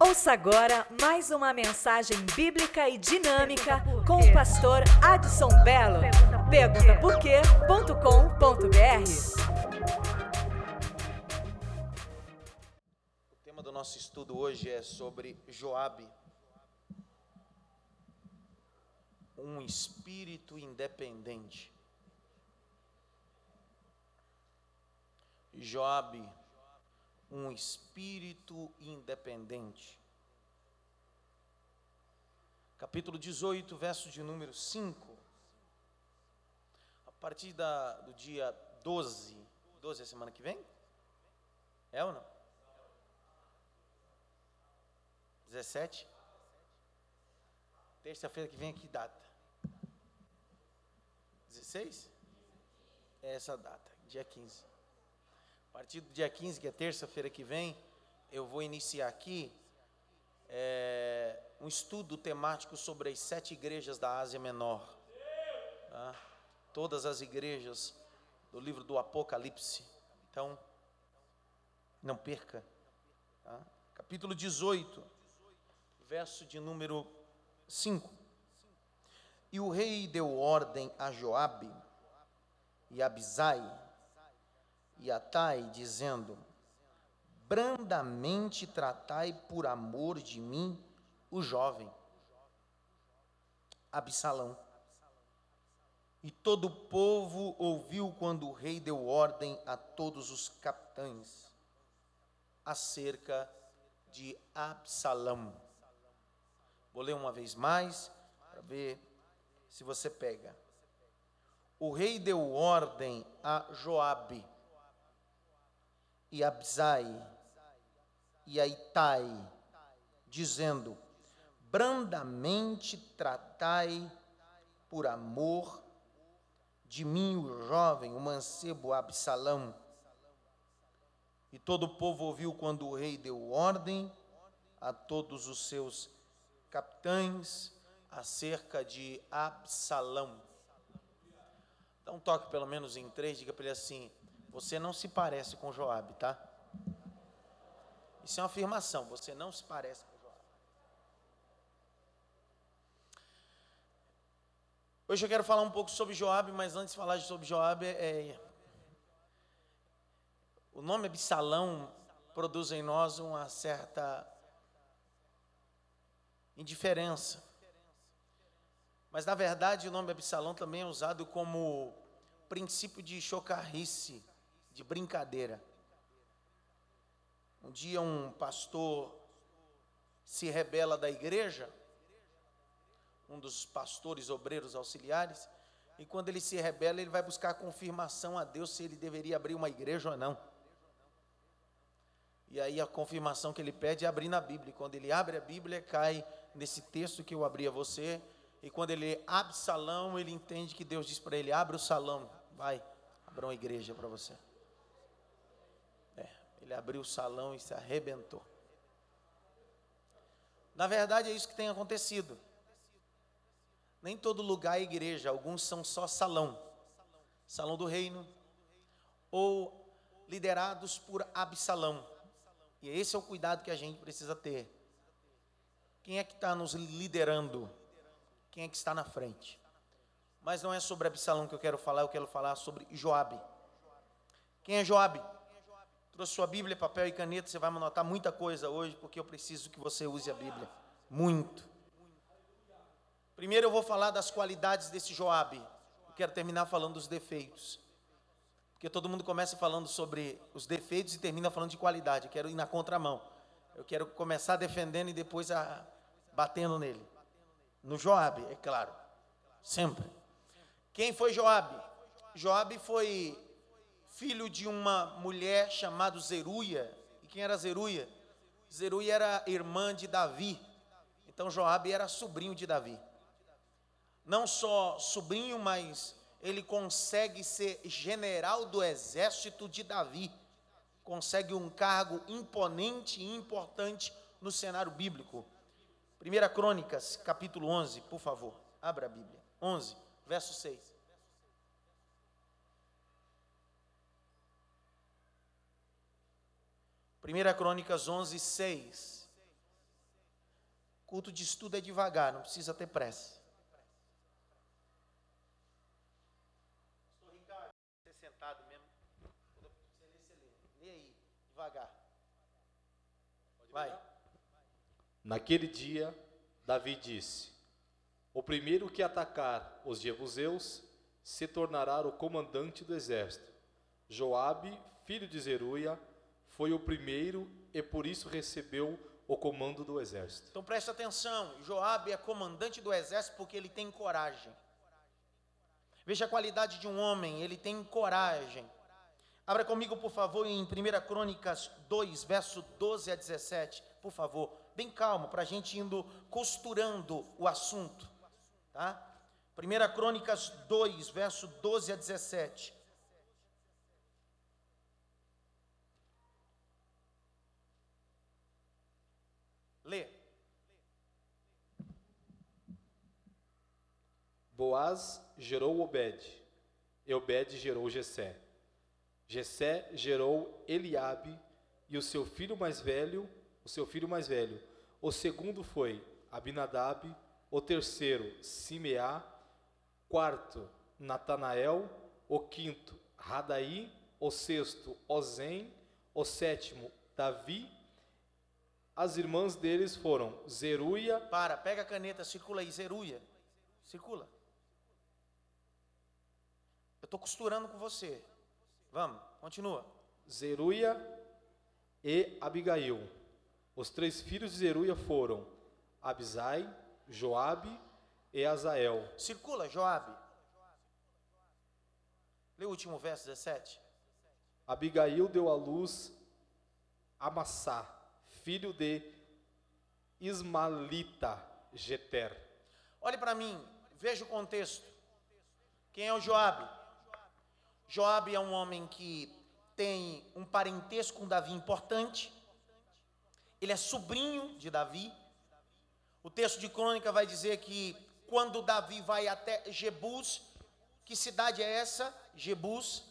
Ouça 0.00 0.30
agora 0.30 0.86
mais 1.00 1.32
uma 1.32 1.52
mensagem 1.52 2.16
bíblica 2.36 2.88
e 2.88 2.96
dinâmica 2.96 3.82
com 4.06 4.20
o 4.20 4.32
pastor 4.32 4.84
Adson 5.02 5.48
Belo. 5.64 5.98
Pergunta 6.48 7.00
por 7.00 7.18
quê.com.br. 7.18 8.68
O 13.32 13.36
tema 13.44 13.60
do 13.60 13.72
nosso 13.72 13.98
estudo 13.98 14.38
hoje 14.38 14.70
é 14.70 14.82
sobre 14.82 15.36
Joabe. 15.48 16.08
Um 19.36 19.60
espírito 19.62 20.56
independente. 20.56 21.72
Joabe 25.52 26.24
um 27.30 27.52
espírito 27.52 28.72
independente. 28.78 29.98
Capítulo 32.78 33.18
18, 33.18 33.76
verso 33.76 34.08
de 34.10 34.22
número 34.22 34.54
5. 34.54 35.18
A 37.06 37.12
partir 37.12 37.52
da, 37.52 38.00
do 38.00 38.12
dia 38.14 38.52
12, 38.82 39.36
12 39.80 40.02
é 40.02 40.04
semana 40.06 40.30
que 40.30 40.42
vem? 40.42 40.64
É 41.90 42.04
ou 42.04 42.12
não? 42.12 42.24
17? 45.48 46.06
Terça-feira 48.02 48.48
que 48.48 48.56
vem, 48.56 48.72
que 48.72 48.86
data? 48.88 49.28
16? 51.48 52.10
É 53.22 53.34
essa 53.34 53.56
data, 53.56 53.90
dia 54.06 54.24
15. 54.24 54.64
Partir 55.78 56.00
do 56.00 56.10
dia 56.10 56.28
15, 56.28 56.58
que 56.58 56.66
é 56.66 56.72
terça-feira 56.72 57.30
que 57.30 57.44
vem, 57.44 57.78
eu 58.32 58.44
vou 58.44 58.60
iniciar 58.60 59.06
aqui 59.06 59.56
é, 60.48 61.40
um 61.60 61.68
estudo 61.68 62.16
temático 62.16 62.76
sobre 62.76 63.10
as 63.10 63.20
sete 63.20 63.54
igrejas 63.54 63.96
da 63.96 64.18
Ásia 64.18 64.40
Menor. 64.40 64.98
Tá? 65.88 66.16
Todas 66.72 67.06
as 67.06 67.20
igrejas 67.20 67.94
do 68.50 68.58
livro 68.58 68.82
do 68.82 68.98
Apocalipse. 68.98 69.84
Então, 70.28 70.58
não 72.02 72.16
perca. 72.16 72.64
Tá? 73.44 73.60
Capítulo 73.94 74.34
18, 74.34 75.00
verso 76.08 76.44
de 76.44 76.58
número 76.58 77.06
5. 77.68 78.10
E 79.52 79.60
o 79.60 79.68
rei 79.68 80.08
deu 80.08 80.40
ordem 80.40 80.92
a 80.98 81.12
Joabe 81.12 81.72
e 82.90 83.00
a 83.00 83.06
Abisai, 83.06 83.62
e 84.98 85.10
Atai, 85.10 85.64
dizendo: 85.70 86.36
Brandamente 87.46 88.66
tratai 88.66 89.32
por 89.48 89.66
amor 89.66 90.20
de 90.20 90.40
mim 90.40 90.78
o 91.30 91.40
jovem, 91.40 91.90
Absalão. 93.90 94.58
E 96.22 96.30
todo 96.30 96.66
o 96.66 96.76
povo 96.88 97.54
ouviu 97.58 98.12
quando 98.18 98.48
o 98.48 98.52
rei 98.52 98.80
deu 98.80 99.06
ordem 99.06 99.58
a 99.64 99.76
todos 99.76 100.30
os 100.30 100.48
capitães 100.48 101.50
acerca 102.64 103.50
de 104.10 104.36
Absalão. 104.54 105.54
Vou 106.92 107.02
ler 107.02 107.14
uma 107.14 107.30
vez 107.30 107.54
mais 107.54 108.10
para 108.50 108.60
ver 108.62 109.00
se 109.68 109.84
você 109.84 110.10
pega. 110.10 110.54
O 111.78 111.92
rei 111.92 112.18
deu 112.18 112.52
ordem 112.52 113.24
a 113.42 113.64
Joabe 113.70 114.44
e 116.30 116.44
Abzai 116.44 117.06
e 118.46 118.60
a 118.60 118.66
Itai, 118.66 119.26
dizendo: 120.26 120.96
brandamente 121.60 122.96
tratai 123.16 124.10
por 124.88 125.06
amor 125.06 125.82
de 126.84 127.04
mim 127.04 127.36
o 127.36 127.66
jovem, 127.66 128.14
o 128.14 128.20
mancebo 128.20 128.92
Absalão. 128.92 129.74
E 131.52 131.58
todo 131.58 131.84
o 131.84 131.96
povo 131.96 132.24
ouviu 132.24 132.54
quando 132.54 132.86
o 132.86 132.94
rei 132.94 133.16
deu 133.16 133.50
ordem 133.50 134.12
a 134.80 134.92
todos 134.92 135.46
os 135.46 135.68
seus 135.68 136.10
capitães 136.70 137.72
acerca 138.10 138.84
de 138.84 139.20
Absalão. 139.30 140.42
Dá 142.04 142.12
um 142.12 142.20
toque 142.20 142.50
pelo 142.50 142.66
menos 142.66 142.96
em 142.96 143.08
três, 143.10 143.38
diga 143.38 143.52
para 143.52 143.64
ele 143.64 143.72
assim: 143.72 144.10
você 144.60 144.76
não 144.76 144.92
se 144.92 145.06
parece 145.06 145.56
com 145.56 145.72
Joabe, 145.72 146.14
tá? 146.14 146.36
Isso 148.24 148.40
é 148.40 148.42
uma 148.42 148.48
afirmação, 148.48 149.04
você 149.04 149.32
não 149.32 149.52
se 149.52 149.62
parece 149.62 150.04
com 150.04 150.18
Joabe. 150.18 150.40
Hoje 155.06 155.24
eu 155.24 155.28
quero 155.28 155.44
falar 155.44 155.62
um 155.62 155.70
pouco 155.70 155.88
sobre 155.92 156.12
Joabe, 156.12 156.50
mas 156.50 156.74
antes 156.74 156.92
de 156.92 156.98
falar 156.98 157.20
sobre 157.20 157.46
Joabe, 157.46 157.86
é, 157.86 158.36
o 160.72 160.82
nome 160.82 161.06
Absalão 161.06 161.88
produz 162.34 162.72
em 162.72 162.82
nós 162.82 163.20
uma 163.20 163.48
certa 163.48 164.28
indiferença. 166.56 167.44
Mas 169.08 169.24
na 169.24 169.36
verdade 169.36 169.86
o 169.86 169.92
nome 169.92 170.10
Absalão 170.10 170.52
também 170.52 170.80
é 170.80 170.86
usado 170.86 171.24
como 171.24 171.94
princípio 172.48 173.00
de 173.00 173.22
chocarrice 173.22 174.27
de 174.78 174.84
brincadeira. 174.84 175.60
Um 177.60 177.72
dia 177.72 178.00
um 178.00 178.30
pastor 178.30 179.12
se 180.24 180.48
rebela 180.50 180.96
da 180.96 181.10
igreja, 181.10 181.68
um 183.28 183.40
dos 183.40 183.64
pastores 183.64 184.30
obreiros 184.30 184.76
auxiliares, 184.76 185.48
e 185.98 186.06
quando 186.06 186.28
ele 186.28 186.40
se 186.40 186.54
rebela, 186.60 187.00
ele 187.00 187.10
vai 187.10 187.24
buscar 187.24 187.54
confirmação 187.54 188.38
a 188.38 188.44
Deus 188.44 188.70
se 188.70 188.84
ele 188.84 188.94
deveria 188.94 189.34
abrir 189.34 189.56
uma 189.56 189.68
igreja 189.68 190.12
ou 190.12 190.16
não. 190.16 190.38
E 192.48 192.60
aí 192.60 192.80
a 192.80 192.86
confirmação 192.86 193.52
que 193.52 193.60
ele 193.60 193.72
pede 193.72 194.04
é 194.04 194.08
abrir 194.08 194.28
na 194.28 194.40
Bíblia. 194.40 194.70
E 194.70 194.72
quando 194.72 194.94
ele 194.94 195.10
abre 195.10 195.38
a 195.38 195.40
Bíblia, 195.40 195.82
cai 195.82 196.24
nesse 196.54 196.82
texto 196.82 197.24
que 197.24 197.34
eu 197.34 197.44
abri 197.44 197.66
a 197.66 197.70
você. 197.72 198.22
E 198.62 198.70
quando 198.70 198.92
ele 198.92 199.20
abre 199.26 199.56
salão, 199.56 200.16
ele 200.16 200.30
entende 200.30 200.72
que 200.72 200.84
Deus 200.84 201.04
diz 201.04 201.18
para 201.18 201.36
ele: 201.36 201.50
abre 201.50 201.74
o 201.74 201.80
salão, 201.80 202.30
vai, 202.52 202.80
abra 203.26 203.46
uma 203.46 203.54
igreja 203.54 203.92
para 203.92 204.06
você. 204.06 204.38
Ele 206.68 206.74
abriu 206.74 207.00
o 207.00 207.04
salão 207.04 207.54
e 207.54 207.58
se 207.58 207.72
arrebentou. 207.72 208.44
Na 210.74 210.86
verdade, 210.86 211.30
é 211.30 211.32
isso 211.32 211.48
que 211.48 211.56
tem 211.56 211.70
acontecido. 211.70 212.38
Nem 214.02 214.18
todo 214.18 214.42
lugar 214.42 214.78
é 214.78 214.82
igreja, 214.82 215.30
alguns 215.30 215.62
são 215.62 215.82
só 215.82 216.06
salão 216.06 216.68
salão 217.46 217.78
do 217.78 217.86
reino, 217.86 218.28
ou 219.30 219.90
liderados 220.28 220.98
por 220.98 221.26
Absalão. 221.34 222.06
E 222.82 222.90
esse 222.90 223.16
é 223.16 223.18
o 223.18 223.22
cuidado 223.22 223.64
que 223.64 223.70
a 223.70 223.74
gente 223.74 223.98
precisa 223.98 224.36
ter. 224.36 224.70
Quem 226.02 226.18
é 226.18 226.24
que 226.24 226.34
está 226.34 226.54
nos 226.54 226.74
liderando? 226.74 227.72
Quem 228.50 228.64
é 228.64 228.68
que 228.68 228.76
está 228.76 228.92
na 228.92 229.02
frente? 229.02 229.58
Mas 230.42 230.62
não 230.62 230.74
é 230.74 230.78
sobre 230.78 231.08
Absalão 231.08 231.48
que 231.48 231.54
eu 231.54 231.58
quero 231.58 231.78
falar, 231.78 232.02
eu 232.02 232.08
quero 232.10 232.26
falar 232.26 232.54
sobre 232.54 232.86
Joabe. 232.90 233.40
Quem 234.62 234.76
é 234.76 234.84
Joabe? 234.84 235.22
Trouxe 236.18 236.34
sua 236.34 236.48
Bíblia, 236.48 236.74
papel 236.74 237.06
e 237.06 237.12
caneta, 237.12 237.46
você 237.46 237.60
vai 237.60 237.70
anotar 237.70 238.04
muita 238.04 238.32
coisa 238.32 238.68
hoje, 238.68 238.98
porque 239.00 239.20
eu 239.20 239.24
preciso 239.24 239.70
que 239.70 239.78
você 239.78 240.04
use 240.04 240.28
a 240.28 240.34
Bíblia. 240.34 240.68
Muito. 241.08 241.62
Primeiro 243.36 243.68
eu 243.68 243.70
vou 243.70 243.84
falar 243.84 244.10
das 244.10 244.28
qualidades 244.28 244.90
desse 244.90 245.14
Joabe. 245.14 245.58
Eu 246.08 246.14
quero 246.16 246.32
terminar 246.32 246.66
falando 246.66 246.94
dos 246.94 247.06
defeitos. 247.06 247.78
Porque 248.72 248.90
todo 248.90 249.08
mundo 249.08 249.22
começa 249.22 249.56
falando 249.56 249.86
sobre 249.86 250.42
os 250.52 250.66
defeitos 250.66 251.14
e 251.14 251.20
termina 251.20 251.52
falando 251.52 251.70
de 251.70 251.76
qualidade. 251.76 252.26
Eu 252.26 252.32
quero 252.32 252.50
ir 252.50 252.54
na 252.56 252.66
contramão. 252.66 253.22
Eu 253.76 253.84
quero 253.84 254.04
começar 254.04 254.56
defendendo 254.56 255.10
e 255.10 255.12
depois 255.12 255.52
a, 255.52 255.86
batendo 256.32 256.80
nele. 256.80 257.08
No 257.80 257.96
Joabe, 257.96 258.44
é 258.50 258.56
claro. 258.56 258.90
Sempre. 259.62 260.10
Quem 260.92 261.12
foi 261.12 261.32
Joabe? 261.32 261.80
Joabe 262.34 262.76
foi 262.80 263.38
filho 264.18 264.50
de 264.50 264.66
uma 264.66 265.06
mulher 265.20 265.70
chamada 265.70 266.18
Zeruia. 266.18 266.92
E 267.22 267.28
quem 267.28 267.40
era 267.40 267.56
Zeruia? 267.56 268.08
Zeruia 268.72 269.14
era 269.14 269.44
irmã 269.46 269.94
de 269.94 270.08
Davi. 270.08 270.60
Então 271.28 271.48
Joabe 271.48 271.92
era 271.92 272.08
sobrinho 272.08 272.52
de 272.52 272.66
Davi. 272.66 272.98
Não 274.24 274.44
só 274.44 274.98
sobrinho, 274.98 275.56
mas 275.60 276.16
ele 276.42 276.64
consegue 276.64 277.44
ser 277.44 277.80
general 277.84 278.66
do 278.66 278.82
exército 278.82 279.68
de 279.68 279.84
Davi. 279.84 280.32
Consegue 281.04 281.54
um 281.54 281.70
cargo 281.70 282.20
imponente 282.26 283.22
e 283.22 283.36
importante 283.36 284.12
no 284.40 284.50
cenário 284.50 284.90
bíblico. 284.90 285.46
1 286.20 286.54
Crônicas, 286.54 287.16
capítulo 287.18 287.68
11, 287.68 288.00
por 288.02 288.18
favor. 288.18 288.52
Abra 288.82 289.06
a 289.06 289.08
Bíblia. 289.08 289.40
11, 289.62 289.96
verso 290.26 290.54
6. 290.54 290.97
1 297.28 297.54
Crônicas 297.58 298.08
11, 298.08 298.38
6. 298.38 299.28
Culto 301.06 301.30
de 301.30 301.42
estudo 301.42 301.76
é 301.76 301.80
devagar, 301.80 302.32
não 302.32 302.40
precisa 302.40 302.72
ter 302.72 302.86
pressa. 302.86 303.38
Ricardo, 307.30 307.74
sentado 308.18 308.66
mesmo. 308.66 308.86
Lê 310.80 310.90
aí, 310.90 311.16
devagar. 311.50 311.94
Vai. 313.70 313.94
Naquele 315.22 315.66
dia, 315.66 316.16
Davi 316.64 316.96
disse: 316.96 317.52
O 318.32 318.42
primeiro 318.42 318.90
que 318.90 319.02
atacar 319.02 319.82
os 319.84 320.00
jebuseus 320.00 320.82
se 321.22 321.46
tornará 321.46 322.00
o 322.00 322.12
comandante 322.12 322.86
do 322.86 322.94
exército. 322.94 323.52
Joabe, 324.08 324.74
filho 325.04 325.28
de 325.28 325.38
Zeruia, 325.38 326.00
foi 326.58 326.72
o 326.72 326.80
primeiro 326.80 327.48
e 327.72 327.80
por 327.80 328.04
isso 328.04 328.28
recebeu 328.28 328.98
o 329.28 329.36
comando 329.36 329.84
do 329.84 330.00
exército. 330.00 330.48
Então 330.50 330.64
preste 330.64 330.90
atenção, 330.90 331.54
Joabe 331.62 332.10
é 332.10 332.16
comandante 332.16 332.80
do 332.80 332.92
exército 332.92 333.36
porque 333.36 333.56
ele 333.56 333.68
tem 333.68 333.92
coragem. 333.92 334.52
Veja 336.04 336.24
a 336.24 336.28
qualidade 336.28 336.80
de 336.80 336.88
um 336.88 336.98
homem, 336.98 337.42
ele 337.42 337.56
tem 337.56 337.84
coragem. 337.84 338.68
Abra 339.46 339.64
comigo, 339.64 339.96
por 339.98 340.10
favor, 340.10 340.46
em 340.46 340.64
1 340.64 340.66
Crônicas 341.06 341.70
2, 341.88 342.24
verso 342.24 342.60
12 342.76 343.12
a 343.12 343.14
17, 343.14 343.80
por 344.02 344.10
favor. 344.10 344.52
Bem 344.74 344.90
calmo, 344.90 345.28
para 345.28 345.42
a 345.42 345.44
gente 345.44 345.78
indo 345.78 346.02
costurando 346.28 347.24
o 347.38 347.46
assunto. 347.46 348.10
Tá? 348.72 349.00
1 349.56 349.94
Crônicas 349.94 350.48
2, 350.66 351.08
verso 351.10 351.46
12 351.62 351.92
a 351.92 351.96
17. 351.96 352.78
Lê. 359.88 360.06
Boaz 364.58 365.24
gerou 365.38 365.80
Obed, 365.80 366.20
e 367.06 367.14
Obed 367.14 367.56
gerou 367.56 367.88
Jessé. 367.88 368.36
Jessé 369.28 369.88
gerou 369.94 370.64
Eliabe 370.66 371.38
e 371.88 371.96
o 371.96 372.02
seu 372.02 372.26
filho 372.26 372.56
mais 372.56 372.80
velho, 372.80 373.30
o 373.64 373.68
seu 373.68 373.86
filho 373.86 374.08
mais 374.08 374.26
velho. 374.26 374.60
O 375.00 375.12
segundo 375.12 375.62
foi 375.62 376.04
Abinadab, 376.30 377.14
o 377.50 377.60
terceiro 377.60 378.42
Simeá, 378.42 379.24
quarto 380.08 380.68
Natanael, 380.98 381.88
o 382.28 382.40
quinto 382.40 382.98
Radaí, 383.16 383.90
o 384.18 384.30
sexto 384.30 384.96
Ozem, 385.08 385.72
o 386.12 386.24
sétimo 386.24 386.90
Davi 387.16 387.78
as 388.98 389.16
irmãs 389.16 389.54
deles 389.54 389.94
foram 389.94 390.36
Zeruia. 390.48 391.20
Para, 391.20 391.56
pega 391.56 391.82
a 391.82 391.84
caneta, 391.84 392.24
circula 392.24 392.62
aí, 392.62 392.68
Zeruia. 392.68 393.22
Circula. 393.84 394.28
Eu 397.00 397.06
estou 397.06 397.18
costurando 397.18 397.68
com 397.68 397.78
você. 397.78 398.22
Vamos, 398.90 399.20
continua. 399.40 399.84
Zeruia 400.28 400.96
e 402.02 402.36
Abigail. 402.40 403.08
Os 403.74 403.90
três 403.90 404.20
filhos 404.20 404.52
de 404.52 404.58
Zeruia 404.58 404.96
foram 404.96 405.46
Abisai, 406.02 406.68
Joabe 407.08 407.70
e 408.32 408.44
Azael. 408.44 409.06
Circula, 409.16 409.68
Joabe. 409.68 410.14
Lê 412.58 412.66
o 412.66 412.70
último 412.70 412.98
verso 412.98 413.26
17. 413.26 413.80
Abigail 414.66 415.28
deu 415.28 415.48
à 415.48 415.54
luz 415.54 416.12
Amassá 417.18 417.94
filho 418.48 418.72
de 418.72 419.02
Ismalita 420.20 421.38
Jeter. 421.72 422.34
Olhe 423.00 423.18
para 423.18 423.34
mim, 423.34 423.62
veja 424.00 424.24
o 424.24 424.28
contexto. 424.28 424.84
Quem 425.92 426.08
é 426.08 426.14
o 426.14 426.20
Joabe? 426.20 426.77
Joabe 427.88 428.34
é 428.34 428.40
um 428.40 428.52
homem 428.52 428.86
que 428.86 429.34
tem 429.74 430.22
um 430.36 430.44
parentesco 430.44 431.20
com 431.20 431.26
Davi 431.26 431.52
importante. 431.52 432.30
Ele 433.60 433.72
é 433.72 433.76
sobrinho 433.76 434.58
de 434.58 434.70
Davi. 434.70 435.10
O 436.22 436.30
texto 436.30 436.60
de 436.60 436.68
crônica 436.68 437.10
vai 437.10 437.26
dizer 437.26 437.56
que 437.58 437.96
quando 438.26 438.60
Davi 438.60 439.00
vai 439.00 439.26
até 439.26 439.72
Jebus, 439.72 440.42
que 441.02 441.16
cidade 441.16 441.62
é 441.62 441.72
essa? 441.78 442.14
Jebus. 442.36 443.04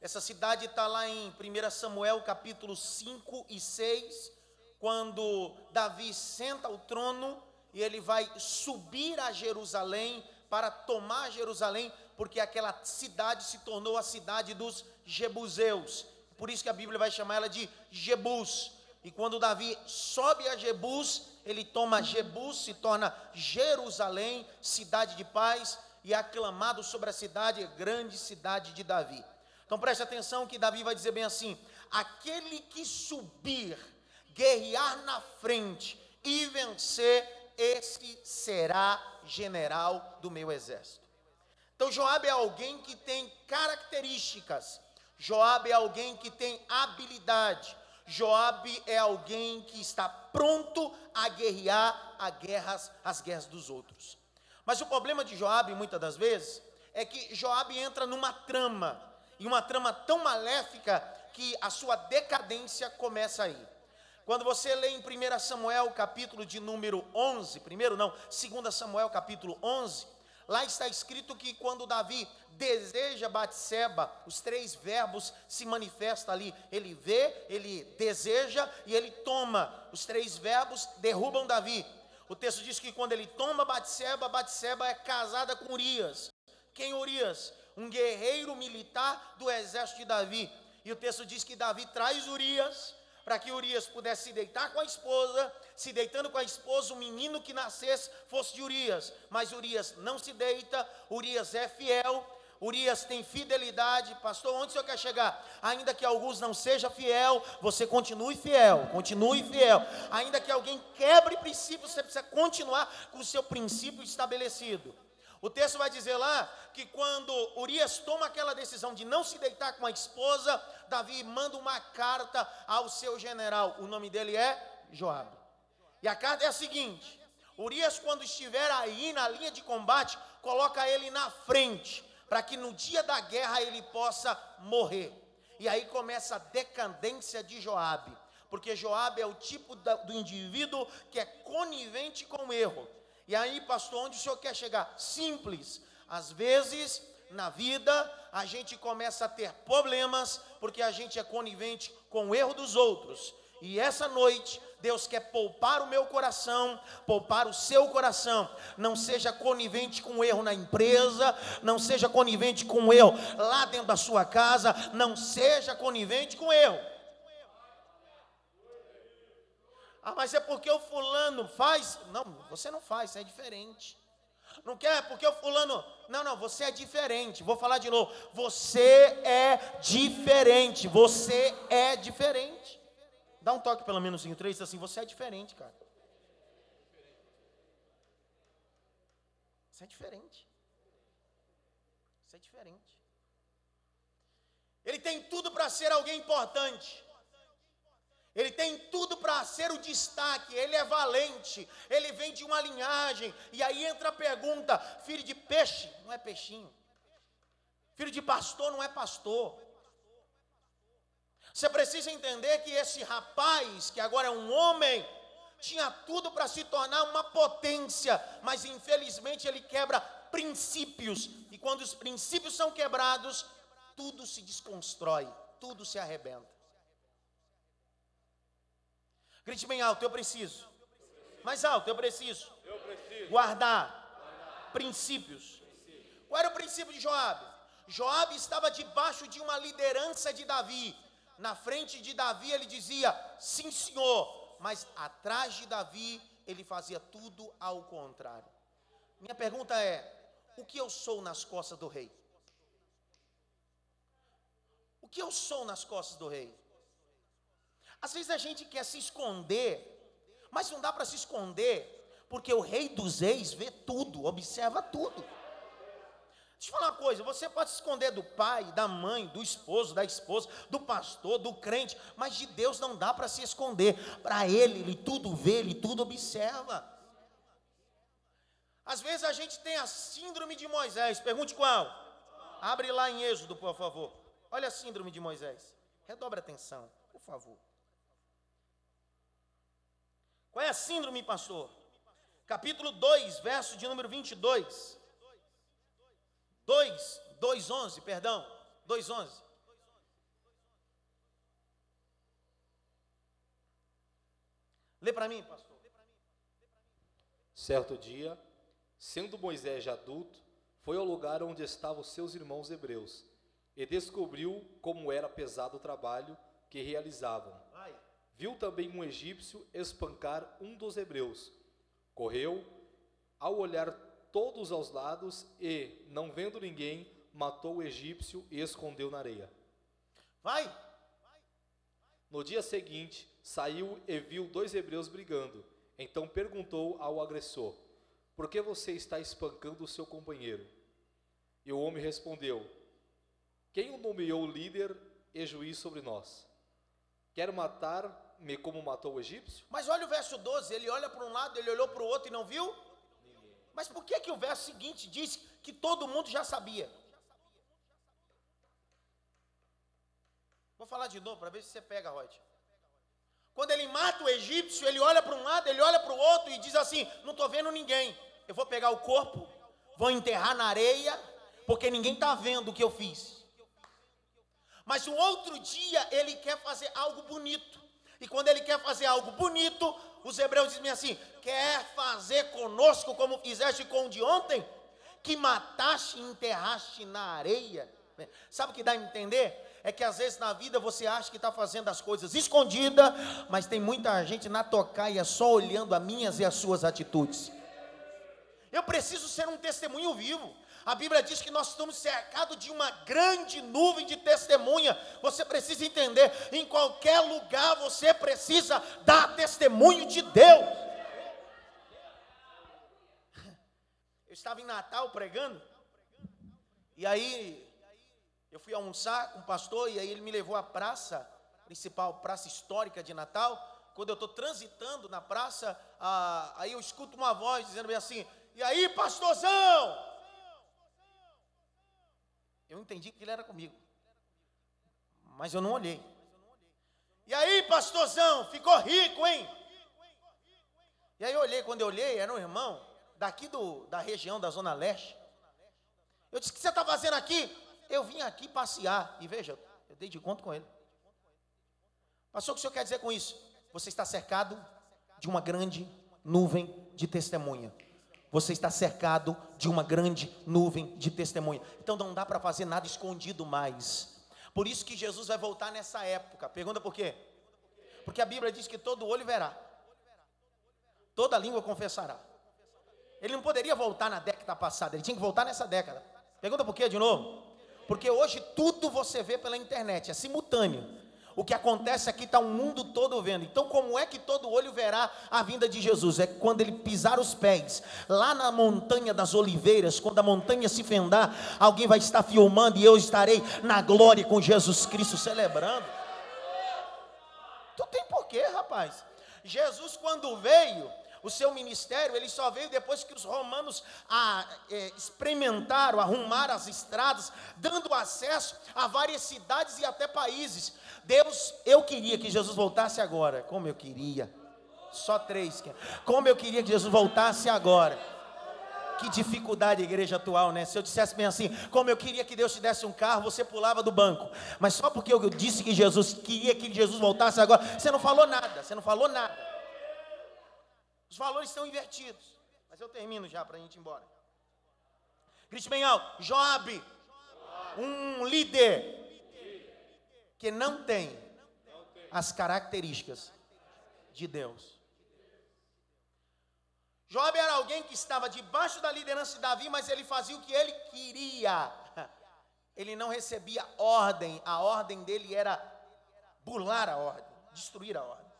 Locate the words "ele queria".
550.52-551.70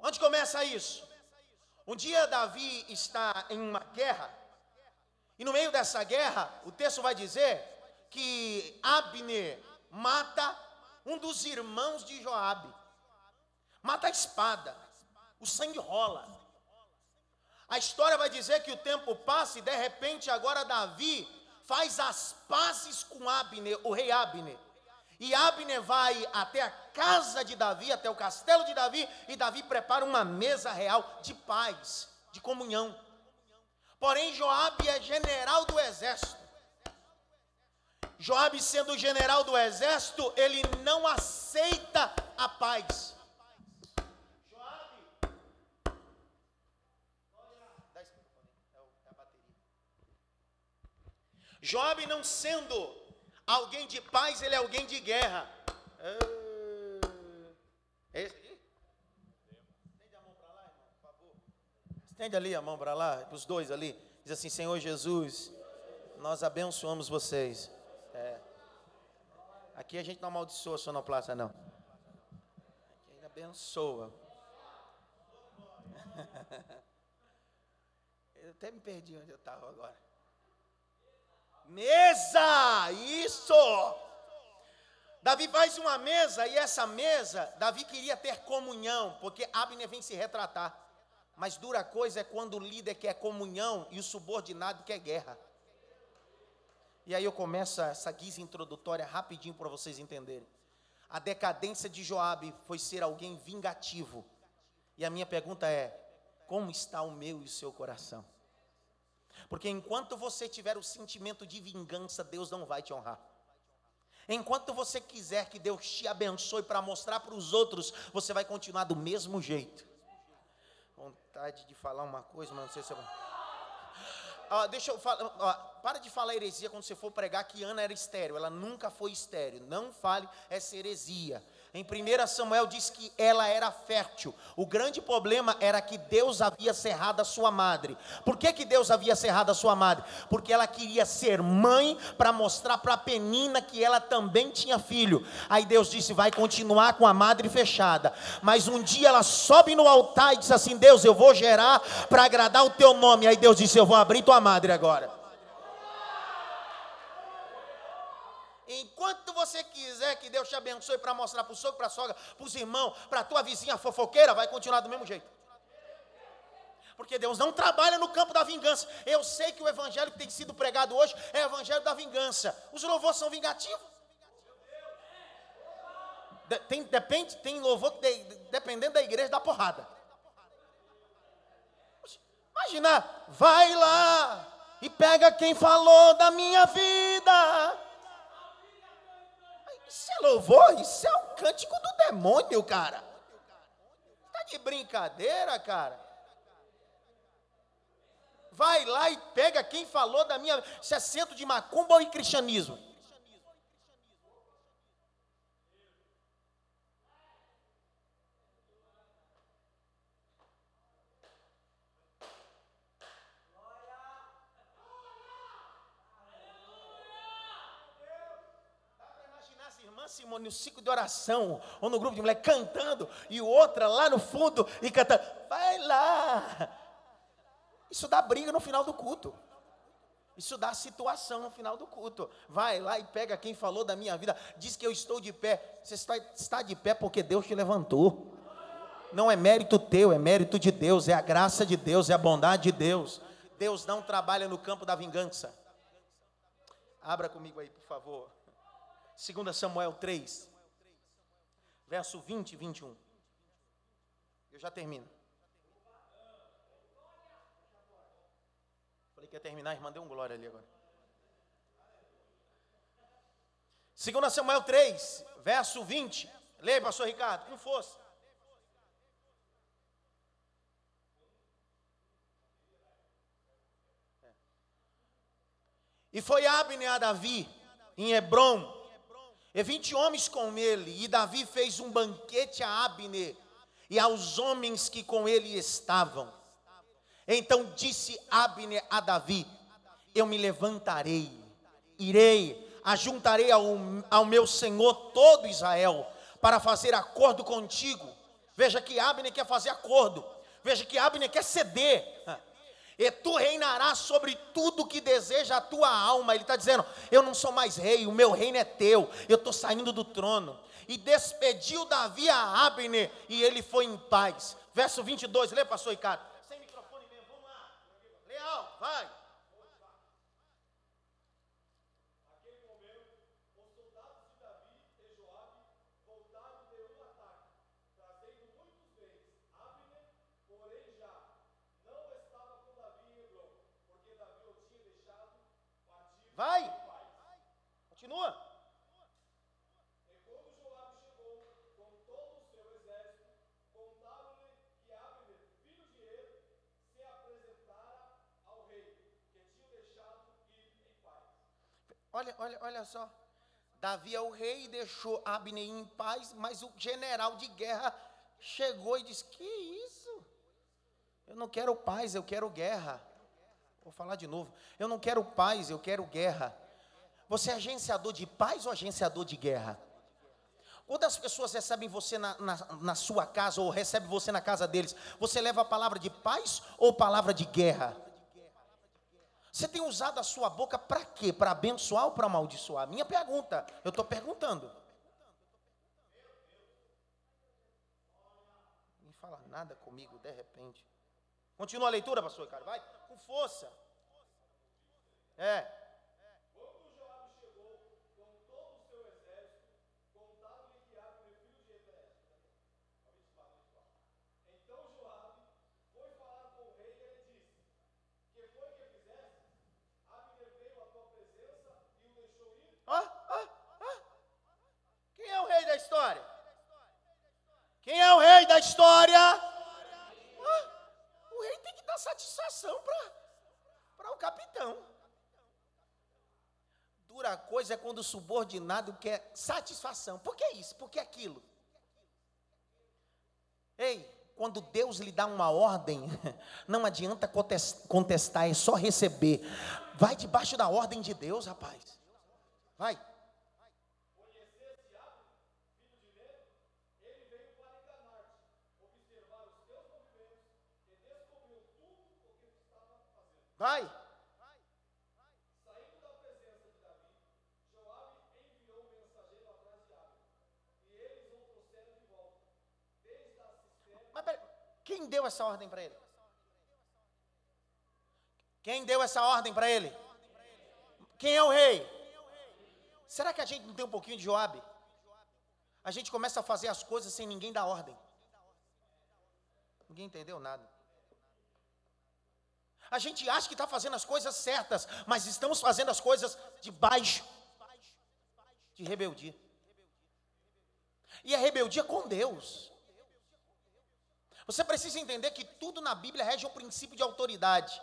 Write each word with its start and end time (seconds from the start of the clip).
Onde 0.00 0.18
começa 0.18 0.64
isso? 0.64 1.06
Um 1.86 1.94
dia 1.94 2.26
Davi 2.26 2.84
está 2.88 3.46
em 3.50 3.60
uma 3.60 3.80
guerra, 3.80 4.28
e 5.38 5.44
no 5.44 5.52
meio 5.52 5.70
dessa 5.70 6.02
guerra, 6.02 6.52
o 6.64 6.72
texto 6.72 7.00
vai 7.00 7.14
dizer 7.14 7.62
que 8.10 8.80
Abner 8.82 9.62
mata 9.90 10.67
um 11.08 11.16
dos 11.16 11.44
irmãos 11.46 12.04
de 12.04 12.22
Joabe. 12.22 12.72
Mata 13.82 14.08
a 14.08 14.10
espada, 14.10 14.76
o 15.40 15.46
sangue 15.46 15.78
rola. 15.78 16.28
A 17.68 17.78
história 17.78 18.18
vai 18.18 18.28
dizer 18.28 18.62
que 18.62 18.70
o 18.70 18.76
tempo 18.76 19.16
passa 19.16 19.58
e 19.58 19.62
de 19.62 19.74
repente 19.74 20.30
agora 20.30 20.64
Davi 20.64 21.26
faz 21.64 21.98
as 21.98 22.34
pazes 22.46 23.02
com 23.04 23.28
Abner, 23.28 23.80
o 23.84 23.92
rei 23.92 24.10
Abner. 24.10 24.58
E 25.18 25.34
Abner 25.34 25.82
vai 25.82 26.28
até 26.32 26.62
a 26.62 26.70
casa 26.70 27.44
de 27.44 27.56
Davi, 27.56 27.90
até 27.90 28.08
o 28.08 28.14
castelo 28.14 28.64
de 28.64 28.74
Davi, 28.74 29.08
e 29.26 29.34
Davi 29.34 29.62
prepara 29.62 30.04
uma 30.04 30.24
mesa 30.24 30.70
real 30.70 31.18
de 31.22 31.34
paz, 31.34 32.08
de 32.32 32.40
comunhão. 32.40 32.96
Porém, 33.98 34.34
Joabe 34.34 34.88
é 34.88 35.00
general 35.00 35.64
do 35.64 35.80
exército. 35.80 36.37
Joabe, 38.18 38.60
sendo 38.60 38.98
general 38.98 39.44
do 39.44 39.56
exército, 39.56 40.32
ele 40.36 40.60
não 40.82 41.06
aceita 41.06 42.12
a 42.36 42.48
paz. 42.48 43.16
Joabe 51.60 52.06
não 52.06 52.24
sendo 52.24 52.96
alguém 53.46 53.86
de 53.86 54.00
paz, 54.00 54.42
ele 54.42 54.54
é 54.54 54.58
alguém 54.58 54.86
de 54.86 54.98
guerra. 55.00 55.48
Esse 58.12 58.34
Estende 59.84 60.16
a 60.16 60.20
mão 60.22 60.34
para 60.34 60.48
lá, 60.48 60.62
irmão, 60.62 60.86
por 60.92 61.00
favor. 61.02 61.36
Estende 62.10 62.36
ali 62.36 62.54
a 62.54 62.62
mão 62.62 62.78
para 62.78 62.94
lá, 62.94 63.28
os 63.30 63.44
dois 63.44 63.70
ali. 63.70 63.92
Diz 64.22 64.32
assim: 64.32 64.48
Senhor 64.48 64.78
Jesus, 64.80 65.52
nós 66.16 66.42
abençoamos 66.42 67.08
vocês. 67.08 67.70
Aqui 69.78 69.96
a 69.96 70.02
gente 70.02 70.20
não 70.20 70.28
amaldiçoa 70.28 70.74
a 70.74 70.78
sonoplasta, 70.78 71.36
não. 71.36 71.46
Aqui 71.46 73.12
ainda 73.12 73.26
abençoa. 73.26 74.12
Eu 78.34 78.50
até 78.50 78.72
me 78.72 78.80
perdi 78.80 79.16
onde 79.16 79.30
eu 79.30 79.36
estava 79.36 79.68
agora. 79.68 79.96
Mesa! 81.66 82.90
Isso! 82.90 83.54
Davi 85.22 85.46
faz 85.46 85.78
uma 85.78 85.96
mesa 85.98 86.46
e 86.46 86.56
essa 86.56 86.84
mesa, 86.86 87.44
Davi 87.58 87.84
queria 87.84 88.16
ter 88.16 88.40
comunhão, 88.44 89.16
porque 89.20 89.48
Abner 89.52 89.88
vem 89.88 90.02
se 90.02 90.14
retratar. 90.14 90.76
Mas 91.36 91.56
dura 91.56 91.84
coisa 91.84 92.20
é 92.20 92.24
quando 92.24 92.54
o 92.54 92.60
líder 92.60 92.94
quer 92.94 93.14
comunhão 93.14 93.86
e 93.90 94.00
o 94.00 94.02
subordinado 94.02 94.82
quer 94.82 94.98
guerra. 94.98 95.38
E 97.08 97.14
aí 97.14 97.24
eu 97.24 97.32
começo 97.32 97.80
essa 97.80 98.12
guisa 98.12 98.42
introdutória 98.42 99.06
rapidinho 99.06 99.54
para 99.54 99.66
vocês 99.66 99.98
entenderem. 99.98 100.46
A 101.08 101.18
decadência 101.18 101.88
de 101.88 102.04
Joabe 102.04 102.54
foi 102.66 102.78
ser 102.78 103.02
alguém 103.02 103.34
vingativo. 103.38 104.26
E 104.94 105.06
a 105.06 105.08
minha 105.08 105.24
pergunta 105.24 105.66
é: 105.66 105.88
como 106.46 106.70
está 106.70 107.00
o 107.00 107.10
meu 107.10 107.40
e 107.40 107.46
o 107.46 107.48
seu 107.48 107.72
coração? 107.72 108.22
Porque 109.48 109.70
enquanto 109.70 110.18
você 110.18 110.50
tiver 110.50 110.76
o 110.76 110.82
sentimento 110.82 111.46
de 111.46 111.62
vingança, 111.62 112.22
Deus 112.22 112.50
não 112.50 112.66
vai 112.66 112.82
te 112.82 112.92
honrar. 112.92 113.18
Enquanto 114.28 114.74
você 114.74 115.00
quiser 115.00 115.48
que 115.48 115.58
Deus 115.58 115.90
te 115.90 116.06
abençoe 116.06 116.62
para 116.62 116.82
mostrar 116.82 117.20
para 117.20 117.32
os 117.32 117.54
outros, 117.54 117.90
você 118.12 118.34
vai 118.34 118.44
continuar 118.44 118.84
do 118.84 118.94
mesmo 118.94 119.40
jeito. 119.40 119.86
Vontade 120.94 121.64
de 121.64 121.74
falar 121.74 122.02
uma 122.02 122.22
coisa, 122.22 122.52
mas 122.52 122.66
não 122.66 122.70
sei 122.70 122.82
se 122.82 122.92
eu 122.92 122.98
ah, 124.50 124.66
deixa 124.66 124.90
eu 124.90 124.98
falar, 124.98 125.30
ah, 125.40 125.77
para 125.82 125.98
de 125.98 126.10
falar 126.10 126.34
heresia 126.34 126.68
quando 126.68 126.82
você 126.82 126.94
for 126.94 127.10
pregar 127.10 127.44
que 127.44 127.62
Ana 127.62 127.82
era 127.82 127.92
estéreo. 127.92 128.36
Ela 128.36 128.50
nunca 128.50 128.90
foi 128.90 129.12
estéreo. 129.12 129.62
Não 129.68 129.92
fale 129.92 130.28
essa 130.50 130.76
heresia. 130.76 131.42
Em 131.74 131.84
1 131.84 132.26
Samuel 132.26 132.66
diz 132.66 132.88
que 132.88 133.12
ela 133.18 133.46
era 133.46 133.70
fértil. 133.70 134.34
O 134.56 134.64
grande 134.64 135.02
problema 135.02 135.54
era 135.60 135.82
que 135.82 135.98
Deus 135.98 136.40
havia 136.40 136.72
cerrado 136.72 137.20
a 137.20 137.24
sua 137.24 137.50
madre. 137.50 137.96
Por 138.24 138.38
que, 138.38 138.52
que 138.54 138.64
Deus 138.64 138.90
havia 138.90 139.14
cerrado 139.14 139.50
a 139.50 139.54
sua 139.54 139.76
madre? 139.76 140.02
Porque 140.30 140.52
ela 140.52 140.66
queria 140.66 141.04
ser 141.04 141.42
mãe 141.42 141.96
para 142.16 142.32
mostrar 142.32 142.78
para 142.78 142.96
Penina 142.96 143.60
que 143.60 143.84
ela 143.84 144.00
também 144.00 144.50
tinha 144.50 144.78
filho. 144.78 145.26
Aí 145.48 145.66
Deus 145.66 145.90
disse: 145.90 146.14
vai 146.14 146.32
continuar 146.32 146.94
com 146.94 147.06
a 147.06 147.12
madre 147.12 147.50
fechada. 147.50 148.14
Mas 148.40 148.66
um 148.66 148.82
dia 148.82 149.08
ela 149.08 149.22
sobe 149.22 149.76
no 149.76 149.86
altar 149.86 150.34
e 150.34 150.38
diz 150.38 150.50
assim: 150.50 150.76
Deus, 150.76 151.04
eu 151.04 151.14
vou 151.14 151.34
gerar 151.34 151.80
para 152.08 152.24
agradar 152.24 152.64
o 152.64 152.70
teu 152.70 152.94
nome. 152.94 153.26
Aí 153.26 153.36
Deus 153.36 153.58
disse: 153.58 153.78
Eu 153.78 153.84
vou 153.84 153.96
abrir 153.96 154.22
tua 154.22 154.40
madre 154.40 154.72
agora. 154.72 155.17
Enquanto 158.68 159.32
você 159.32 159.64
quiser 159.64 160.16
que 160.16 160.28
Deus 160.28 160.46
te 160.46 160.54
abençoe 160.54 160.98
para 160.98 161.14
mostrar 161.14 161.42
para 161.42 161.54
o 161.54 161.56
sogro, 161.56 161.78
para 161.78 161.86
a 161.86 161.90
sogra, 161.90 162.14
para 162.14 162.44
os 162.44 162.54
irmãos, 162.54 162.96
para 163.08 163.20
a 163.20 163.24
tua 163.24 163.42
vizinha 163.42 163.78
fofoqueira, 163.78 164.34
vai 164.34 164.46
continuar 164.46 164.80
do 164.80 164.90
mesmo 164.90 165.06
jeito. 165.06 165.26
Porque 166.94 167.18
Deus 167.18 167.38
não 167.38 167.50
trabalha 167.50 167.96
no 167.96 168.08
campo 168.08 168.34
da 168.34 168.42
vingança. 168.42 168.86
Eu 169.06 169.24
sei 169.24 169.52
que 169.52 169.62
o 169.62 169.68
evangelho 169.68 170.12
que 170.12 170.18
tem 170.18 170.28
sido 170.28 170.52
pregado 170.52 170.94
hoje 170.94 171.14
é 171.32 171.42
o 171.42 171.46
evangelho 171.46 171.80
da 171.80 171.94
vingança. 171.94 172.54
Os 172.72 172.82
louvores 172.82 173.16
são 173.16 173.30
vingativos. 173.30 173.80
De, 176.46 176.58
tem, 176.60 176.82
depende, 176.82 177.36
tem 177.36 177.60
louvor 177.60 177.92
que, 177.92 178.00
de, 178.00 178.34
dependendo 178.50 178.94
da 178.94 179.02
igreja, 179.02 179.30
dá 179.30 179.40
porrada. 179.40 179.88
Imagina, 182.50 183.08
vai 183.28 183.74
lá 183.74 184.46
e 184.82 184.90
pega 184.90 185.32
quem 185.32 185.54
falou 185.54 186.14
da 186.14 186.30
minha 186.32 186.66
vida. 186.66 187.87
Isso 189.88 190.10
é 190.12 190.26
louvor? 190.26 190.80
Isso 190.80 191.06
é 191.06 191.12
o 191.12 191.34
cântico 191.36 191.74
do 191.80 192.06
demônio, 192.06 192.62
cara. 192.62 193.02
de 194.48 194.58
brincadeira, 194.58 195.58
cara. 195.58 195.98
Vai 198.52 198.84
lá 198.84 199.10
e 199.10 199.16
pega 199.34 199.62
quem 199.62 199.86
falou 199.86 200.24
da 200.24 200.38
minha. 200.38 200.62
Se 200.82 200.94
é 200.94 201.00
centro 201.00 201.34
de 201.34 201.46
macumba 201.46 201.94
ou 201.94 202.00
em 202.00 202.10
Simone, 220.08 220.44
no 220.44 220.50
ciclo 220.50 220.82
de 220.82 220.90
oração, 220.90 221.60
ou 221.80 221.88
no 221.90 221.98
grupo 221.98 222.14
de 222.14 222.20
mulher 222.20 222.42
cantando, 222.42 223.08
e 223.28 223.40
outra 223.40 223.86
lá 223.86 224.10
no 224.10 224.18
fundo 224.18 224.66
e 224.82 224.90
cantando. 224.90 225.22
Vai 225.48 225.78
lá. 225.78 226.70
Isso 227.90 228.08
dá 228.08 228.20
briga 228.20 228.52
no 228.52 228.60
final 228.60 228.84
do 228.84 228.92
culto. 228.92 229.34
Isso 230.36 230.56
dá 230.56 230.72
situação 230.72 231.40
no 231.40 231.50
final 231.50 231.76
do 231.76 231.86
culto. 231.86 232.30
Vai 232.48 232.80
lá 232.80 232.98
e 232.98 233.04
pega 233.04 233.36
quem 233.36 233.54
falou 233.54 233.84
da 233.84 233.96
minha 233.96 234.16
vida, 234.16 234.36
diz 234.56 234.76
que 234.76 234.86
eu 234.86 234.92
estou 234.92 235.20
de 235.20 235.32
pé. 235.32 235.80
Você 235.82 235.94
está, 235.94 236.16
está 236.16 236.62
de 236.62 236.76
pé 236.76 236.94
porque 236.94 237.22
Deus 237.22 237.44
te 237.44 237.54
levantou. 237.54 238.34
Não 239.12 239.30
é 239.30 239.34
mérito 239.34 239.78
teu, 239.78 240.12
é 240.12 240.18
mérito 240.18 240.58
de 240.58 240.70
Deus, 240.70 241.08
é 241.08 241.14
a 241.14 241.20
graça 241.20 241.66
de 241.66 241.76
Deus, 241.76 242.08
é 242.08 242.14
a 242.14 242.18
bondade 242.18 242.64
de 242.64 242.72
Deus. 242.72 243.20
Deus 243.58 243.84
não 243.84 244.00
trabalha 244.00 244.46
no 244.46 244.58
campo 244.58 244.86
da 244.86 244.94
vingança. 244.94 245.52
Abra 247.02 247.28
comigo 247.28 247.58
aí, 247.58 247.68
por 247.68 247.82
favor. 247.88 248.37
2 249.18 249.56
Samuel 249.56 249.94
3, 249.94 250.48
verso 251.88 252.20
20 252.20 252.52
e 252.52 252.56
21. 252.56 252.96
Eu 254.52 254.60
já 254.60 254.70
termino. 254.70 255.08
Falei 259.16 259.28
que 259.28 259.34
ia 259.34 259.40
terminar, 259.40 259.74
irmã, 259.74 259.90
deu 259.90 260.04
um 260.04 260.08
glória 260.08 260.36
ali 260.36 260.46
agora. 260.46 260.64
2 263.96 264.32
Samuel 264.32 264.62
3, 264.62 265.24
verso 265.38 265.82
20. 265.82 266.32
Leia, 266.60 266.80
pastor 266.80 267.08
Ricardo, 267.08 267.44
como 267.46 267.58
fosse. 267.58 267.98
É. 274.22 274.32
E 276.12 276.22
foi 276.22 276.46
Abner 276.46 276.92
a 276.92 276.98
Davi 276.98 277.48
em 277.96 278.12
Hebron 278.12 278.77
e 279.54 279.62
vinte 279.62 279.94
homens 279.94 280.28
com 280.28 280.56
ele, 280.56 281.02
e 281.02 281.08
Davi 281.08 281.46
fez 281.46 281.80
um 281.80 281.90
banquete 281.90 282.62
a 282.62 282.84
Abner 282.84 283.34
e 283.90 283.98
aos 283.98 284.38
homens 284.38 284.88
que 284.88 285.02
com 285.02 285.28
ele 285.28 285.56
estavam. 285.56 286.32
Então 287.26 287.72
disse 287.74 288.18
Abner 288.30 288.84
a 288.90 289.00
Davi: 289.00 289.46
Eu 290.14 290.26
me 290.26 290.38
levantarei, 290.38 291.30
irei, 291.98 292.72
ajuntarei 292.84 293.50
ao, 293.50 293.64
ao 294.10 294.24
meu 294.24 294.46
senhor 294.46 294.94
todo 295.12 295.46
Israel, 295.46 296.06
para 296.40 296.60
fazer 296.60 296.94
acordo 296.94 297.42
contigo. 297.44 298.06
Veja 298.54 298.80
que 298.80 298.98
Abner 298.98 299.32
quer 299.32 299.46
fazer 299.46 299.70
acordo, 299.70 300.24
veja 300.62 300.84
que 300.84 300.98
Abner 300.98 301.30
quer 301.30 301.44
ceder 301.44 302.04
e 302.98 303.10
tu 303.12 303.36
reinarás 303.36 303.98
sobre 303.98 304.34
tudo 304.52 304.86
que 304.86 305.00
deseja 305.00 305.58
a 305.58 305.60
tua 305.60 305.88
alma. 305.88 306.34
Ele 306.34 306.42
está 306.42 306.56
dizendo: 306.56 306.84
Eu 307.10 307.22
não 307.22 307.32
sou 307.32 307.52
mais 307.52 307.76
rei, 307.76 308.06
o 308.06 308.12
meu 308.12 308.32
reino 308.32 308.58
é 308.58 308.64
teu, 308.64 309.08
eu 309.28 309.36
estou 309.36 309.52
saindo 309.52 309.92
do 309.92 310.04
trono. 310.04 310.58
E 310.88 310.96
despediu 310.96 311.84
Davi 311.84 312.28
a 312.28 312.66
Abner, 312.66 313.12
e 313.28 313.40
ele 313.42 313.62
foi 313.62 313.84
em 313.84 313.96
paz. 313.96 314.56
Verso 314.74 315.04
22, 315.04 315.52
lê, 315.52 315.64
pastor 315.64 315.92
Ricardo. 315.92 316.22
Sem 316.48 316.58
microfone 316.58 317.06
mesmo, 317.08 317.26
vamos 317.28 317.44
lá. 317.44 317.70
Leal, 318.26 318.76
vai. 318.80 319.04
Vai. 319.04 319.10
Continua. 322.28 322.74
E 323.44 323.48
quando 323.66 323.82
Joabe 323.92 324.22
chegou 324.30 324.48
com 324.54 324.66
todo 324.66 324.76
o 324.76 324.78
seu 324.96 325.06
exército, 325.06 325.62
contaram-lhe 326.06 326.74
que 326.74 326.80
Abner, 329.58 330.04
filho 330.24 330.48
de 330.48 330.56
Er, 331.84 331.84
se 331.84 331.92
apresentara 333.92 334.32
ao 334.32 334.38
rei, 334.44 334.54
que 334.54 334.64
tinha 334.70 334.84
deixado 334.84 335.28
ir 335.36 335.44
em 350.84 350.94
paz. 351.00 351.34
Olha, 352.12 352.34
olha, 352.38 352.58
olha 352.60 352.84
só. 352.84 353.10
Davi 353.80 354.14
é 354.14 354.20
o 354.20 354.30
rei 354.30 354.64
e 354.64 354.68
deixou 354.68 355.20
Abner 355.24 355.64
em 355.64 355.84
paz, 355.84 356.32
mas 356.34 356.62
o 356.62 356.72
general 356.76 357.36
de 357.36 357.48
guerra 357.48 357.94
chegou 358.38 358.96
e 358.96 359.02
disse: 359.02 359.24
Que 359.24 359.44
isso? 359.44 360.24
Eu 361.26 361.36
não 361.36 361.48
quero 361.48 361.74
paz, 361.74 362.14
eu 362.14 362.22
quero 362.22 362.48
guerra. 362.48 363.04
Vou 363.88 363.92
falar 363.94 364.16
de 364.16 364.26
novo. 364.26 364.52
Eu 364.78 364.86
não 364.86 364.98
quero 364.98 365.24
paz, 365.24 365.70
eu 365.70 365.78
quero 365.78 366.04
guerra. 366.04 366.54
Você 367.26 367.50
é 367.50 367.54
agenciador 367.54 368.12
de 368.12 368.26
paz 368.26 368.66
ou 368.66 368.72
agenciador 368.72 369.24
de 369.24 369.34
guerra? 369.34 369.80
Quando 370.86 371.04
as 371.04 371.16
pessoas 371.16 371.54
recebem 371.54 371.88
você 371.88 372.18
na, 372.18 372.36
na, 372.38 372.56
na, 372.82 372.94
sua 372.94 373.26
casa 373.26 373.62
ou 373.62 373.70
recebem 373.70 374.06
você 374.06 374.30
na 374.30 374.42
casa 374.42 374.68
deles, 374.68 374.94
você 375.18 375.40
leva 375.40 375.62
a 375.62 375.64
palavra 375.64 375.98
de 375.98 376.10
paz 376.10 376.62
ou 376.76 376.92
palavra 376.92 377.32
de 377.32 377.46
guerra? 377.46 377.96
Você 379.50 379.66
tem 379.66 379.80
usado 379.80 380.20
a 380.20 380.22
sua 380.22 380.50
boca 380.50 380.78
para 380.78 381.02
quê? 381.06 381.32
Para 381.32 381.52
abençoar 381.52 382.04
ou 382.04 382.10
para 382.10 382.26
amaldiçoar? 382.26 382.86
Minha 382.86 383.06
pergunta, 383.06 383.66
eu 383.82 383.88
estou 383.88 384.04
perguntando. 384.04 384.70
Não 389.00 389.14
fala 389.14 389.40
nada 389.46 389.74
comigo 389.76 390.18
de 390.18 390.30
repente. 390.30 390.86
Continua 391.58 391.88
a 391.88 391.90
leitura, 391.90 392.22
pastor 392.22 392.46
vai 392.64 392.80
com 393.08 393.18
força. 393.18 393.68
É. 395.36 395.66
Ah, 412.86 413.02
ah. 413.30 413.48
Quem 417.82 418.00
é 418.00 418.14
o 418.14 418.18
rei 418.18 418.46
da 418.46 418.60
história? 418.60 419.57
Satisfação 421.98 422.80
para 423.96 424.12
o 424.12 424.16
capitão. 424.16 424.78
Dura 427.08 427.36
coisa 427.36 427.74
é 427.74 427.76
quando 427.76 427.98
o 427.98 428.04
subordinado 428.04 428.92
quer 428.94 429.30
satisfação. 429.34 430.18
Por 430.18 430.36
que 430.36 430.46
isso? 430.52 430.76
Por 430.76 430.88
que 430.88 431.00
aquilo? 431.00 431.42
Ei, 433.76 434.04
quando 434.36 434.60
Deus 434.60 434.98
lhe 434.98 435.10
dá 435.10 435.26
uma 435.26 435.50
ordem, 435.50 436.08
não 436.68 436.86
adianta 436.86 437.26
contestar, 437.88 438.48
é 438.48 438.54
só 438.54 438.74
receber. 438.74 439.40
Vai 439.94 440.14
debaixo 440.14 440.56
da 440.56 440.68
ordem 440.68 441.00
de 441.00 441.12
Deus, 441.14 441.46
rapaz. 441.46 441.98
Vai. 442.76 443.00
Vai. 453.58 453.82
Saindo 455.64 456.00
da 456.00 456.08
presença 456.22 456.70
de 456.70 456.78
Davi, 456.80 457.10
enviou 458.38 458.84
mensageiro 458.92 459.50
atrás 459.50 459.80
de 459.84 459.94
e 460.86 460.94
eles 460.94 461.24
o 461.26 461.38
trouxeram 461.50 461.92
de 461.98 462.06
volta. 462.06 462.36
Mas 464.14 464.24
quem 464.84 465.08
deu 465.08 465.26
essa 465.26 465.44
ordem 465.44 465.68
para 465.68 465.82
ele? 465.82 465.96
Quem 468.62 468.84
deu 468.84 469.02
essa 469.02 469.22
ordem 469.22 469.52
para 469.52 469.68
ele? 469.68 469.92
Quem 471.18 471.36
é 471.36 471.42
o 471.42 471.48
rei? 471.48 471.84
Será 473.08 473.32
que 473.32 473.40
a 473.40 473.44
gente 473.44 473.66
não 473.66 473.74
tem 473.74 473.84
um 473.84 473.90
pouquinho 473.90 474.16
de 474.16 474.22
Joabe? 474.22 474.62
A 475.82 475.90
gente 475.90 476.12
começa 476.12 476.40
a 476.40 476.44
fazer 476.44 476.68
as 476.68 476.84
coisas 476.84 477.12
sem 477.12 477.26
ninguém 477.26 477.52
dar 477.52 477.66
ordem. 477.66 477.98
Ninguém 479.88 480.06
entendeu 480.06 480.38
nada. 480.38 480.77
A 482.90 482.98
gente 482.98 483.28
acha 483.28 483.48
que 483.48 483.54
está 483.54 483.66
fazendo 483.66 483.96
as 483.96 484.04
coisas 484.04 484.34
certas, 484.34 484.88
mas 485.06 485.26
estamos 485.26 485.60
fazendo 485.60 485.90
as 485.90 486.00
coisas 486.00 486.38
debaixo 486.60 487.24
de 488.74 488.84
rebeldia. 488.84 489.34
E 491.24 491.34
a 491.34 491.38
rebeldia 491.38 491.84
com 491.84 492.06
Deus. 492.06 492.72
Você 494.46 494.64
precisa 494.64 494.98
entender 494.98 495.30
que 495.32 495.44
tudo 495.44 495.80
na 495.80 495.94
Bíblia 495.94 496.24
rege 496.24 496.46
um 496.46 496.50
princípio 496.50 496.96
de 496.96 497.02
autoridade. 497.02 497.80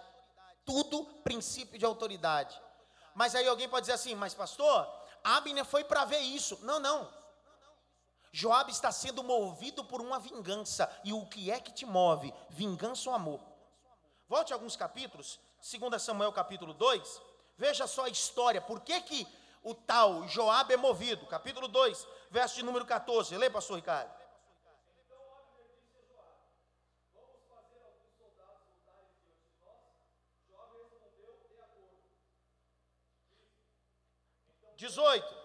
Tudo 0.65 1.05
princípio 1.23 1.77
de 1.77 1.85
autoridade. 1.85 2.59
Mas 3.13 3.35
aí 3.35 3.47
alguém 3.47 3.69
pode 3.69 3.83
dizer 3.83 3.93
assim, 3.93 4.15
mas 4.15 4.33
pastor, 4.33 4.91
Abner 5.23 5.63
foi 5.63 5.83
para 5.83 6.05
ver 6.05 6.19
isso. 6.19 6.57
Não, 6.63 6.79
não. 6.79 7.13
Joabe 8.31 8.71
está 8.71 8.91
sendo 8.91 9.23
movido 9.23 9.85
por 9.85 10.01
uma 10.01 10.19
vingança. 10.19 10.91
E 11.03 11.13
o 11.13 11.25
que 11.27 11.51
é 11.51 11.59
que 11.59 11.71
te 11.71 11.85
move? 11.85 12.33
Vingança 12.49 13.09
ou 13.09 13.15
amor? 13.15 13.54
Volte 14.27 14.53
alguns 14.53 14.75
capítulos, 14.75 15.39
2 15.61 16.01
Samuel 16.01 16.31
capítulo 16.31 16.73
2. 16.73 17.21
Veja 17.57 17.85
só 17.87 18.05
a 18.05 18.09
história. 18.09 18.59
Por 18.59 18.81
que 18.81 18.99
que 19.01 19.27
o 19.63 19.73
tal 19.73 20.27
Joabe 20.27 20.73
é 20.73 20.77
movido? 20.77 21.25
Capítulo 21.27 21.67
2, 21.67 22.07
verso 22.31 22.55
de 22.55 22.63
número 22.63 22.85
14. 22.85 23.37
Lê, 23.37 23.49
pastor 23.49 23.77
Ricardo. 23.77 24.13
Dezoito. 34.75 35.44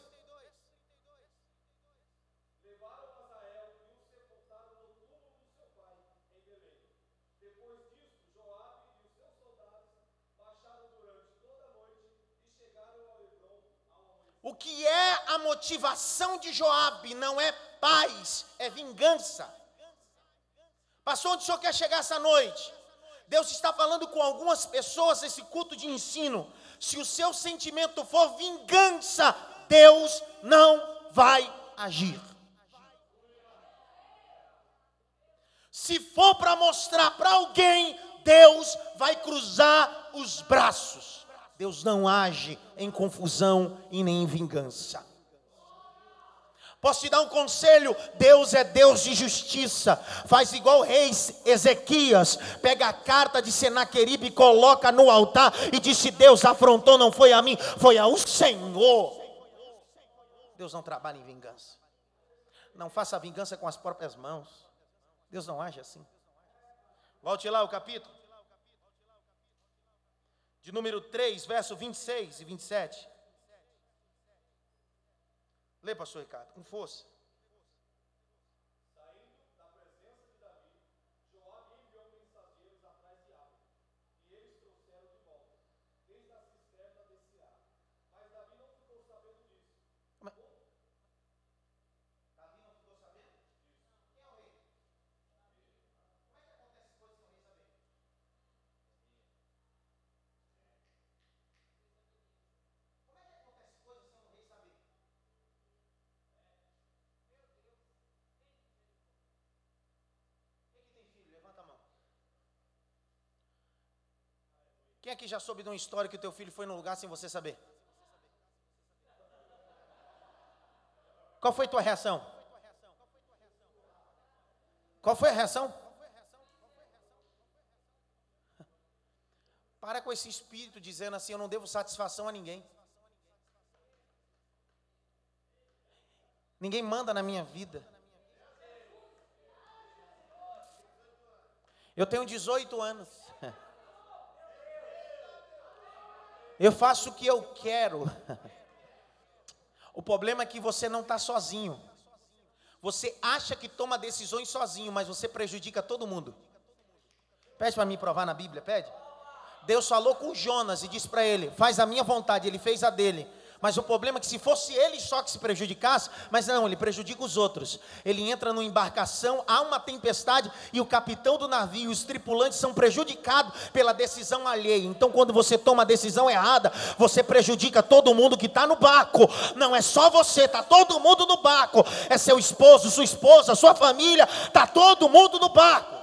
O 14.43 14.55
que 14.55 14.85
é 14.85 15.23
a 15.27 15.37
motivação 15.39 16.39
de 16.39 16.51
Joabe 16.51 17.13
não 17.13 17.39
é 17.39 17.51
paz, 17.79 18.45
é 18.57 18.69
vingança. 18.69 19.47
Pastor, 21.03 21.33
onde 21.33 21.43
o 21.43 21.45
senhor 21.45 21.59
quer 21.59 21.73
chegar 21.73 21.99
essa 21.99 22.17
noite? 22.19 22.73
Deus 23.27 23.51
está 23.51 23.71
falando 23.71 24.07
com 24.07 24.21
algumas 24.21 24.65
pessoas 24.65 25.21
nesse 25.21 25.41
culto 25.43 25.75
de 25.75 25.87
ensino. 25.87 26.51
Se 26.79 26.97
o 26.97 27.05
seu 27.05 27.33
sentimento 27.33 28.03
for 28.03 28.35
vingança, 28.35 29.35
Deus 29.69 30.21
não 30.43 30.99
vai 31.11 31.41
agir. 31.77 32.19
Se 35.71 35.99
for 35.99 36.35
para 36.35 36.55
mostrar 36.55 37.11
para 37.11 37.31
alguém, 37.31 37.97
Deus 38.23 38.77
vai 38.97 39.15
cruzar 39.15 40.09
os 40.13 40.41
braços. 40.41 41.20
Deus 41.61 41.83
não 41.83 42.07
age 42.07 42.57
em 42.75 42.89
confusão 42.89 43.77
e 43.91 44.03
nem 44.03 44.23
em 44.23 44.25
vingança. 44.25 45.05
Posso 46.81 47.01
te 47.01 47.09
dar 47.11 47.21
um 47.21 47.29
conselho? 47.29 47.95
Deus 48.15 48.55
é 48.55 48.63
Deus 48.63 49.03
de 49.03 49.13
justiça. 49.13 49.95
Faz 50.25 50.53
igual 50.53 50.79
o 50.79 50.81
rei 50.81 51.11
Ezequias. 51.45 52.35
Pega 52.63 52.87
a 52.87 52.93
carta 52.93 53.43
de 53.43 53.51
Senaqueribe 53.51 54.25
e 54.25 54.31
coloca 54.31 54.91
no 54.91 55.11
altar 55.11 55.53
e 55.71 55.79
disse: 55.79 56.09
Deus 56.09 56.43
afrontou, 56.43 56.97
não 56.97 57.11
foi 57.11 57.31
a 57.31 57.43
mim, 57.43 57.55
foi 57.77 57.95
ao 57.95 58.17
Senhor. 58.17 59.21
Deus 60.57 60.73
não 60.73 60.81
trabalha 60.81 61.19
em 61.19 61.23
vingança. 61.23 61.77
Não 62.73 62.89
faça 62.89 63.19
vingança 63.19 63.55
com 63.55 63.67
as 63.67 63.77
próprias 63.77 64.15
mãos. 64.15 64.49
Deus 65.29 65.45
não 65.45 65.61
age 65.61 65.79
assim. 65.79 66.03
Volte 67.21 67.47
lá 67.51 67.61
o 67.61 67.69
capítulo. 67.69 68.20
De 70.61 70.71
número 70.71 71.01
3, 71.01 71.45
verso 71.45 71.75
26 71.75 72.39
e 72.41 72.45
27. 72.45 73.09
Lê, 75.81 75.95
pastor 75.95 76.21
Ricardo, 76.21 76.53
com 76.53 76.63
força. 76.63 77.03
Saindo 78.93 79.43
da 79.57 79.65
presença 79.65 80.23
de 80.27 80.37
Davi, 80.37 80.77
Joabe 81.33 81.73
enviou 81.81 82.11
mensageiros 82.11 82.85
atrás 82.85 83.17
de 83.25 83.33
Abner, 83.33 83.65
e 84.29 84.33
eles 84.35 84.59
trouxeram 84.59 85.07
de 85.09 85.23
volta, 85.25 85.57
desde 86.07 86.31
a 86.31 86.41
cisterna 86.43 87.01
de 87.09 87.17
Sirá. 87.17 87.51
Mas 88.11 88.29
Davi 88.31 88.55
não 88.59 88.69
ficou 88.77 89.01
sabendo 89.01 89.43
disso. 89.49 89.73
Davi 92.37 92.57
não 92.61 92.73
ficou 92.75 92.95
sabendo? 93.01 93.33
Quem 94.13 94.23
é 94.23 94.27
o 94.27 94.41
rei? 94.43 94.61
Como 96.29 96.39
é 96.39 96.43
que 96.43 96.53
acontece 96.53 96.93
coisas 96.99 97.17
sem 97.17 97.27
o 97.27 97.33
rei 97.33 97.41
saber? 97.41 97.65
Como 103.09 103.19
é 103.19 103.33
que 103.33 103.33
acontece 103.41 103.79
coisas 103.81 104.05
sem 104.05 104.19
o 104.19 104.29
rei 104.29 104.43
saber? 104.45 104.77
Quem 110.71 110.83
que 110.83 110.93
tem 110.93 111.05
filho? 111.05 111.31
Levanta 111.31 111.61
a 111.61 111.65
mão. 111.65 111.79
Quem 115.11 115.15
aqui 115.15 115.27
já 115.27 115.41
soube 115.41 115.61
de 115.61 115.67
uma 115.67 115.75
história 115.75 116.09
que 116.09 116.15
o 116.15 116.19
teu 116.19 116.31
filho 116.31 116.53
foi 116.53 116.65
num 116.65 116.77
lugar 116.77 116.95
sem 116.95 117.09
você 117.09 117.27
saber? 117.27 117.59
Qual 121.41 121.51
foi 121.51 121.67
tua 121.67 121.81
reação? 121.81 122.25
Qual 125.01 125.13
foi 125.13 125.27
a 125.27 125.33
reação? 125.33 125.67
Para 129.81 130.01
com 130.01 130.13
esse 130.13 130.29
espírito 130.29 130.79
dizendo 130.79 131.17
assim: 131.17 131.33
eu 131.33 131.37
não 131.37 131.49
devo 131.49 131.67
satisfação 131.67 132.29
a 132.29 132.31
ninguém. 132.31 132.65
Ninguém 136.57 136.81
manda 136.81 137.13
na 137.13 137.21
minha 137.21 137.43
vida. 137.43 137.85
Eu 141.97 142.05
tenho 142.07 142.25
18 142.25 142.81
anos. 142.81 143.20
Eu 146.61 146.71
faço 146.71 147.09
o 147.09 147.13
que 147.13 147.25
eu 147.25 147.41
quero. 147.55 148.09
O 149.93 150.01
problema 150.01 150.41
é 150.41 150.45
que 150.45 150.57
você 150.57 150.87
não 150.87 151.01
está 151.01 151.17
sozinho. 151.17 151.77
Você 152.81 153.13
acha 153.21 153.57
que 153.57 153.67
toma 153.67 153.97
decisões 153.97 154.47
sozinho, 154.47 154.89
mas 154.89 155.05
você 155.05 155.27
prejudica 155.27 155.83
todo 155.83 156.07
mundo. 156.07 156.33
Pede 157.59 157.75
para 157.75 157.83
mim 157.83 157.97
provar 157.97 158.25
na 158.25 158.33
Bíblia, 158.33 158.61
pede. 158.61 158.89
Deus 159.63 159.89
falou 159.89 160.15
com 160.15 160.33
Jonas 160.33 160.81
e 160.81 160.87
disse 160.87 161.09
para 161.09 161.25
ele: 161.25 161.51
Faz 161.51 161.77
a 161.77 161.85
minha 161.85 162.03
vontade, 162.03 162.47
ele 162.47 162.57
fez 162.57 162.85
a 162.85 162.89
dele. 162.89 163.27
Mas 163.61 163.77
o 163.77 163.83
problema 163.83 164.17
é 164.17 164.21
que 164.21 164.25
se 164.25 164.39
fosse 164.39 164.73
ele 164.73 164.99
só 164.99 165.21
que 165.21 165.29
se 165.29 165.37
prejudicasse, 165.37 166.09
mas 166.31 166.47
não, 166.47 166.65
ele 166.65 166.75
prejudica 166.75 167.23
os 167.23 167.37
outros. 167.37 167.79
Ele 168.03 168.29
entra 168.29 168.51
numa 168.51 168.63
embarcação, 168.63 169.43
há 169.47 169.61
uma 169.61 169.79
tempestade 169.79 170.51
e 170.73 170.81
o 170.81 170.85
capitão 170.85 171.37
do 171.37 171.47
navio 171.47 171.83
e 171.83 171.87
os 171.93 172.03
tripulantes 172.03 172.57
são 172.57 172.73
prejudicados 172.73 173.53
pela 173.71 173.93
decisão 173.93 174.47
alheia. 174.47 174.87
Então, 174.87 175.11
quando 175.11 175.31
você 175.31 175.57
toma 175.57 175.83
a 175.83 175.85
decisão 175.85 176.29
errada, 176.29 176.71
você 176.97 177.21
prejudica 177.21 177.83
todo 177.83 178.15
mundo 178.15 178.37
que 178.37 178.47
está 178.47 178.65
no 178.65 178.75
barco. 178.75 179.29
Não 179.55 179.75
é 179.75 179.81
só 179.81 180.09
você, 180.09 180.45
está 180.45 180.63
todo 180.63 180.99
mundo 180.99 181.25
no 181.25 181.37
barco. 181.37 181.85
É 182.09 182.17
seu 182.17 182.39
esposo, 182.39 182.89
sua 182.89 183.03
esposa, 183.03 183.53
sua 183.53 183.75
família, 183.75 184.27
está 184.47 184.65
todo 184.65 185.07
mundo 185.07 185.39
no 185.39 185.49
barco. 185.49 186.01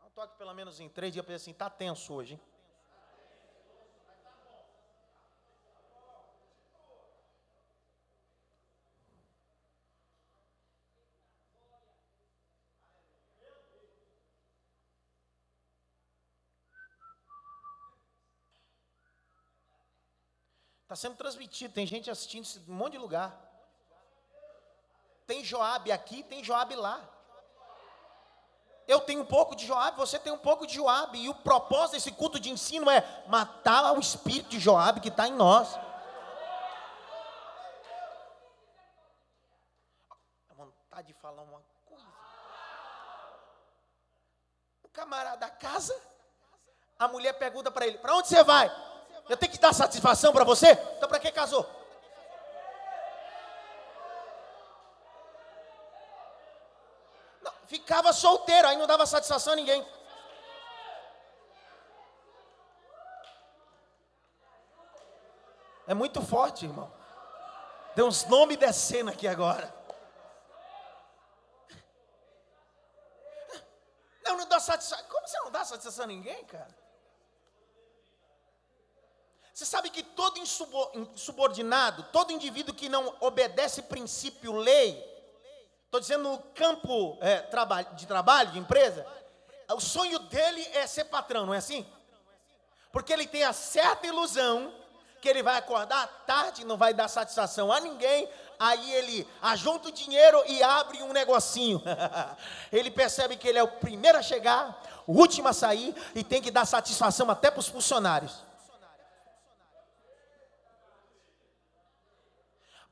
Não 0.00 0.10
toque 0.14 0.37
pelo 0.48 0.56
menos 0.56 0.80
em 0.80 0.88
três 0.88 1.12
dias 1.12 1.26
para 1.26 1.34
assim, 1.34 1.52
tá 1.52 1.68
tenso 1.68 2.14
hoje, 2.14 2.32
hein? 2.32 2.40
Está 20.84 20.96
sendo 20.96 21.16
transmitido, 21.16 21.74
tem 21.74 21.86
gente 21.86 22.10
assistindo 22.10 22.46
em 22.66 22.72
um 22.72 22.74
monte 22.74 22.92
de 22.92 22.98
lugar. 22.98 23.38
Tem 25.26 25.44
Joabe 25.44 25.92
aqui, 25.92 26.22
tem 26.22 26.42
Joabe 26.42 26.74
lá. 26.74 27.17
Eu 28.88 29.00
tenho 29.00 29.20
um 29.20 29.26
pouco 29.26 29.54
de 29.54 29.66
Joabe, 29.66 29.98
você 29.98 30.18
tem 30.18 30.32
um 30.32 30.38
pouco 30.38 30.66
de 30.66 30.74
Joabe. 30.76 31.18
E 31.18 31.28
o 31.28 31.34
propósito 31.34 31.92
desse 31.92 32.10
culto 32.10 32.40
de 32.40 32.48
ensino 32.48 32.90
é 32.90 33.06
matar 33.26 33.92
o 33.92 34.00
espírito 34.00 34.48
de 34.48 34.58
Joabe 34.58 35.00
que 35.00 35.08
está 35.08 35.28
em 35.28 35.34
nós. 35.34 35.78
A 40.48 40.54
vontade 40.54 41.08
de 41.08 41.12
falar 41.20 41.42
uma 41.42 41.62
coisa. 41.84 42.06
O 44.82 44.88
camarada 44.88 45.50
casa, 45.50 45.94
a 46.98 47.06
mulher 47.06 47.34
pergunta 47.34 47.70
para 47.70 47.86
ele: 47.86 47.98
Para 47.98 48.16
onde 48.16 48.28
você 48.28 48.42
vai? 48.42 48.74
Eu 49.28 49.36
tenho 49.36 49.52
que 49.52 49.58
dar 49.58 49.74
satisfação 49.74 50.32
para 50.32 50.44
você? 50.44 50.72
Então 50.96 51.06
para 51.06 51.20
que 51.20 51.30
casou? 51.30 51.68
Não, 57.42 57.52
ficava 57.88 58.12
solteiro, 58.12 58.68
aí 58.68 58.76
não 58.76 58.86
dava 58.86 59.06
satisfação 59.06 59.54
a 59.54 59.56
ninguém. 59.56 59.82
É 65.86 65.94
muito 65.94 66.20
forte, 66.20 66.66
irmão. 66.66 66.92
Tem 67.94 68.04
uns 68.04 68.26
nomes 68.26 68.58
descendo 68.58 69.10
aqui 69.10 69.26
agora. 69.26 69.74
Não, 74.22 74.36
não 74.36 74.46
dá 74.46 74.60
satisfação. 74.60 75.06
Como 75.08 75.26
você 75.26 75.38
não 75.38 75.50
dá 75.50 75.64
satisfação 75.64 76.04
a 76.04 76.08
ninguém, 76.08 76.44
cara? 76.44 76.76
Você 79.54 79.64
sabe 79.64 79.88
que 79.88 80.02
todo 80.02 80.38
insubordinado, 80.38 82.02
todo 82.12 82.32
indivíduo 82.32 82.74
que 82.74 82.90
não 82.90 83.16
obedece 83.18 83.80
princípio, 83.80 84.52
lei, 84.52 85.17
estou 85.88 86.00
dizendo 86.00 86.28
no 86.28 86.38
campo 86.54 87.16
é, 87.20 87.40
de 87.94 88.06
trabalho, 88.06 88.50
de 88.52 88.58
empresa, 88.58 89.06
o 89.72 89.80
sonho 89.80 90.18
dele 90.18 90.62
é 90.74 90.86
ser 90.86 91.04
patrão, 91.04 91.46
não 91.46 91.54
é 91.54 91.58
assim? 91.58 91.86
Porque 92.92 93.12
ele 93.12 93.26
tem 93.26 93.42
a 93.42 93.54
certa 93.54 94.06
ilusão 94.06 94.72
que 95.20 95.28
ele 95.28 95.42
vai 95.42 95.56
acordar 95.56 96.06
tarde, 96.26 96.64
não 96.64 96.76
vai 96.76 96.92
dar 96.92 97.08
satisfação 97.08 97.72
a 97.72 97.80
ninguém, 97.80 98.28
aí 98.58 98.92
ele 98.92 99.26
ajunta 99.40 99.88
o 99.88 99.92
dinheiro 99.92 100.42
e 100.46 100.62
abre 100.62 101.02
um 101.02 101.12
negocinho. 101.12 101.82
ele 102.70 102.90
percebe 102.90 103.36
que 103.36 103.48
ele 103.48 103.58
é 103.58 103.62
o 103.62 103.68
primeiro 103.68 104.18
a 104.18 104.22
chegar, 104.22 104.80
o 105.06 105.12
último 105.18 105.48
a 105.48 105.52
sair 105.54 105.94
e 106.14 106.22
tem 106.22 106.42
que 106.42 106.50
dar 106.50 106.66
satisfação 106.66 107.30
até 107.30 107.50
para 107.50 107.60
os 107.60 107.68
funcionários. 107.68 108.47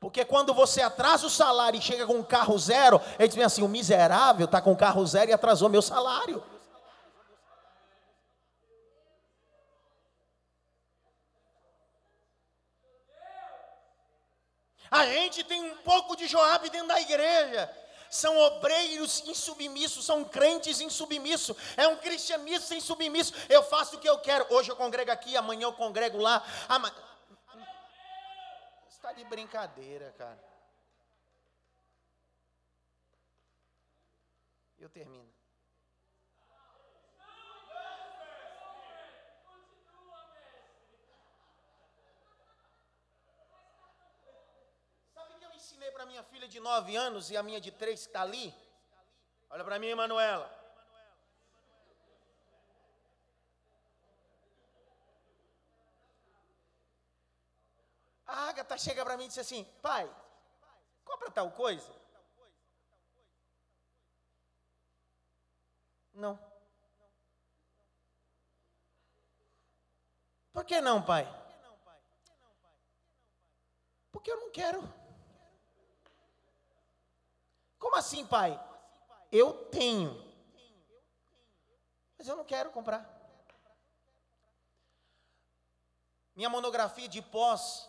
Porque 0.07 0.23
quando 0.23 0.53
você 0.53 0.81
atrasa 0.81 1.27
o 1.27 1.29
salário 1.29 1.77
e 1.77 1.81
chega 1.81 2.07
com 2.07 2.13
um 2.13 2.23
carro 2.23 2.57
zero, 2.57 3.01
ele 3.19 3.27
diz 3.27 3.43
assim: 3.43 3.61
o 3.61 3.67
miserável 3.67 4.45
está 4.45 4.61
com 4.61 4.73
carro 4.73 5.05
zero 5.05 5.31
e 5.31 5.33
atrasou 5.33 5.67
meu 5.67 5.81
salário. 5.81 6.41
A 14.89 15.05
gente 15.07 15.43
tem 15.43 15.61
um 15.61 15.75
pouco 15.79 16.15
de 16.15 16.25
Joabe 16.25 16.69
dentro 16.69 16.87
da 16.87 17.01
igreja. 17.01 17.69
São 18.09 18.37
obreiros 18.37 19.21
insubmissos, 19.27 20.05
são 20.05 20.23
crentes 20.23 20.79
insubmissos. 20.79 21.57
É 21.75 21.85
um 21.85 21.97
cristianismo 21.97 22.65
sem 22.65 22.79
submisso. 22.79 23.33
Eu 23.49 23.61
faço 23.61 23.97
o 23.97 23.99
que 23.99 24.07
eu 24.07 24.19
quero. 24.19 24.45
Hoje 24.51 24.71
eu 24.71 24.75
congrego 24.77 25.11
aqui, 25.11 25.35
amanhã 25.35 25.63
eu 25.63 25.73
congrego 25.73 26.17
lá. 26.17 26.41
Está 29.07 29.21
de 29.21 29.23
brincadeira, 29.23 30.13
cara. 30.17 30.37
Eu 34.77 34.89
termino. 34.89 35.33
Sabe 45.13 45.35
o 45.35 45.37
que 45.37 45.45
eu 45.45 45.53
ensinei 45.53 45.89
para 45.91 46.05
minha 46.05 46.23
filha 46.23 46.49
de 46.49 46.59
9 46.59 46.97
anos 46.97 47.31
e 47.31 47.37
a 47.37 47.43
minha 47.43 47.61
de 47.61 47.71
3 47.71 47.97
que 48.01 48.07
está 48.07 48.23
ali? 48.23 48.53
Olha 49.49 49.63
para 49.63 49.79
mim, 49.79 49.95
Manuela. 49.95 50.56
Chega 58.77 59.03
para 59.03 59.17
mim 59.17 59.25
e 59.25 59.27
diz 59.27 59.37
assim: 59.37 59.63
Pai, 59.81 60.09
compra 61.03 61.31
tal 61.31 61.51
coisa. 61.51 61.91
Não. 66.13 66.39
Por 70.53 70.65
que 70.65 70.81
não, 70.81 71.03
pai? 71.03 71.25
Porque 74.11 74.31
eu 74.31 74.39
não 74.39 74.51
quero. 74.51 74.81
Como 77.77 77.95
assim, 77.95 78.25
pai? 78.25 78.59
Eu 79.31 79.65
tenho. 79.69 80.11
Mas 82.17 82.27
eu 82.27 82.35
não 82.35 82.43
quero 82.43 82.71
comprar. 82.71 83.07
Minha 86.35 86.49
monografia 86.49 87.07
de 87.07 87.21
pós 87.21 87.87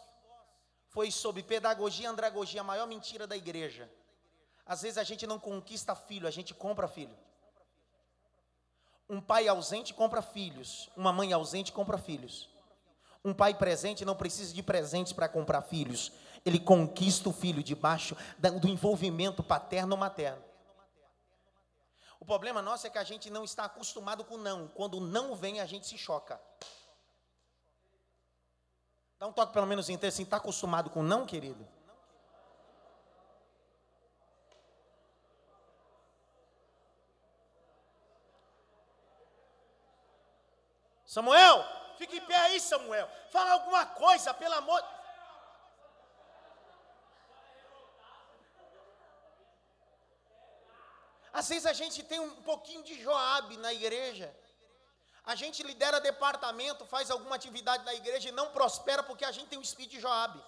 foi 0.88 1.10
sobre 1.10 1.42
pedagogia 1.42 2.06
e 2.06 2.08
andragogia, 2.08 2.60
a 2.60 2.64
maior 2.64 2.86
mentira 2.86 3.26
da 3.26 3.36
igreja. 3.36 3.90
Às 4.66 4.82
vezes 4.82 4.98
a 4.98 5.04
gente 5.04 5.26
não 5.26 5.38
conquista 5.38 5.94
filho, 5.94 6.26
a 6.26 6.30
gente 6.30 6.52
compra 6.54 6.88
filho. 6.88 7.16
Um 9.08 9.20
pai 9.20 9.48
ausente 9.48 9.94
compra 9.94 10.20
filhos, 10.20 10.90
uma 10.96 11.12
mãe 11.12 11.32
ausente 11.32 11.72
compra 11.72 11.96
filhos. 11.96 12.48
Um 13.24 13.32
pai 13.32 13.54
presente 13.54 14.04
não 14.04 14.14
precisa 14.14 14.52
de 14.54 14.62
presentes 14.62 15.12
para 15.12 15.28
comprar 15.28 15.62
filhos. 15.62 16.12
Ele 16.44 16.58
conquista 16.58 17.28
o 17.28 17.32
filho 17.32 17.62
debaixo 17.62 18.16
do 18.60 18.68
envolvimento 18.68 19.42
paterno 19.42 19.92
ou 19.92 19.98
materno. 19.98 20.42
O 22.20 22.24
problema 22.24 22.60
nosso 22.60 22.86
é 22.86 22.90
que 22.90 22.98
a 22.98 23.04
gente 23.04 23.30
não 23.30 23.44
está 23.44 23.64
acostumado 23.64 24.24
com 24.24 24.36
não. 24.36 24.68
Quando 24.68 25.00
não 25.00 25.34
vem, 25.34 25.60
a 25.60 25.66
gente 25.66 25.86
se 25.86 25.96
choca. 25.96 26.40
Dá 29.18 29.26
um 29.26 29.32
toque 29.32 29.52
pelo 29.52 29.66
menos 29.66 29.88
em 29.88 29.98
ter 29.98 30.08
assim, 30.08 30.22
está 30.22 30.36
acostumado 30.36 30.90
com 30.90 31.02
não, 31.02 31.26
querido? 31.26 31.66
Samuel, 41.04 41.64
fique 41.96 42.18
em 42.18 42.24
pé 42.26 42.36
aí, 42.36 42.60
Samuel. 42.60 43.10
Fala 43.30 43.52
alguma 43.52 43.84
coisa, 43.86 44.32
pelo 44.34 44.54
amor. 44.54 44.84
Às 51.32 51.48
vezes 51.48 51.66
a 51.66 51.72
gente 51.72 52.02
tem 52.04 52.20
um 52.20 52.42
pouquinho 52.42 52.84
de 52.84 53.00
Joabe 53.02 53.56
na 53.56 53.72
igreja. 53.72 54.32
A 55.28 55.34
gente 55.34 55.62
lidera 55.62 56.00
departamento, 56.00 56.86
faz 56.86 57.10
alguma 57.10 57.36
atividade 57.36 57.84
na 57.84 57.92
igreja 57.92 58.30
e 58.30 58.32
não 58.32 58.50
prospera 58.50 59.02
porque 59.02 59.26
a 59.26 59.30
gente 59.30 59.48
tem 59.48 59.58
o 59.58 59.62
espírito 59.62 59.90
de 59.90 60.00
Joabe. 60.00 60.42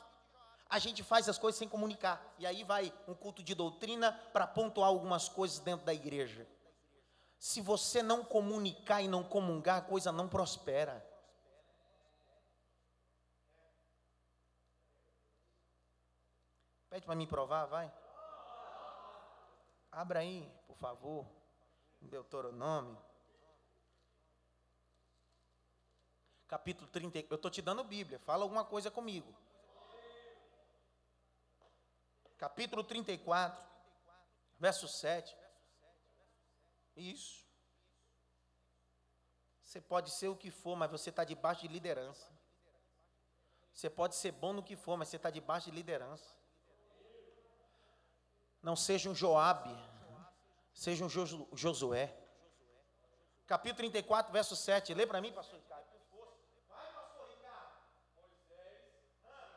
A 0.71 0.79
gente 0.79 1.03
faz 1.03 1.29
as 1.29 1.37
coisas 1.37 1.59
sem 1.59 1.69
comunicar. 1.69 2.19
E 2.39 2.47
aí 2.47 2.65
vai 2.65 2.91
um 3.07 3.13
culto 3.13 3.43
de 3.43 3.55
doutrina 3.55 4.11
para 4.33 4.47
pontuar 4.47 4.89
algumas 4.89 5.29
coisas 5.29 5.59
dentro 5.59 5.85
da 5.85 5.93
igreja. 5.93 6.49
Se 7.39 7.61
você 7.61 8.03
não 8.03 8.25
comunicar 8.25 9.03
e 9.03 9.09
não 9.09 9.23
comungar, 9.23 9.77
a 9.77 9.83
coisa 9.83 10.11
não 10.11 10.27
prospera. 10.27 11.07
Pede 16.89 17.05
para 17.05 17.15
me 17.15 17.27
provar, 17.27 17.67
vai. 17.67 17.93
Abra 19.93 20.21
aí, 20.21 20.51
por 20.67 20.79
favor, 20.79 21.27
Deuteronômio. 22.01 23.10
Capítulo 26.51 26.91
30. 26.91 27.27
Eu 27.31 27.37
estou 27.37 27.51
te 27.51 27.63
dando 27.63 27.85
Bíblia, 27.85 28.19
fala 28.19 28.43
alguma 28.43 28.65
coisa 28.65 28.91
comigo. 28.91 29.33
Capítulo 32.37 32.83
34, 32.83 33.65
verso 34.59 34.89
7. 34.89 35.37
Isso. 36.97 37.47
Você 39.63 39.81
pode 39.81 40.11
ser 40.11 40.27
o 40.27 40.35
que 40.35 40.51
for, 40.51 40.75
mas 40.75 40.91
você 40.91 41.11
está 41.11 41.23
debaixo 41.23 41.61
de 41.63 41.69
liderança. 41.69 42.29
Você 43.73 43.89
pode 43.89 44.17
ser 44.17 44.33
bom 44.33 44.53
no 44.53 44.65
que 44.65 44.75
for, 44.75 44.97
mas 44.97 45.09
você 45.09 45.17
está 45.17 45.31
debaixo 45.31 45.71
de 45.71 45.77
liderança. 45.77 46.35
Não 48.61 48.75
seja 48.75 49.09
um 49.09 49.15
Joabe, 49.15 49.75
seja 50.75 51.05
um 51.05 51.09
Josué. 51.09 52.13
Capítulo 53.47 53.77
34, 53.77 54.33
verso 54.33 54.57
7. 54.57 54.93
Lê 54.95 55.07
para 55.07 55.21
mim, 55.21 55.33
pastor 55.33 55.61
Ricardo. 55.61 55.81
Vai, 56.69 56.93
pastor. 56.93 57.27
Os 58.31 58.39
israelitas 58.45 59.01
choravam 59.09 59.57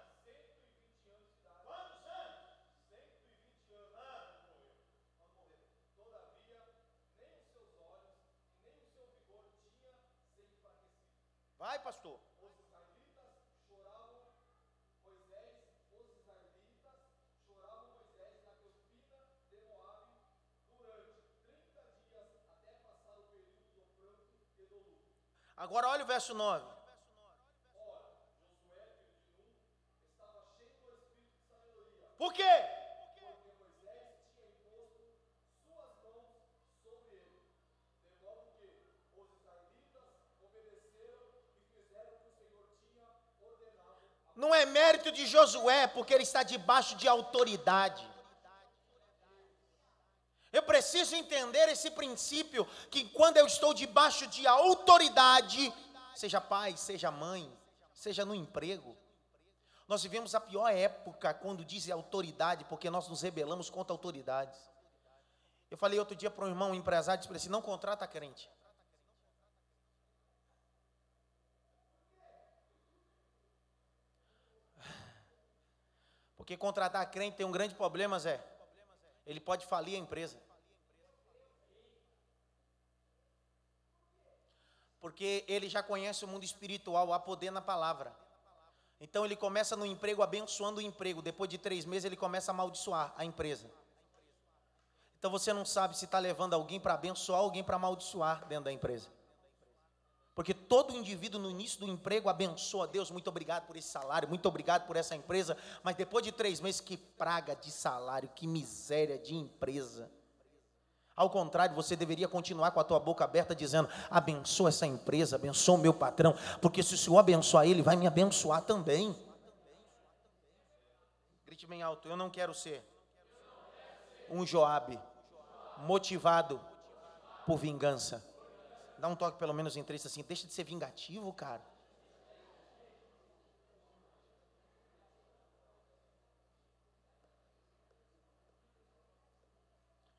Moisés, 1.78 2.34
os 2.80 2.92
israelitas 2.92 3.50
choravam 3.68 4.46
Moisés 4.50 5.12
na 5.20 5.28
campina 5.36 5.66
de 5.68 5.84
Moabe 5.88 6.14
durante 7.18 7.46
30 7.54 7.80
dias 7.94 8.24
até 8.64 8.72
passar 8.72 9.04
o 9.04 9.14
período 9.28 9.62
do 9.62 9.70
pranto 9.80 10.10
e 10.38 11.53
do 24.64 24.78
luto. 24.78 25.14
Agora 25.56 25.88
olha 25.88 26.04
o 26.04 26.08
verso 26.08 26.34
9. 26.34 26.66
Ora, 26.66 26.76
Josué, 28.44 28.84
filho 29.34 29.54
de 29.56 29.64
Nun, 29.72 30.04
estava 30.12 30.44
cheio 30.58 30.70
do 30.84 30.92
espírito 30.92 31.32
de 31.32 31.48
sabedoria, 31.48 32.08
Por 32.18 32.34
quê? 32.34 32.44
porque 33.24 33.54
Moisés 33.56 34.04
tinha 34.36 34.44
imposto 34.44 35.16
suas 35.72 36.12
mãos 36.12 36.44
sobre 36.84 37.16
ele. 37.16 37.48
De 38.04 38.12
modo 38.20 38.52
que 38.60 38.68
os 39.16 39.32
israelitas 39.40 40.10
obedeceram 40.42 41.32
e 41.56 41.64
fizeram 41.72 42.12
o 42.12 42.20
que 42.20 42.28
o 42.28 42.36
Senhor 42.36 42.68
tinha 42.84 43.08
ordenado 43.40 44.12
a 44.28 44.33
Não 44.44 44.54
é 44.54 44.66
mérito 44.66 45.10
de 45.10 45.26
Josué, 45.26 45.88
porque 45.88 46.14
ele 46.14 46.24
está 46.24 46.44
debaixo 46.44 46.98
de 46.98 47.08
autoridade. 47.08 48.06
Eu 50.52 50.62
preciso 50.64 51.16
entender 51.16 51.70
esse 51.70 51.90
princípio 51.90 52.66
que 52.92 53.06
quando 53.06 53.38
eu 53.38 53.48
estou 53.48 53.74
debaixo 53.74 54.28
de 54.28 54.46
autoridade, 54.46 55.74
seja 56.14 56.42
pai, 56.42 56.76
seja 56.76 57.10
mãe, 57.10 57.50
seja 57.94 58.26
no 58.26 58.36
emprego, 58.36 58.98
nós 59.88 60.04
vivemos 60.04 60.36
a 60.36 60.42
pior 60.42 60.68
época 60.68 61.34
quando 61.34 61.64
diz 61.64 61.90
autoridade, 61.90 62.66
porque 62.66 62.90
nós 62.90 63.08
nos 63.08 63.22
rebelamos 63.22 63.70
contra 63.70 63.94
autoridades. 63.94 64.60
Eu 65.72 65.78
falei 65.78 65.98
outro 65.98 66.18
dia 66.18 66.30
para 66.30 66.44
um 66.44 66.50
irmão 66.50 66.72
um 66.72 66.76
empresário, 66.76 67.20
disse 67.20 67.30
para 67.30 67.38
ele 67.38 67.44
assim, 67.44 67.50
não 67.50 67.62
contrata 67.62 68.06
crente. 68.06 68.52
Porque 76.44 76.58
contratar 76.58 77.10
crente 77.10 77.38
tem 77.38 77.46
um 77.46 77.52
grande 77.54 77.74
problema, 77.74 78.20
Zé. 78.20 78.44
Ele 79.26 79.40
pode 79.40 79.66
falir 79.66 79.96
a 79.96 79.98
empresa. 79.98 80.38
Porque 85.00 85.46
ele 85.48 85.70
já 85.70 85.82
conhece 85.82 86.26
o 86.26 86.28
mundo 86.28 86.44
espiritual, 86.44 87.14
há 87.14 87.18
poder 87.18 87.50
na 87.50 87.62
palavra. 87.62 88.14
Então 89.00 89.24
ele 89.24 89.38
começa 89.38 89.78
no 89.78 89.86
emprego 89.86 90.22
abençoando 90.22 90.80
o 90.80 90.82
emprego. 90.82 91.22
Depois 91.22 91.50
de 91.50 91.58
três 91.58 91.86
meses 91.86 92.04
ele 92.04 92.18
começa 92.18 92.52
a 92.52 92.54
amaldiçoar 92.54 93.14
a 93.16 93.24
empresa. 93.24 93.72
Então 95.18 95.32
você 95.32 95.54
não 95.54 95.64
sabe 95.64 95.98
se 95.98 96.04
está 96.04 96.20
levando 96.20 96.56
alguém 96.56 96.78
para 96.78 96.96
abençoar, 96.96 97.40
alguém 97.40 97.64
para 97.64 97.78
amaldiçoar 97.78 98.46
dentro 98.48 98.66
da 98.66 98.72
empresa. 98.74 99.10
Porque 100.36 100.54
todo 100.54 100.96
indivíduo 100.96 101.40
no 101.40 101.50
início 101.50 101.80
do 101.80 101.88
emprego 101.88 102.28
abençoa 102.28 102.88
Deus, 102.88 103.12
muito 103.12 103.28
obrigado 103.28 103.68
por 103.68 103.78
esse 103.78 103.90
salário, 103.90 104.28
muito 104.28 104.48
obrigado 104.48 104.88
por 104.88 104.96
essa 104.96 105.16
empresa, 105.16 105.56
mas 105.84 105.96
depois 105.96 106.26
de 106.26 106.32
três 106.32 106.60
meses, 106.60 106.82
que 106.82 106.98
praga 106.98 107.56
de 107.56 107.72
salário, 107.72 108.30
que 108.36 108.48
miséria 108.48 109.18
de 109.20 109.36
empresa. 109.36 110.10
Ao 111.16 111.30
contrário, 111.30 111.76
você 111.76 111.96
deveria 111.96 112.28
continuar 112.28 112.72
com 112.72 112.80
a 112.80 112.84
tua 112.84 113.00
boca 113.00 113.24
aberta, 113.24 113.56
dizendo: 113.56 113.88
abençoa 114.10 114.70
essa 114.70 114.88
empresa, 114.88 115.36
abençoa 115.36 115.76
o 115.76 115.78
meu 115.78 115.94
patrão, 115.94 116.36
porque 116.60 116.82
se 116.82 116.96
o 116.96 116.98
Senhor 116.98 117.20
abençoar 117.20 117.68
ele, 117.68 117.84
vai 117.84 117.96
me 117.96 118.08
abençoar 118.08 118.64
também. 118.64 119.16
Grite 121.46 121.68
bem 121.68 121.84
alto, 121.84 122.08
eu 122.08 122.18
não 122.18 122.32
quero 122.32 122.56
ser 122.56 122.84
um 124.28 124.44
Joabe 124.44 125.00
motivado 125.78 126.60
por 127.46 127.58
vingança. 127.58 128.33
Dá 128.98 129.08
um 129.08 129.16
toque 129.16 129.38
pelo 129.38 129.54
menos 129.54 129.76
em 129.76 129.84
três 129.84 130.06
assim, 130.06 130.24
deixa 130.24 130.48
de 130.48 130.54
ser 130.54 130.64
vingativo, 130.64 131.32
cara. 131.34 131.64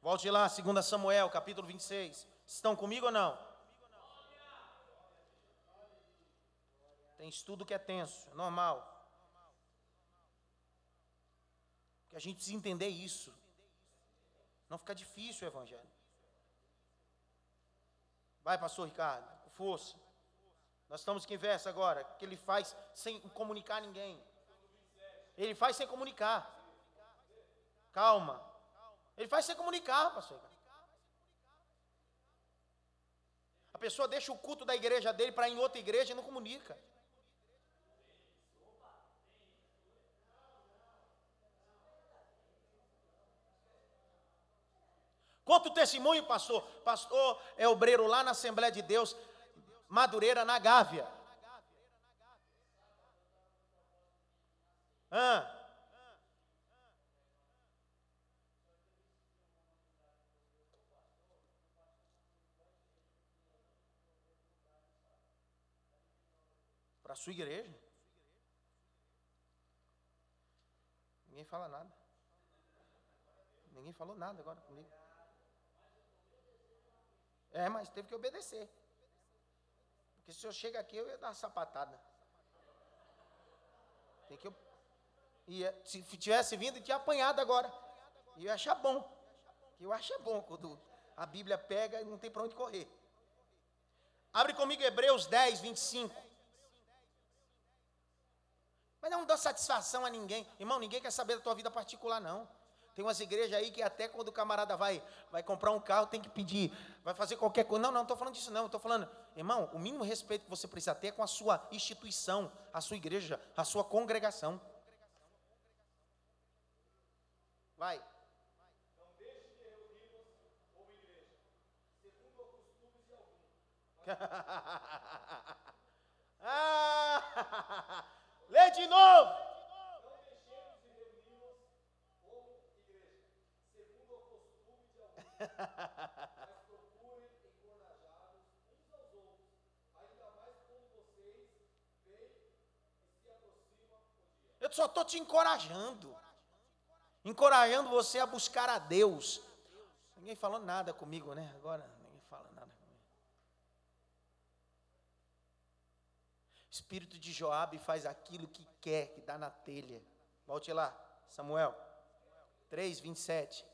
Volte 0.02 0.28
lá, 0.28 0.46
2 0.48 0.84
Samuel, 0.84 1.30
capítulo 1.30 1.66
26. 1.66 2.28
Estão 2.46 2.76
comigo 2.76 3.06
ou 3.06 3.12
não? 3.12 3.38
Tem 7.16 7.26
estudo 7.26 7.64
que 7.64 7.72
é 7.72 7.78
tenso, 7.78 8.28
é 8.30 8.34
normal. 8.34 8.76
Porque 12.02 12.16
a 12.16 12.20
gente 12.20 12.36
precisa 12.36 12.54
entender 12.54 12.88
isso. 12.88 13.32
Não 14.68 14.76
fica 14.76 14.94
difícil 14.94 15.48
o 15.48 15.50
evangelho. 15.50 15.93
Vai, 18.44 18.58
pastor 18.58 18.86
Ricardo, 18.86 19.26
com 19.42 19.50
força. 19.50 19.96
Nós 20.88 21.00
estamos 21.00 21.24
que 21.24 21.36
verso 21.36 21.68
agora, 21.68 22.04
que 22.18 22.24
ele 22.24 22.36
faz 22.36 22.76
sem 22.94 23.18
comunicar 23.30 23.80
ninguém. 23.80 24.22
Ele 25.36 25.54
faz 25.54 25.76
sem 25.76 25.86
comunicar. 25.86 26.48
Calma. 27.90 28.40
Ele 29.16 29.28
faz 29.28 29.46
sem 29.46 29.56
comunicar, 29.56 30.12
pastor 30.14 30.36
Ricardo. 30.36 30.54
A 33.72 33.78
pessoa 33.78 34.06
deixa 34.06 34.30
o 34.30 34.38
culto 34.38 34.64
da 34.64 34.76
igreja 34.76 35.12
dele 35.12 35.32
para 35.32 35.48
ir 35.48 35.54
em 35.54 35.58
outra 35.58 35.78
igreja 35.78 36.12
e 36.12 36.14
não 36.14 36.22
comunica. 36.22 36.78
Conta 45.54 45.68
o 45.68 45.72
testemunho, 45.72 46.26
pastor. 46.26 46.62
Pastor 46.82 47.40
é 47.56 47.68
obreiro 47.68 48.08
lá 48.08 48.24
na 48.24 48.32
Assembleia 48.32 48.72
de 48.72 48.82
Deus, 48.82 49.16
Madureira, 49.88 50.44
na 50.44 50.58
Gávea. 50.58 51.06
Ah. 55.12 55.48
Para 67.00 67.12
a 67.12 67.16
sua 67.16 67.32
igreja. 67.32 67.72
Ninguém 71.28 71.44
fala 71.44 71.68
nada. 71.68 71.92
Ninguém 73.70 73.92
falou 73.92 74.16
nada 74.16 74.40
agora 74.40 74.60
comigo. 74.62 75.03
É, 77.54 77.68
mas 77.68 77.88
teve 77.88 78.08
que 78.08 78.14
obedecer. 78.14 78.68
Porque 80.16 80.32
se 80.32 80.44
eu 80.46 80.52
chego 80.52 80.76
aqui, 80.76 80.96
eu 80.96 81.06
ia 81.06 81.16
dar 81.16 81.28
uma 81.28 81.34
sapatada. 81.34 81.98
Tem 84.28 84.36
que. 84.36 84.52
Ia, 85.46 85.80
se 85.84 86.02
tivesse 86.02 86.56
vindo, 86.56 86.80
tinha 86.80 86.96
apanhado 86.96 87.40
agora. 87.40 87.72
E 88.36 88.40
eu 88.40 88.44
ia 88.46 88.54
achar 88.54 88.74
bom. 88.74 89.08
Eu 89.80 89.92
acho 89.92 90.18
bom 90.20 90.42
quando 90.42 90.80
a 91.16 91.24
Bíblia 91.26 91.56
pega 91.56 92.00
e 92.00 92.04
não 92.04 92.18
tem 92.18 92.30
para 92.30 92.42
onde 92.42 92.54
correr. 92.54 92.88
Abre 94.32 94.52
comigo 94.54 94.82
Hebreus 94.82 95.26
10, 95.26 95.60
25. 95.60 96.14
Mas 99.00 99.10
não 99.10 99.24
dá 99.24 99.36
satisfação 99.36 100.04
a 100.04 100.10
ninguém. 100.10 100.48
Irmão, 100.58 100.80
ninguém 100.80 101.00
quer 101.00 101.12
saber 101.12 101.36
da 101.36 101.42
tua 101.42 101.54
vida 101.54 101.70
particular, 101.70 102.20
não. 102.20 102.48
Tem 102.94 103.04
umas 103.04 103.18
igrejas 103.18 103.58
aí 103.58 103.70
que 103.72 103.82
até 103.82 104.06
quando 104.06 104.28
o 104.28 104.32
camarada 104.32 104.76
vai, 104.76 105.02
vai 105.30 105.42
comprar 105.42 105.72
um 105.72 105.80
carro, 105.80 106.06
tem 106.06 106.20
que 106.20 106.28
pedir, 106.28 106.72
vai 107.02 107.12
fazer 107.12 107.36
qualquer 107.36 107.64
coisa. 107.64 107.82
Não, 107.82 107.90
não, 107.90 107.96
não 107.96 108.02
estou 108.02 108.16
falando 108.16 108.34
disso, 108.34 108.52
não. 108.52 108.66
Estou 108.66 108.78
falando, 108.78 109.08
irmão, 109.36 109.68
o 109.72 109.78
mínimo 109.78 110.04
respeito 110.04 110.44
que 110.44 110.50
você 110.50 110.68
precisa 110.68 110.94
ter 110.94 111.08
é 111.08 111.12
com 111.12 111.22
a 111.22 111.26
sua 111.26 111.66
instituição, 111.72 112.52
a 112.72 112.80
sua 112.80 112.96
igreja, 112.96 113.40
a 113.56 113.64
sua 113.64 113.82
congregação. 113.84 114.60
Vai. 117.76 118.00
Ah, 126.46 128.04
lê 128.50 128.70
de 128.72 128.86
novo. 128.86 129.30
Não 129.30 130.02
deixemos 130.02 130.44
de 130.82 130.90
reunir-nos 130.92 131.64
como 132.20 132.52
igreja, 132.84 133.24
segundo 133.72 134.12
o 134.12 134.18
costume 134.28 134.86
de 134.92 135.00
alguns. 135.02 135.23
Eu 144.60 144.72
só 144.72 144.86
estou 144.86 145.04
te 145.04 145.18
encorajando. 145.18 146.16
Encorajando 147.24 147.90
você 147.90 148.18
a 148.18 148.26
buscar 148.26 148.68
a 148.68 148.78
Deus. 148.78 149.42
Ninguém 150.16 150.34
falou 150.34 150.58
nada 150.58 150.92
comigo, 150.94 151.34
né? 151.34 151.52
Agora 151.56 151.86
ninguém 152.02 152.20
fala 152.22 152.50
nada 152.52 152.72
comigo. 152.72 153.00
Espírito 156.70 157.18
de 157.18 157.32
Joabe 157.32 157.78
faz 157.78 158.06
aquilo 158.06 158.48
que 158.48 158.66
quer, 158.80 159.08
que 159.14 159.20
dá 159.20 159.36
na 159.36 159.50
telha. 159.50 160.02
Volte 160.46 160.72
lá, 160.72 160.94
Samuel 161.28 161.74
3, 162.68 163.00
27. 163.00 163.73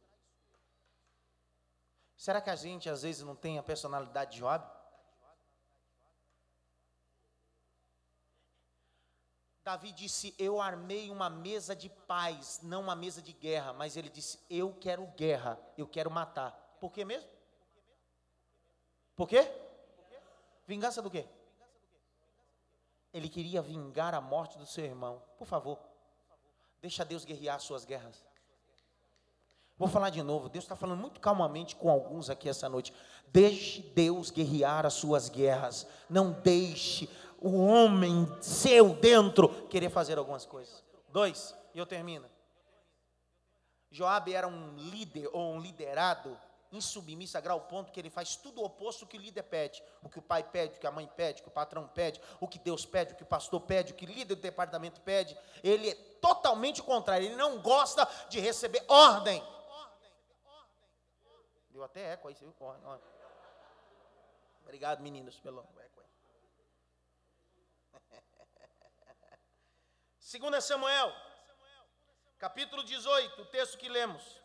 Será 2.21 2.39
que 2.39 2.51
a 2.51 2.55
gente 2.55 2.87
às 2.87 3.01
vezes 3.01 3.23
não 3.23 3.35
tem 3.35 3.57
a 3.57 3.63
personalidade 3.63 4.33
de 4.33 4.37
Job? 4.41 4.63
Davi 9.63 9.91
disse: 9.91 10.35
Eu 10.37 10.61
armei 10.61 11.09
uma 11.09 11.31
mesa 11.31 11.75
de 11.75 11.89
paz, 11.89 12.59
não 12.61 12.81
uma 12.81 12.95
mesa 12.95 13.23
de 13.23 13.33
guerra. 13.33 13.73
Mas 13.73 13.97
ele 13.97 14.07
disse: 14.07 14.39
Eu 14.47 14.71
quero 14.75 15.07
guerra, 15.17 15.59
eu 15.75 15.87
quero 15.87 16.11
matar. 16.11 16.51
Por 16.79 16.91
quê 16.91 17.03
mesmo? 17.03 17.27
Por 19.15 19.27
quê? 19.27 19.51
Vingança 20.67 21.01
do 21.01 21.09
quê? 21.09 21.27
Ele 23.11 23.29
queria 23.29 23.63
vingar 23.63 24.13
a 24.13 24.21
morte 24.21 24.59
do 24.59 24.65
seu 24.67 24.85
irmão. 24.85 25.23
Por 25.39 25.47
favor, 25.47 25.79
deixa 26.79 27.03
Deus 27.03 27.25
guerrear 27.25 27.59
suas 27.59 27.83
guerras. 27.83 28.23
Vou 29.81 29.89
falar 29.89 30.11
de 30.11 30.21
novo. 30.21 30.47
Deus 30.47 30.63
está 30.63 30.75
falando 30.75 30.99
muito 30.99 31.19
calmamente 31.19 31.75
com 31.75 31.89
alguns 31.89 32.29
aqui 32.29 32.47
essa 32.47 32.69
noite. 32.69 32.93
Deixe 33.29 33.81
Deus 33.81 34.29
guerrear 34.29 34.85
as 34.85 34.93
suas 34.93 35.27
guerras. 35.27 35.87
Não 36.07 36.33
deixe 36.33 37.09
o 37.39 37.65
homem 37.65 38.27
seu 38.41 38.93
dentro 38.93 39.49
querer 39.69 39.89
fazer 39.89 40.19
algumas 40.19 40.45
coisas. 40.45 40.83
Dois, 41.09 41.55
e 41.73 41.79
eu 41.79 41.87
termino. 41.87 42.29
Joabe 43.89 44.35
era 44.35 44.47
um 44.47 44.75
líder 44.77 45.27
ou 45.33 45.55
um 45.55 45.59
liderado 45.59 46.37
insubmisso 46.71 47.35
a 47.35 47.41
grau 47.41 47.61
ponto 47.61 47.91
que 47.91 47.99
ele 47.99 48.11
faz 48.11 48.35
tudo 48.35 48.61
o 48.61 48.65
oposto 48.65 49.07
que 49.07 49.17
o 49.17 49.19
líder 49.19 49.41
pede. 49.41 49.81
O 50.03 50.09
que 50.09 50.19
o 50.19 50.21
pai 50.21 50.43
pede, 50.43 50.77
o 50.77 50.79
que 50.79 50.85
a 50.85 50.91
mãe 50.91 51.09
pede, 51.17 51.41
o 51.41 51.45
que 51.45 51.49
o 51.49 51.51
patrão 51.51 51.87
pede, 51.87 52.21
o 52.39 52.47
que 52.47 52.59
Deus 52.59 52.85
pede, 52.85 53.13
o 53.13 53.15
que 53.15 53.23
o 53.23 53.25
pastor 53.25 53.59
pede, 53.61 53.93
o 53.93 53.95
que 53.95 54.05
o 54.05 54.07
líder 54.07 54.35
do 54.35 54.41
departamento 54.43 55.01
pede. 55.01 55.35
Ele 55.63 55.89
é 55.89 55.95
totalmente 56.21 56.81
o 56.81 56.83
contrário. 56.83 57.25
Ele 57.25 57.35
não 57.35 57.59
gosta 57.59 58.07
de 58.29 58.39
receber 58.39 58.85
ordem. 58.87 59.43
Deu 61.71 61.83
até 61.83 62.11
eco 62.11 62.27
aí, 62.27 62.35
você 62.35 62.43
viu? 62.43 62.53
Obrigado, 64.63 65.01
meninos, 65.01 65.39
pelo 65.39 65.61
eco. 65.79 66.03
2 70.19 70.63
Samuel, 70.63 71.13
capítulo 72.37 72.83
18, 72.83 73.41
o 73.41 73.45
texto 73.45 73.77
que 73.77 73.87
lemos. 73.87 74.41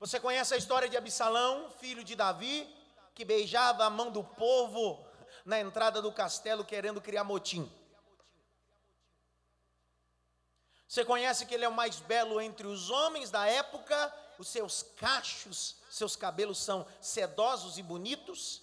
Você 0.00 0.18
conhece 0.18 0.52
a 0.52 0.56
história 0.56 0.88
de 0.88 0.96
Absalão, 0.96 1.70
filho 1.70 2.02
de 2.02 2.14
Davi, 2.16 2.68
que 3.14 3.24
beijava 3.24 3.84
a 3.84 3.90
mão 3.90 4.10
do 4.10 4.22
povo 4.22 5.06
na 5.44 5.60
entrada 5.60 6.02
do 6.02 6.12
castelo 6.12 6.64
querendo 6.64 7.00
criar 7.00 7.24
motim. 7.24 7.72
Você 10.88 11.04
conhece 11.04 11.46
que 11.46 11.54
ele 11.54 11.64
é 11.64 11.68
o 11.68 11.74
mais 11.74 12.00
belo 12.00 12.40
entre 12.40 12.66
os 12.66 12.90
homens 12.90 13.30
da 13.30 13.46
época, 13.46 14.14
os 14.38 14.48
seus 14.48 14.82
cachos, 14.82 15.76
seus 15.90 16.14
cabelos 16.14 16.58
são 16.58 16.86
sedosos 17.00 17.78
e 17.78 17.82
bonitos. 17.82 18.62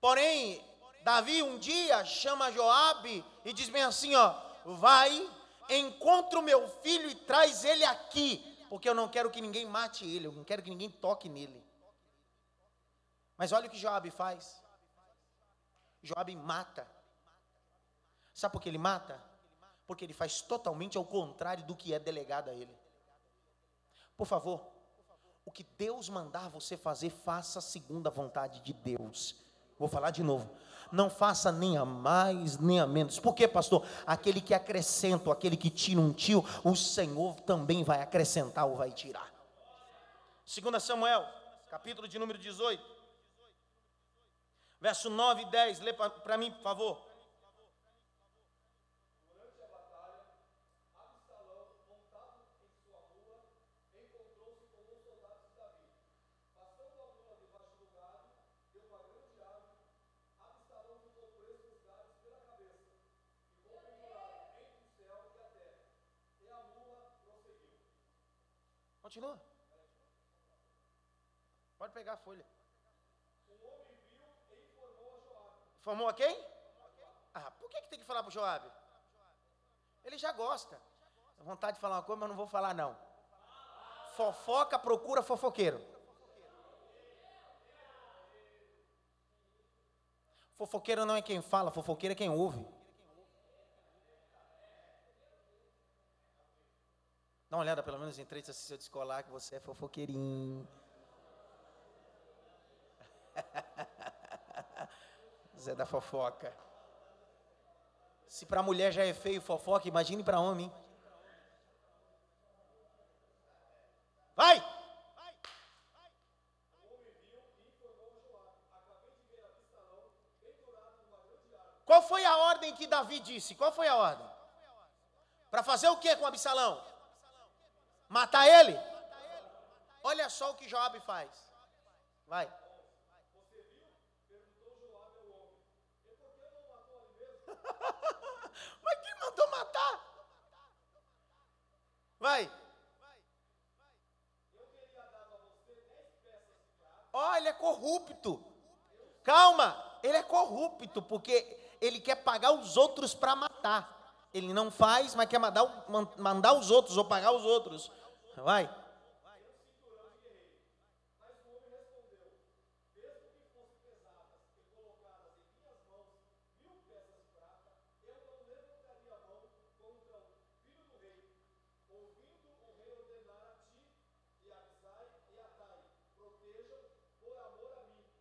Porém, 0.00 0.64
Davi 1.02 1.42
um 1.42 1.58
dia 1.58 2.04
chama 2.04 2.50
Joabe 2.50 3.24
e 3.44 3.52
diz 3.52 3.68
bem 3.68 3.82
assim, 3.82 4.14
ó, 4.14 4.34
vai, 4.64 5.30
encontra 5.68 6.38
o 6.38 6.42
meu 6.42 6.68
filho 6.82 7.10
e 7.10 7.14
traz 7.14 7.64
ele 7.64 7.84
aqui 7.84 8.52
porque 8.72 8.88
eu 8.88 8.94
não 8.94 9.06
quero 9.06 9.30
que 9.30 9.42
ninguém 9.42 9.66
mate 9.66 10.02
ele, 10.06 10.28
eu 10.28 10.32
não 10.32 10.44
quero 10.44 10.62
que 10.62 10.70
ninguém 10.70 10.90
toque 10.90 11.28
nele. 11.28 11.62
Mas 13.36 13.52
olha 13.52 13.66
o 13.66 13.70
que 13.70 13.76
Joabe 13.76 14.10
faz. 14.10 14.64
Joabe 16.02 16.34
mata. 16.34 16.90
Sabe 18.32 18.50
por 18.50 18.62
que 18.62 18.70
ele 18.70 18.78
mata? 18.78 19.22
Porque 19.92 20.06
ele 20.06 20.14
faz 20.14 20.40
totalmente 20.40 20.96
ao 20.96 21.04
contrário 21.04 21.66
do 21.66 21.76
que 21.76 21.92
é 21.92 21.98
delegado 21.98 22.48
a 22.48 22.54
ele. 22.54 22.74
Por 24.16 24.26
favor, 24.26 24.66
o 25.44 25.52
que 25.52 25.62
Deus 25.76 26.08
mandar 26.08 26.48
você 26.48 26.78
fazer, 26.78 27.10
faça 27.10 27.60
segundo 27.60 28.06
a 28.06 28.10
vontade 28.10 28.62
de 28.62 28.72
Deus. 28.72 29.36
Vou 29.78 29.88
falar 29.88 30.10
de 30.10 30.22
novo 30.22 30.50
não 30.90 31.08
faça 31.08 31.50
nem 31.50 31.78
a 31.78 31.84
mais 31.86 32.58
nem 32.58 32.78
a 32.78 32.86
menos. 32.86 33.18
Por 33.18 33.34
quê, 33.34 33.48
pastor? 33.48 33.86
Aquele 34.06 34.42
que 34.42 34.52
acrescenta, 34.52 35.32
aquele 35.32 35.56
que 35.56 35.70
tira 35.70 35.98
um 35.98 36.12
tio, 36.12 36.44
o 36.62 36.76
Senhor 36.76 37.40
também 37.40 37.82
vai 37.82 38.02
acrescentar 38.02 38.66
ou 38.66 38.76
vai 38.76 38.92
tirar. 38.92 39.32
2 40.44 40.82
Samuel, 40.82 41.26
capítulo 41.70 42.06
de 42.06 42.18
número 42.18 42.38
18, 42.38 42.84
verso 44.80 45.08
9 45.08 45.42
e 45.42 45.46
10, 45.46 45.80
lê 45.80 45.94
para 45.94 46.36
mim, 46.36 46.50
por 46.50 46.62
favor. 46.62 47.11
Continua. 69.22 69.40
Pode 71.78 71.92
pegar 71.92 72.14
a 72.14 72.16
folha. 72.16 72.44
Informou 75.78 76.08
a 76.08 76.14
quem? 76.14 76.44
Ah, 77.34 77.50
por 77.52 77.70
que, 77.70 77.82
que 77.82 77.88
tem 77.88 77.98
que 78.00 78.04
falar 78.04 78.22
para 78.22 78.28
o 78.30 78.32
Joabe? 78.32 78.70
Ele 80.04 80.18
já 80.18 80.32
gosta. 80.32 80.80
Tenho 81.36 81.48
vontade 81.48 81.76
de 81.76 81.80
falar 81.80 81.96
uma 81.96 82.02
coisa, 82.02 82.20
mas 82.20 82.28
não 82.28 82.36
vou 82.36 82.48
falar 82.48 82.74
não. 82.74 82.96
Fofoca 84.16 84.78
procura 84.78 85.22
fofoqueiro. 85.22 85.80
Fofoqueiro 90.56 91.04
não 91.04 91.16
é 91.16 91.22
quem 91.22 91.40
fala, 91.40 91.70
fofoqueiro 91.70 92.12
é 92.12 92.16
quem 92.16 92.28
ouve. 92.28 92.81
Dá 97.52 97.58
uma 97.58 97.64
olhada 97.64 97.82
pelo 97.82 97.98
menos 97.98 98.18
em 98.18 98.24
três 98.24 98.46
se 98.46 98.72
eu 98.72 98.78
descolar 98.78 99.22
que 99.22 99.30
você 99.30 99.56
é 99.56 99.60
fofoqueirinho. 99.60 100.66
Zé 105.60 105.74
da 105.74 105.84
fofoca. 105.84 106.50
Se 108.26 108.46
para 108.46 108.62
mulher 108.62 108.90
já 108.90 109.04
é 109.04 109.12
feio 109.12 109.42
fofoca, 109.42 109.86
imagine 109.86 110.24
para 110.24 110.40
homem. 110.40 110.72
Vai! 114.34 114.64
Qual 121.84 122.00
foi 122.00 122.24
a 122.24 122.34
ordem 122.34 122.74
que 122.74 122.86
Davi 122.86 123.20
disse? 123.20 123.54
Qual 123.54 123.70
foi 123.70 123.88
a 123.88 123.96
ordem? 123.96 124.30
Para 125.50 125.62
fazer 125.62 125.90
o 125.90 125.98
que 125.98 126.16
com 126.16 126.24
Absalão? 126.24 126.91
Matar 128.12 128.46
ele? 128.46 128.78
Olha 130.02 130.28
só 130.28 130.50
o 130.50 130.54
que 130.54 130.68
Joab 130.68 131.00
faz. 131.00 131.30
Vai. 132.26 132.44
Mas 138.84 139.00
quem 139.00 139.14
mandou 139.18 139.50
matar? 139.50 140.04
Vai. 142.20 142.52
Olha, 147.14 147.38
ele 147.38 147.48
é 147.48 147.52
corrupto. 147.54 148.44
Calma, 149.24 149.98
ele 150.02 150.18
é 150.18 150.22
corrupto 150.22 151.00
porque 151.00 151.78
ele 151.80 151.98
quer 151.98 152.16
pagar 152.16 152.52
os 152.52 152.76
outros 152.76 153.14
para 153.14 153.34
matar. 153.34 154.20
Ele 154.34 154.52
não 154.52 154.70
faz, 154.70 155.14
mas 155.14 155.28
quer 155.28 155.38
mandar, 155.38 155.86
mandar 156.18 156.52
os 156.52 156.70
outros 156.70 156.98
ou 156.98 157.06
pagar 157.06 157.32
os 157.32 157.46
outros. 157.46 157.90
Vai. 158.36 158.68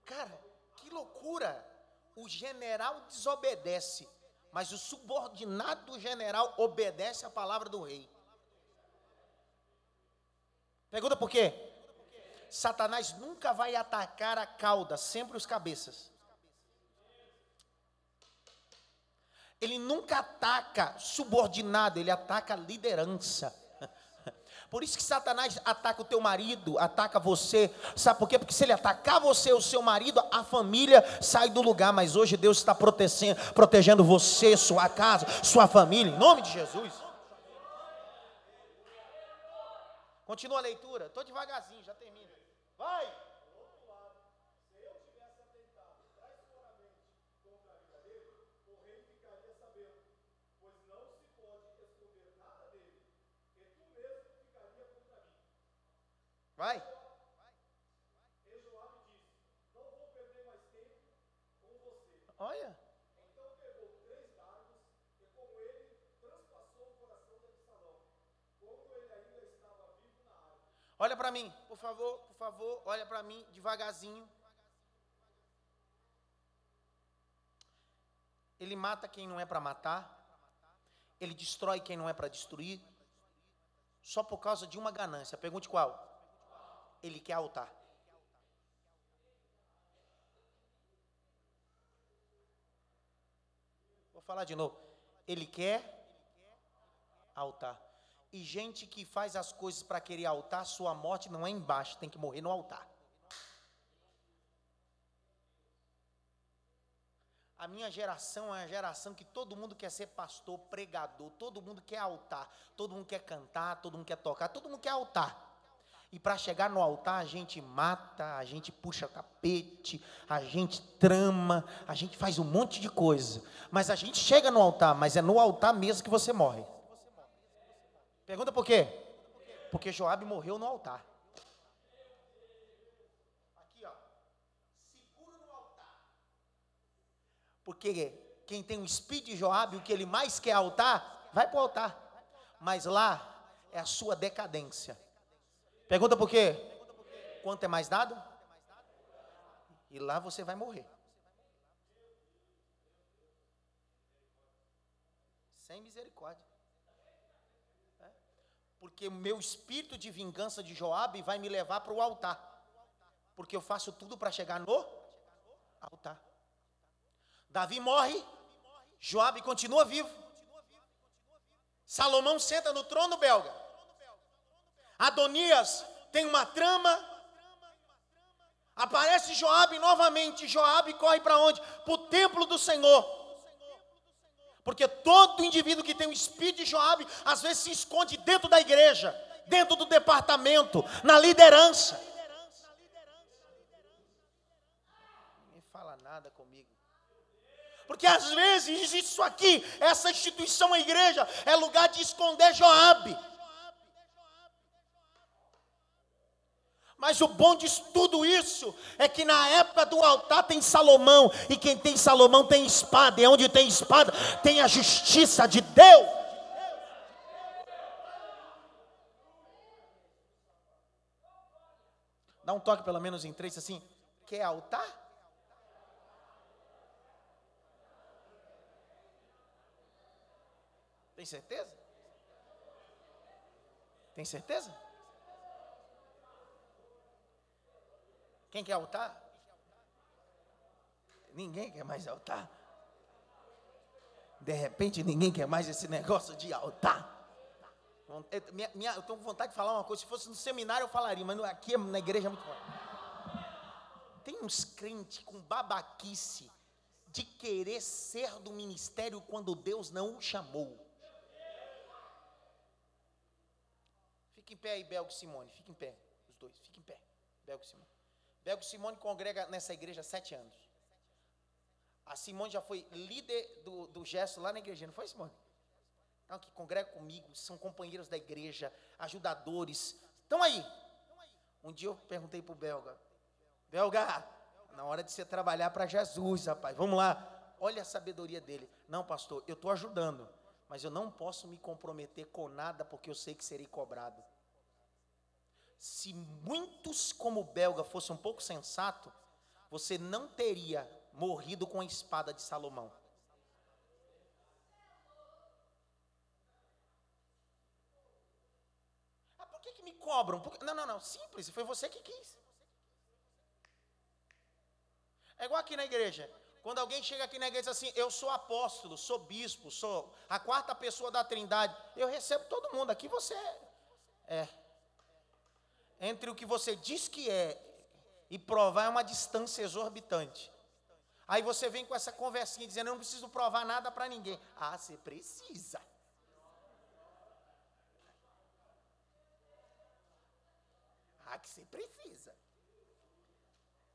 Cara, 0.06 0.42
que 0.76 0.90
loucura! 0.90 1.66
O 2.18 2.28
general 2.28 3.00
desobedece, 3.08 4.06
mas 4.52 4.74
o 4.74 4.78
subordinado 4.78 5.86
do 5.86 6.00
general 6.00 6.54
obedece 6.58 7.26
à 7.26 7.30
palavra 7.30 7.70
do 7.70 7.82
rei. 7.82 8.10
Pergunta 10.92 11.16
por 11.16 11.30
quê? 11.30 11.54
Satanás 12.50 13.14
nunca 13.14 13.54
vai 13.54 13.76
atacar 13.78 14.38
a 14.38 14.46
cauda, 14.46 14.98
sempre 14.98 15.38
os 15.38 15.46
cabeças. 15.46 16.12
Ele 19.62 19.80
nunca 19.80 20.20
ataca 20.20 20.96
subordinado, 21.00 21.98
ele 21.98 22.12
ataca 22.12 22.56
liderança. 22.56 23.56
Por 24.70 24.84
isso 24.84 24.98
que 24.98 25.04
Satanás 25.04 25.60
ataca 25.64 26.02
o 26.02 26.06
teu 26.06 26.20
marido, 26.20 26.80
ataca 26.80 27.20
você. 27.20 27.70
Sabe 27.96 28.20
por 28.20 28.28
quê? 28.28 28.40
Porque 28.40 28.54
se 28.54 28.64
ele 28.64 28.72
atacar 28.72 29.20
você, 29.20 29.52
o 29.52 29.62
seu 29.62 29.82
marido, 29.82 30.24
a 30.32 30.44
família 30.46 31.04
sai 31.22 31.50
do 31.50 31.62
lugar. 31.62 31.92
Mas 31.92 32.16
hoje 32.16 32.38
Deus 32.38 32.58
está 32.58 32.74
protegendo, 32.74 33.40
protegendo 33.54 34.04
você, 34.04 34.56
sua 34.56 34.88
casa, 34.88 35.28
sua 35.44 35.68
família, 35.68 36.12
em 36.12 36.18
nome 36.18 36.42
de 36.42 36.52
Jesus. 36.52 37.11
Continua 40.32 40.60
a 40.60 40.62
leitura. 40.62 41.08
Estou 41.08 41.26
devagarzinho, 41.26 41.84
já 41.84 41.94
termina. 41.94 42.34
Vai! 42.78 43.06
Vai. 56.56 56.82
Olha. 62.38 62.80
Então 63.18 63.52
pegou 63.60 63.90
três 64.06 64.34
dardos 64.36 64.82
e 65.20 65.26
com 65.36 65.60
ele 65.60 65.98
transpassou 66.22 66.88
o 66.88 66.96
coração 67.00 67.38
de 67.38 67.46
Absalão, 67.48 68.02
quando 68.60 68.92
ele 68.96 69.14
ainda 69.14 69.38
estava 69.46 69.94
vivo 70.02 70.24
na 70.24 70.34
árvore. 70.34 70.72
Olha 71.04 71.18
para 71.18 71.32
mim, 71.32 71.52
por 71.68 71.80
favor, 71.80 72.20
por 72.20 72.36
favor, 72.36 72.84
olha 72.86 73.04
para 73.08 73.24
mim 73.24 73.44
devagarzinho. 73.54 74.30
Ele 78.60 78.76
mata 78.76 79.08
quem 79.08 79.28
não 79.28 79.40
é 79.40 79.44
para 79.44 79.60
matar. 79.60 80.04
Ele 81.20 81.34
destrói 81.34 81.80
quem 81.80 81.98
não 81.98 82.08
é 82.08 82.14
para 82.14 82.28
destruir. 82.28 82.80
Só 84.00 84.22
por 84.22 84.38
causa 84.38 84.68
de 84.68 84.78
uma 84.78 84.92
ganância. 84.92 85.36
Pergunte 85.40 85.68
qual? 85.68 85.90
Ele 87.02 87.20
quer 87.20 87.34
altar. 87.34 87.74
Vou 94.14 94.22
falar 94.22 94.44
de 94.44 94.56
novo. 94.56 94.80
Ele 95.28 95.48
quer 95.48 95.82
altar. 97.34 97.91
E 98.32 98.44
gente 98.44 98.88
que 98.88 99.04
faz 99.04 99.36
as 99.36 99.52
coisas 99.52 99.84
para 99.84 100.00
querer 100.00 100.26
altar, 100.26 100.66
sua 100.66 100.96
morte 100.96 101.30
não 101.30 101.46
é 101.46 101.50
embaixo, 101.50 101.98
tem 101.98 102.10
que 102.10 102.18
morrer 102.18 102.42
no 102.42 102.50
altar. 102.50 102.88
A 107.62 107.68
minha 107.68 107.92
geração 107.92 108.56
é 108.56 108.62
uma 108.62 108.68
geração 108.68 109.14
que 109.14 109.24
todo 109.24 109.56
mundo 109.56 109.76
quer 109.76 109.92
ser 109.92 110.08
pastor, 110.08 110.58
pregador, 110.58 111.30
todo 111.32 111.62
mundo 111.62 111.80
quer 111.82 111.98
altar, 111.98 112.50
todo 112.76 112.96
mundo 112.96 113.06
quer 113.06 113.20
cantar, 113.20 113.82
todo 113.82 113.98
mundo 113.98 114.06
quer 114.08 114.16
tocar, 114.16 114.48
todo 114.48 114.68
mundo 114.68 114.80
quer 114.80 114.90
altar. 114.90 115.52
E 116.12 116.20
para 116.20 116.38
chegar 116.38 116.70
no 116.70 116.82
altar, 116.82 117.22
a 117.22 117.26
gente 117.26 117.62
mata, 117.62 118.38
a 118.38 118.44
gente 118.44 118.72
puxa 118.72 119.08
tapete, 119.08 120.04
a 120.28 120.42
gente 120.42 120.82
trama, 120.98 121.64
a 121.88 121.94
gente 121.94 122.18
faz 122.18 122.40
um 122.40 122.44
monte 122.44 122.82
de 122.82 122.90
coisa. 122.90 123.44
Mas 123.70 123.90
a 123.90 123.96
gente 123.96 124.18
chega 124.18 124.50
no 124.50 124.60
altar, 124.60 124.96
mas 124.96 125.16
é 125.16 125.22
no 125.22 125.40
altar 125.40 125.74
mesmo 125.74 126.04
que 126.04 126.10
você 126.10 126.34
morre. 126.34 126.66
Pergunta 128.32 128.50
por 128.54 128.66
quê? 128.66 128.88
Porque 129.72 129.92
Joabe 129.92 130.24
morreu 130.24 130.58
no 130.58 130.66
altar. 130.66 131.06
Aqui, 133.58 133.86
ó. 133.86 133.92
Segura 134.90 135.38
no 135.46 135.52
altar. 135.52 136.00
Porque 137.66 138.08
quem 138.48 138.64
tem 138.64 138.80
o 138.80 138.86
espírito 138.86 139.26
de 139.26 139.36
Joabe, 139.36 139.76
o 139.76 139.82
que 139.82 139.92
ele 139.92 140.06
mais 140.06 140.40
quer 140.40 140.52
é 140.52 140.54
altar, 140.54 141.30
vai 141.34 141.46
para 141.46 141.58
o 141.58 141.60
altar. 141.60 141.94
Mas 142.62 142.86
lá 142.86 143.20
é 143.74 143.82
a 143.82 143.86
sua 143.86 144.16
decadência. 144.16 144.98
Pergunta 145.90 146.16
por 146.16 146.30
quê? 146.30 146.56
Quanto 147.44 147.66
é 147.66 147.68
mais 147.68 147.90
dado? 147.90 148.16
E 149.90 150.00
lá 150.00 150.20
você 150.20 150.42
vai 150.42 150.56
morrer. 150.56 150.90
Sem 155.58 155.82
misericórdia. 155.82 156.51
Porque 158.82 159.08
o 159.08 159.12
meu 159.12 159.40
espírito 159.40 159.96
de 159.96 160.10
vingança 160.10 160.64
de 160.64 160.74
Joabe 160.74 161.22
vai 161.22 161.38
me 161.38 161.48
levar 161.48 161.82
para 161.82 161.94
o 161.94 162.02
altar. 162.02 162.36
Porque 163.36 163.56
eu 163.56 163.62
faço 163.62 163.92
tudo 163.92 164.18
para 164.18 164.32
chegar 164.32 164.60
no 164.60 164.86
altar. 165.80 166.20
Davi 167.48 167.80
morre, 167.80 168.26
Joabe 169.00 169.44
continua 169.44 169.86
vivo. 169.86 170.10
Salomão 171.86 172.40
senta 172.40 172.74
no 172.74 172.84
trono 172.84 173.18
belga. 173.18 173.54
Adonias 174.98 175.86
tem 176.12 176.26
uma 176.26 176.44
trama. 176.44 177.08
Aparece 178.76 179.36
Joabe 179.36 179.78
novamente. 179.78 180.48
Joabe 180.48 180.96
corre 180.96 181.20
para 181.20 181.38
onde? 181.38 181.62
Para 181.62 181.94
o 181.94 182.08
templo 182.08 182.48
do 182.48 182.58
Senhor. 182.58 183.21
Porque 184.64 184.88
todo 184.88 185.44
indivíduo 185.44 185.84
que 185.84 185.96
tem 185.96 186.08
o 186.08 186.14
espírito 186.14 186.58
de 186.58 186.66
Joabe, 186.66 187.08
às 187.26 187.42
vezes 187.42 187.60
se 187.60 187.72
esconde 187.72 188.18
dentro 188.18 188.48
da 188.48 188.62
igreja, 188.62 189.16
dentro 189.48 189.76
do 189.76 189.86
departamento, 189.86 190.84
na 191.04 191.20
liderança. 191.20 192.00
Ninguém 195.48 195.64
fala 195.72 195.98
nada 195.98 196.30
comigo. 196.32 196.70
Porque 197.88 198.06
às 198.06 198.32
vezes 198.32 198.94
isso 198.94 199.22
aqui, 199.22 199.66
essa 199.80 200.12
instituição, 200.12 200.74
a 200.74 200.80
igreja, 200.80 201.28
é 201.46 201.56
lugar 201.56 201.90
de 201.90 202.02
esconder 202.02 202.54
Joabe. 202.54 203.18
Mas 207.02 207.20
o 207.20 207.28
bom 207.28 207.56
de 207.56 207.68
tudo 207.92 208.24
isso 208.24 208.76
é 209.00 209.10
que 209.10 209.26
na 209.26 209.50
época 209.50 209.88
do 209.88 210.04
altar 210.04 210.44
tem 210.44 210.62
Salomão, 210.62 211.32
e 211.50 211.58
quem 211.58 211.76
tem 211.76 211.98
Salomão 211.98 212.46
tem 212.46 212.64
espada, 212.64 213.20
e 213.20 213.26
onde 213.26 213.50
tem 213.50 213.68
espada 213.68 214.14
tem 214.44 214.62
a 214.62 214.68
justiça 214.68 215.48
de 215.48 215.62
Deus. 215.62 216.08
Dá 222.44 222.54
um 222.54 222.60
toque 222.60 222.84
pelo 222.84 223.00
menos 223.00 223.26
em 223.26 223.34
três 223.34 223.58
assim. 223.58 223.82
Quer 224.28 224.44
altar? 224.44 224.86
Tem 231.16 231.26
certeza? 231.26 231.76
Tem 234.14 234.24
certeza? 234.24 234.72
Quem 238.52 238.64
quer 238.64 238.74
altar? 238.74 239.18
Ninguém 241.34 241.72
quer 241.72 241.86
mais 241.86 242.06
altar. 242.08 242.52
De 244.42 244.52
repente 244.52 245.02
ninguém 245.04 245.32
quer 245.32 245.48
mais 245.48 245.70
esse 245.70 245.88
negócio 245.88 246.36
de 246.36 246.52
altar. 246.52 247.20
Eu, 248.30 249.00
estou 249.00 249.16
com 249.16 249.24
vontade 249.24 249.52
de 249.52 249.56
falar 249.56 249.74
uma 249.74 249.86
coisa. 249.86 250.02
Se 250.02 250.08
fosse 250.08 250.28
no 250.28 250.36
seminário 250.36 250.84
eu 250.84 250.90
falaria, 250.90 251.24
mas 251.24 251.40
aqui 251.46 251.78
na 251.78 252.00
igreja 252.00 252.28
é 252.28 252.30
muito 252.30 252.44
forte. 252.44 252.62
Tem 254.26 254.44
uns 254.44 254.66
crentes 254.66 255.20
com 255.20 255.40
babaquice 255.40 256.52
de 257.08 257.24
querer 257.24 257.82
ser 257.82 258.30
do 258.40 258.52
ministério 258.52 259.22
quando 259.22 259.56
Deus 259.56 259.92
não 259.92 260.18
o 260.18 260.22
chamou. 260.22 260.78
Fica 264.34 264.54
em 264.54 264.58
pé 264.58 264.72
aí, 264.74 264.84
Belgo 264.84 265.12
Simone. 265.12 265.50
Fica 265.52 265.72
em 265.72 265.76
pé. 265.76 265.98
Os 266.28 266.36
dois, 266.36 266.58
fica 266.60 266.80
em 266.80 266.84
pé. 266.84 267.00
Belgo 267.46 267.66
Simone. 267.66 267.91
Belgo 268.44 268.64
Simone 268.64 268.98
congrega 268.98 269.48
nessa 269.48 269.74
igreja 269.74 270.02
há 270.02 270.04
sete 270.04 270.34
anos. 270.34 270.56
A 272.06 272.16
Simone 272.16 272.52
já 272.52 272.62
foi 272.62 272.86
líder 272.92 273.62
do, 273.64 273.88
do 273.88 274.04
gesto 274.04 274.42
lá 274.42 274.52
na 274.52 274.60
igreja, 274.60 274.88
não 274.88 274.94
foi, 274.94 275.08
Simone? 275.08 275.32
Então, 276.26 276.40
que 276.40 276.50
congrega 276.52 276.90
comigo, 276.92 277.34
são 277.36 277.58
companheiros 277.58 278.08
da 278.08 278.18
igreja, 278.18 278.74
ajudadores. 278.98 280.00
Estão 280.24 280.42
aí. 280.42 280.66
Um 281.64 281.72
dia 281.72 281.90
eu 281.90 281.96
perguntei 281.96 282.42
para 282.42 282.54
o 282.54 282.56
Belga: 282.56 282.98
Belga, 283.70 284.28
na 284.74 284.84
hora 284.86 285.04
de 285.04 285.12
você 285.12 285.24
trabalhar 285.24 285.70
para 285.70 285.86
Jesus, 285.86 286.48
rapaz, 286.48 286.76
vamos 286.76 286.98
lá. 286.98 287.56
Olha 287.60 287.84
a 287.84 287.86
sabedoria 287.86 288.42
dele. 288.42 288.70
Não, 288.88 289.04
pastor, 289.04 289.44
eu 289.48 289.54
estou 289.54 289.70
ajudando, 289.70 290.28
mas 290.68 290.84
eu 290.84 290.90
não 290.90 291.12
posso 291.12 291.48
me 291.48 291.58
comprometer 291.58 292.26
com 292.28 292.50
nada 292.50 292.84
porque 292.84 293.10
eu 293.10 293.16
sei 293.16 293.36
que 293.36 293.46
serei 293.46 293.68
cobrado 293.68 294.24
se 295.82 296.14
muitos 296.14 297.12
como 297.12 297.42
o 297.42 297.44
belga 297.44 297.84
fosse 297.84 298.12
um 298.12 298.18
pouco 298.18 298.40
sensato, 298.40 299.12
você 299.68 299.98
não 299.98 300.28
teria 300.28 300.88
morrido 301.12 301.66
com 301.66 301.82
a 301.82 301.86
espada 301.86 302.32
de 302.32 302.42
Salomão. 302.44 302.94
Ah, 309.40 309.46
por 309.48 309.60
que 309.62 309.72
que, 309.74 309.82
me 309.82 309.94
cobram? 309.94 310.40
Que- 310.40 310.64
Não, 310.64 310.76
não, 310.76 310.86
não. 310.86 311.00
Simples, 311.00 311.50
foi 311.50 311.64
você 311.64 311.90
que 311.90 312.00
quis. 312.00 312.38
É 315.40 315.46
igual 315.46 315.60
aqui 315.60 315.76
na 315.76 315.86
igreja. 315.86 316.30
Quando 316.62 316.78
alguém 316.78 317.02
chega 317.02 317.24
aqui 317.24 317.40
na 317.40 317.48
igreja 317.48 317.72
e 317.72 317.74
diz 317.74 317.78
assim, 317.84 317.92
eu 317.96 318.12
sou 318.12 318.30
apóstolo, 318.30 318.96
sou 318.96 319.18
bispo, 319.18 319.72
sou 319.72 320.14
a 320.30 320.40
quarta 320.40 320.76
pessoa 320.76 321.10
da 321.10 321.24
trindade, 321.24 321.76
eu 321.96 322.08
recebo 322.08 322.46
todo 322.46 322.72
mundo. 322.72 322.92
Aqui 322.92 323.08
você 323.08 323.34
é. 324.28 324.61
Entre 326.04 326.32
o 326.32 326.36
que 326.36 326.48
você 326.48 326.76
diz 326.76 327.08
que 327.08 327.30
é 327.30 327.62
e 328.28 328.40
provar 328.40 328.86
é 328.86 328.90
uma 328.90 329.04
distância 329.04 329.62
exorbitante. 329.62 330.52
Aí 331.28 331.44
você 331.44 331.70
vem 331.70 331.86
com 331.86 331.94
essa 331.94 332.12
conversinha 332.12 332.68
dizendo, 332.68 332.88
eu 332.88 332.94
não 332.94 333.00
preciso 333.00 333.30
provar 333.30 333.64
nada 333.66 333.92
para 333.92 334.10
ninguém. 334.10 334.42
Ah, 334.58 334.76
você 334.76 334.98
precisa. 334.98 335.80
Ah, 341.28 341.38
que 341.38 341.48
você 341.48 341.64
precisa. 341.66 342.36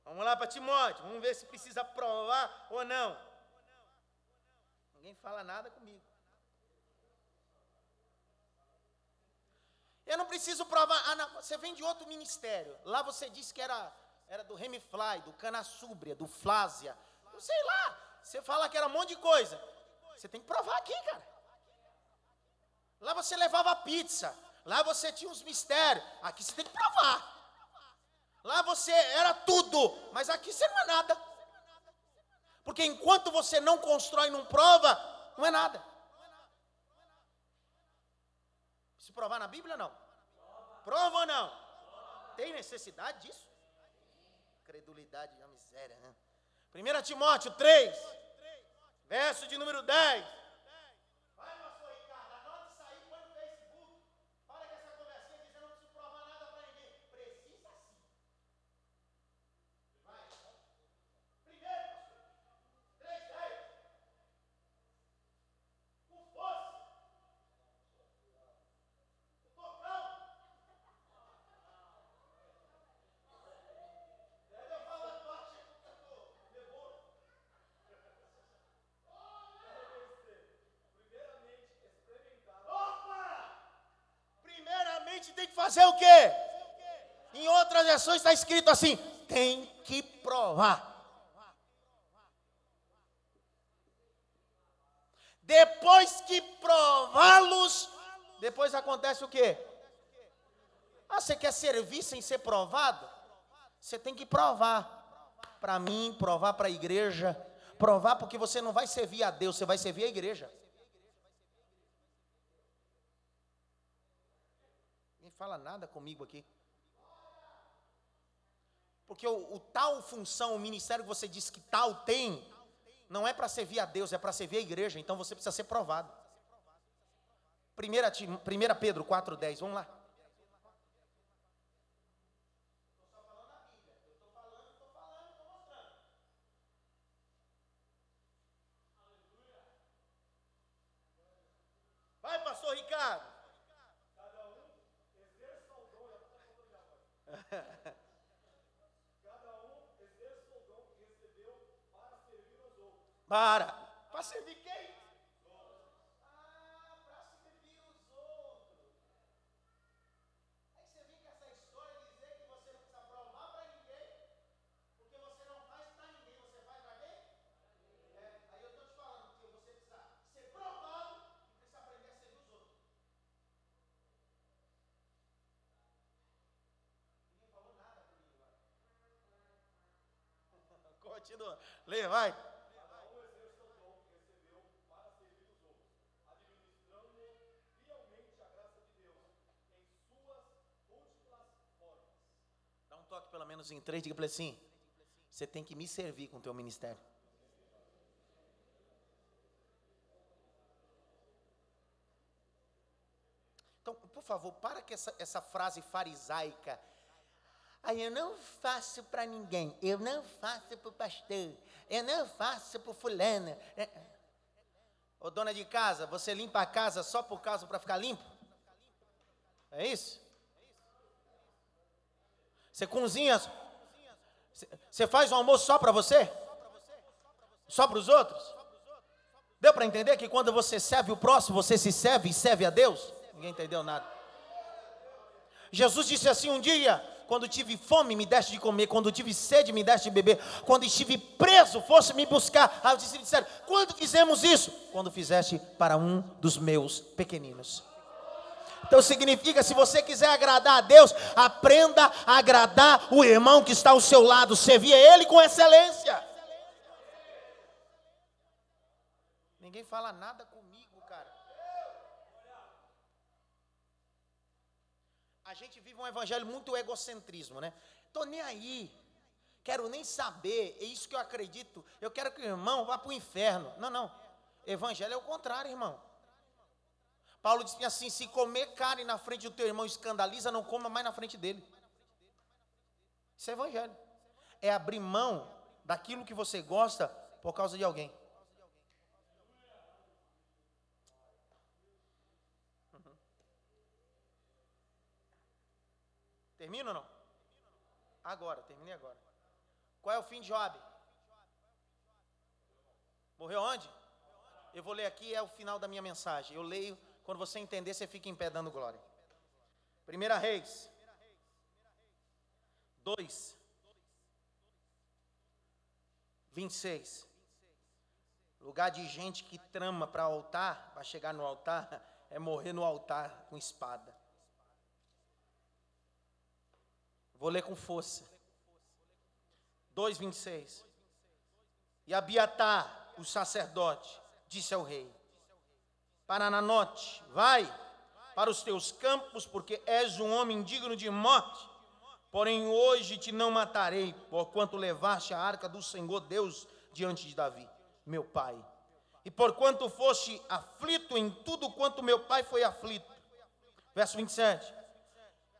Vamos 0.04 0.24
lá 0.24 0.36
para 0.36 0.46
Timóteo, 0.46 1.02
vamos 1.02 1.20
ver 1.20 1.34
se 1.34 1.44
precisa 1.46 1.84
provar 1.84 2.68
ou 2.70 2.84
não. 2.84 3.18
Ninguém 4.94 5.16
fala 5.16 5.42
nada 5.42 5.68
comigo. 5.70 6.05
Eu 10.06 10.16
não 10.18 10.26
preciso 10.26 10.64
provar. 10.66 11.02
Ah, 11.08 11.14
não, 11.16 11.28
você 11.30 11.56
vem 11.58 11.74
de 11.74 11.82
outro 11.82 12.06
ministério. 12.06 12.78
Lá 12.84 13.02
você 13.02 13.28
disse 13.28 13.52
que 13.52 13.60
era, 13.60 13.92
era 14.28 14.44
do 14.44 14.54
Remifly, 14.54 15.20
do 15.24 15.32
Canassúbria, 15.32 16.14
do 16.14 16.26
Flásia. 16.26 16.96
Eu 17.32 17.40
sei 17.40 17.62
lá. 17.64 17.98
Você 18.22 18.40
fala 18.42 18.68
que 18.68 18.76
era 18.76 18.86
um 18.86 18.90
monte 18.90 19.10
de 19.10 19.16
coisa. 19.16 19.60
Você 20.16 20.28
tem 20.28 20.40
que 20.40 20.46
provar 20.46 20.76
aqui, 20.78 20.94
cara. 21.02 21.26
Lá 23.00 23.14
você 23.14 23.36
levava 23.36 23.74
pizza. 23.76 24.34
Lá 24.64 24.82
você 24.82 25.12
tinha 25.12 25.30
uns 25.30 25.42
mistérios. 25.42 26.04
Aqui 26.22 26.42
você 26.42 26.52
tem 26.52 26.64
que 26.64 26.72
provar. 26.72 27.36
Lá 28.42 28.62
você 28.62 28.92
era 28.92 29.34
tudo, 29.34 30.10
mas 30.12 30.30
aqui 30.30 30.52
você 30.52 30.66
não 30.68 30.78
é 30.78 30.86
nada. 30.86 31.20
Porque 32.64 32.84
enquanto 32.84 33.30
você 33.32 33.58
não 33.60 33.76
constrói, 33.78 34.30
não 34.30 34.44
prova, 34.46 34.94
não 35.36 35.46
é 35.46 35.50
nada. 35.50 35.84
Se 39.06 39.12
provar 39.12 39.38
na 39.38 39.46
Bíblia, 39.46 39.76
não. 39.76 39.92
Prova 40.84 41.18
ou 41.18 41.26
não? 41.26 41.46
Tem 42.34 42.52
necessidade 42.52 43.20
disso? 43.24 43.46
Credulidade 44.64 45.32
e 45.38 45.42
a 45.44 45.46
miséria, 45.46 45.96
né? 46.00 46.12
1 46.74 47.02
Timóteo 47.02 47.52
3, 47.52 47.96
verso 49.06 49.46
de 49.46 49.56
número 49.58 49.80
10. 49.82 50.24
Vai, 51.36 51.56
pastor 51.56 51.88
Ricardo, 52.00 52.32
anota 52.34 52.66
isso 52.72 52.82
aí, 52.82 53.00
põe 53.08 53.20
no 53.20 53.30
Facebook. 53.32 54.02
Para 54.48 54.66
com 54.66 54.74
essa 54.74 54.90
conversinha 54.98 55.44
dizendo 55.46 55.62
não 55.62 55.70
preciso 55.76 55.92
provar 55.92 56.26
nada 56.26 56.46
para 56.46 56.62
ninguém. 56.66 56.90
Precisa 57.12 57.46
sim. 57.46 57.62
Vai. 60.04 60.26
Primeiro, 61.44 61.88
pastor. 61.94 62.26
3, 62.98 63.22
10. 63.28 63.70
Com 66.10 66.20
força. 66.34 66.74
O 69.46 69.50
tocão. 69.54 70.04
Daí 74.50 74.68
eu 74.70 74.80
falo 74.86 75.04
a 75.04 75.14
parte 75.26 75.52
que 75.54 75.60
eu 75.60 75.94
tô 75.98 76.10
nervoso. 76.52 77.04
Opa! 82.68 83.24
Primeiramente 84.42 85.32
tem 85.46 85.48
que 85.48 85.54
fazer 85.54 85.84
o 85.84 85.96
quê? 85.96 86.32
Em 87.34 87.48
outras 87.48 87.86
versões 87.86 88.16
está 88.16 88.32
escrito 88.32 88.70
assim: 88.70 88.96
tem 89.28 89.66
que 89.84 90.02
provar. 90.02 90.94
Depois 95.42 96.20
que 96.22 96.40
prová-los, 96.40 97.88
depois 98.40 98.74
acontece 98.74 99.24
o 99.24 99.28
quê? 99.28 99.56
Ah, 101.08 101.20
você 101.20 101.36
quer 101.36 101.52
servir 101.52 102.02
sem 102.02 102.20
ser 102.20 102.38
provado? 102.38 103.08
Você 103.80 103.98
tem 103.98 104.14
que 104.14 104.26
provar. 104.26 104.94
Para 105.60 105.78
mim, 105.78 106.14
provar 106.18 106.54
para 106.54 106.66
a 106.66 106.70
igreja. 106.70 107.40
Provar 107.78 108.16
porque 108.16 108.36
você 108.36 108.60
não 108.60 108.72
vai 108.72 108.86
servir 108.86 109.22
a 109.22 109.30
Deus, 109.30 109.56
você 109.56 109.64
vai 109.64 109.78
servir 109.78 110.04
a 110.04 110.08
igreja. 110.08 110.50
Fala 115.36 115.58
nada 115.58 115.86
comigo 115.86 116.24
aqui. 116.24 116.44
Porque 119.06 119.26
o, 119.26 119.54
o 119.54 119.60
tal 119.60 120.02
função, 120.02 120.56
o 120.56 120.58
ministério 120.58 121.04
que 121.04 121.08
você 121.08 121.28
diz 121.28 121.48
que 121.50 121.60
tal 121.60 122.02
tem, 122.04 122.44
não 123.08 123.26
é 123.26 123.32
para 123.32 123.48
servir 123.48 123.78
a 123.78 123.84
Deus, 123.84 124.12
é 124.12 124.18
para 124.18 124.32
servir 124.32 124.58
a 124.58 124.60
igreja. 124.60 124.98
Então 124.98 125.16
você 125.16 125.34
precisa 125.34 125.52
ser 125.52 125.64
provado. 125.64 126.12
1 127.78 128.80
Pedro 128.80 129.04
4,10, 129.04 129.60
vamos 129.60 129.76
lá. 129.76 129.86
Vai, 142.22 142.42
pastor 142.42 142.74
Ricardo. 142.74 143.36
Para. 144.16 144.36
Para 144.86 144.96
servir 144.96 145.28
quem? 145.36 145.46
Ah, 146.24 146.38
para 146.38 146.58
servir 146.58 147.66
os 147.74 147.88
outros. 147.88 147.96
Aí 147.96 148.84
você 148.84 148.84
vem 148.84 148.84
com 148.86 148.86
essa 148.86 148.86
história 150.46 150.84
de 150.86 150.96
dizer 150.96 151.14
que 151.14 151.14
você 151.14 151.14
não 151.14 151.14
precisa 151.16 151.24
provar 151.24 151.24
para 151.24 151.24
ninguém, 151.24 151.24
porque 151.24 151.24
você 151.24 151.24
não 151.24 151.24
faz 151.24 151.24
para 151.24 151.24
ninguém, 151.24 151.24
você 151.24 151.24
faz 151.24 151.24
para 151.24 151.24
quem? 151.24 151.24
É, 151.24 151.24
aí 151.24 151.24
eu 151.24 151.24
estou 151.24 151.24
te 151.24 151.24
falando 151.24 151.24
que 151.24 151.24
você 151.24 151.24
precisa 151.24 151.24
ser 151.46 151.64
provado 151.68 152.04
e 152.04 152.04
precisa 152.04 152.24
aprender 152.24 152.24
a 152.24 152.24
servir 152.26 152.64
os 152.66 152.78
outros. 152.78 153.06
Ninguém 153.06 153.15
falou 177.52 177.74
nada 177.76 178.00
comigo 178.02 178.38
lá. 179.32 179.42
Continua. 181.02 181.58
Lê, 181.86 182.06
vai. 182.08 182.34
Dá 192.88 192.96
um 192.96 193.04
toque 193.04 193.25
pelo 193.36 193.46
menos 193.46 193.70
em 193.70 193.78
três, 193.82 194.02
diga 194.02 194.14
para 194.14 194.24
ele 194.24 194.32
assim: 194.32 194.58
você 195.30 195.46
tem 195.46 195.62
que 195.62 195.76
me 195.76 195.86
servir 195.86 196.28
com 196.28 196.38
o 196.38 196.40
teu 196.40 196.54
ministério. 196.54 196.98
Então, 203.82 203.94
por 203.94 204.22
favor, 204.22 204.52
para 204.54 204.80
com 204.80 204.94
essa, 204.94 205.14
essa 205.18 205.42
frase 205.42 205.82
farisaica. 205.82 206.80
Aí 207.82 208.02
eu 208.02 208.10
não 208.10 208.38
faço 208.38 209.04
para 209.04 209.26
ninguém, 209.26 209.76
eu 209.82 209.98
não 209.98 210.24
faço 210.24 210.76
para 210.78 210.88
o 210.88 210.92
pastor, 210.92 211.54
eu 211.90 212.02
não 212.04 212.26
faço 212.26 212.80
para 212.80 212.94
fulana. 212.94 213.50
É- 213.76 214.16
Ô 215.20 215.30
dona 215.30 215.52
de 215.52 215.64
casa, 215.64 216.06
você 216.06 216.32
limpa 216.32 216.62
a 216.62 216.66
casa 216.66 217.02
só 217.02 217.22
por 217.22 217.40
causa 217.40 217.66
para 217.66 217.78
ficar 217.78 217.98
limpo? 217.98 218.24
É 219.70 219.86
isso? 219.86 220.25
Você 222.76 222.86
cozinha, 222.86 223.40
você- 224.90 225.06
faz 225.06 225.32
o 225.32 225.34
almoço 225.34 225.64
só 225.64 225.78
para 225.78 225.90
você? 225.90 226.30
Só 227.66 227.88
para 227.88 227.96
os 227.96 228.06
outros? 228.06 228.38
Deu 229.58 229.72
para 229.72 229.86
entender 229.86 230.14
que 230.18 230.28
quando 230.28 230.52
você 230.52 230.78
serve 230.78 231.10
o 231.10 231.16
próximo, 231.16 231.56
você 231.62 231.78
se 231.78 231.90
serve 231.90 232.28
e 232.28 232.34
serve 232.34 232.66
a 232.66 232.70
Deus? 232.70 233.14
Ninguém 233.32 233.48
entendeu 233.48 233.82
nada. 233.82 234.04
Jesus 235.72 236.06
disse 236.06 236.28
assim 236.28 236.50
um 236.50 236.60
dia: 236.60 237.02
quando 237.26 237.48
tive 237.48 237.78
fome, 237.78 238.14
me 238.14 238.26
deste 238.26 238.52
de 238.52 238.60
comer, 238.60 238.88
quando 238.88 239.10
tive 239.10 239.32
sede, 239.32 239.72
me 239.72 239.82
deste 239.82 240.04
de 240.04 240.10
beber, 240.10 240.38
quando 240.66 240.84
estive 240.84 241.16
preso, 241.16 241.80
fosse 241.80 242.12
me 242.12 242.26
buscar. 242.26 242.78
Aí 242.84 242.94
os 242.94 243.02
discípulos 243.02 243.30
disseram: 243.30 243.46
quando 243.64 243.94
fizemos 243.94 244.44
isso? 244.44 244.70
Quando 244.92 245.10
fizeste 245.10 245.58
para 245.78 245.96
um 245.96 246.20
dos 246.42 246.58
meus 246.58 247.00
pequeninos. 247.00 247.82
Então 248.86 249.02
significa, 249.02 249.62
se 249.62 249.74
você 249.74 250.02
quiser 250.02 250.28
agradar 250.28 250.78
a 250.78 250.80
Deus, 250.80 251.12
aprenda 251.34 252.06
a 252.26 252.38
agradar 252.38 253.12
o 253.12 253.24
irmão 253.24 253.62
que 253.62 253.72
está 253.72 253.90
ao 253.90 254.00
seu 254.00 254.22
lado, 254.22 254.54
servir 254.54 254.94
a 254.94 255.14
ele 255.14 255.26
com 255.26 255.40
excelência. 255.40 256.24
Ninguém 259.58 259.84
fala 259.84 260.12
nada 260.12 260.46
comigo, 260.46 261.00
cara. 261.08 261.26
A 265.44 265.54
gente 265.54 265.80
vive 265.80 266.00
um 266.00 266.06
evangelho 266.06 266.46
muito 266.46 266.76
egocentrismo, 266.76 267.60
né? 267.60 267.72
Tô 268.12 268.24
nem 268.24 268.40
aí. 268.40 268.90
Quero 269.64 269.88
nem 269.88 270.04
saber. 270.04 270.76
É 270.80 270.84
isso 270.84 271.08
que 271.08 271.16
eu 271.16 271.20
acredito. 271.20 271.84
Eu 272.00 272.10
quero 272.10 272.30
que 272.30 272.40
o 272.40 272.44
irmão 272.44 272.84
vá 272.84 272.96
para 272.96 273.08
o 273.08 273.12
inferno. 273.12 273.74
Não, 273.78 273.90
não. 273.90 274.12
Evangelho 274.64 275.14
é 275.14 275.16
o 275.16 275.22
contrário, 275.22 275.70
irmão. 275.70 276.00
Paulo 277.46 277.62
disse 277.62 277.84
assim: 277.84 278.10
se 278.10 278.26
comer 278.26 278.74
carne 278.74 279.04
na 279.04 279.16
frente 279.18 279.48
do 279.48 279.54
teu 279.54 279.68
irmão 279.68 279.86
escandaliza, 279.86 280.50
não 280.50 280.64
coma 280.64 280.88
mais 280.88 281.04
na 281.04 281.12
frente 281.12 281.36
dele. 281.38 281.64
Isso 283.36 283.48
é 283.48 283.52
evangelho. 283.52 283.96
É 284.60 284.72
abrir 284.72 284.98
mão 284.98 285.56
daquilo 285.84 286.24
que 286.24 286.34
você 286.34 286.60
gosta 286.60 287.06
por 287.44 287.52
causa 287.52 287.78
de 287.78 287.84
alguém. 287.84 288.12
Uhum. 292.92 293.16
Termina 296.58 296.90
ou 296.90 296.94
não? 296.94 297.06
Agora, 298.24 298.60
terminei 298.62 298.94
agora. 298.94 299.16
Qual 300.02 300.16
é 300.16 300.18
o 300.18 300.24
fim 300.24 300.40
de 300.40 300.48
Job? 300.48 300.76
Morreu 303.38 303.62
onde? 303.62 303.88
Eu 304.74 304.82
vou 304.82 304.92
ler 304.92 305.06
aqui, 305.06 305.32
é 305.32 305.40
o 305.40 305.46
final 305.46 305.78
da 305.78 305.86
minha 305.86 306.02
mensagem. 306.02 306.56
Eu 306.56 306.62
leio, 306.62 306.98
quando 307.26 307.38
você 307.38 307.58
entender, 307.58 307.92
você 307.92 308.06
fica 308.06 308.28
em 308.28 308.34
pé 308.34 308.48
dando 308.48 308.70
glória. 308.70 309.00
Primeira 310.06 310.38
Reis 310.38 310.88
2, 313.02 313.56
26. 316.52 317.26
Lugar 318.60 318.90
de 318.90 319.06
gente 319.08 319.44
que 319.44 319.58
trama 319.58 320.06
para 320.06 320.22
altar, 320.22 320.92
para 320.94 321.02
chegar 321.02 321.34
no 321.34 321.44
altar, 321.44 322.00
é 322.30 322.38
morrer 322.38 322.72
no 322.72 322.84
altar 322.84 323.46
com 323.50 323.58
espada. 323.58 324.14
Vou 327.34 327.50
ler 327.50 327.62
com 327.62 327.76
força. 327.76 328.24
2:26. 329.94 330.84
E 332.06 332.14
Abiatar, 332.14 333.14
o 333.18 333.24
sacerdote, 333.24 334.20
disse 334.48 334.72
ao 334.72 334.82
rei: 334.82 335.12
Parananote, 336.26 337.22
vai 337.32 337.72
para 338.34 338.50
os 338.50 338.62
teus 338.62 338.92
campos, 338.92 339.46
porque 339.46 339.80
és 339.86 340.18
um 340.20 340.32
homem 340.34 340.62
digno 340.62 340.96
de 340.96 341.08
morte. 341.08 341.68
Porém, 342.30 342.66
hoje 342.66 343.16
te 343.16 343.32
não 343.32 343.50
matarei, 343.50 344.12
porquanto 344.28 344.76
levaste 344.76 345.32
a 345.32 345.38
arca 345.38 345.68
do 345.68 345.82
Senhor 345.82 346.20
Deus 346.20 346.66
diante 346.92 347.26
de 347.26 347.34
Davi, 347.34 347.66
meu 348.04 348.24
pai. 348.24 348.56
E 349.24 349.30
porquanto 349.30 349.88
foste 349.88 350.40
aflito 350.48 351.16
em 351.16 351.30
tudo 351.30 351.70
quanto 351.72 352.02
meu 352.02 352.20
pai 352.20 352.42
foi 352.42 352.62
aflito. 352.62 353.10
Verso 353.94 354.16
27. 354.16 354.72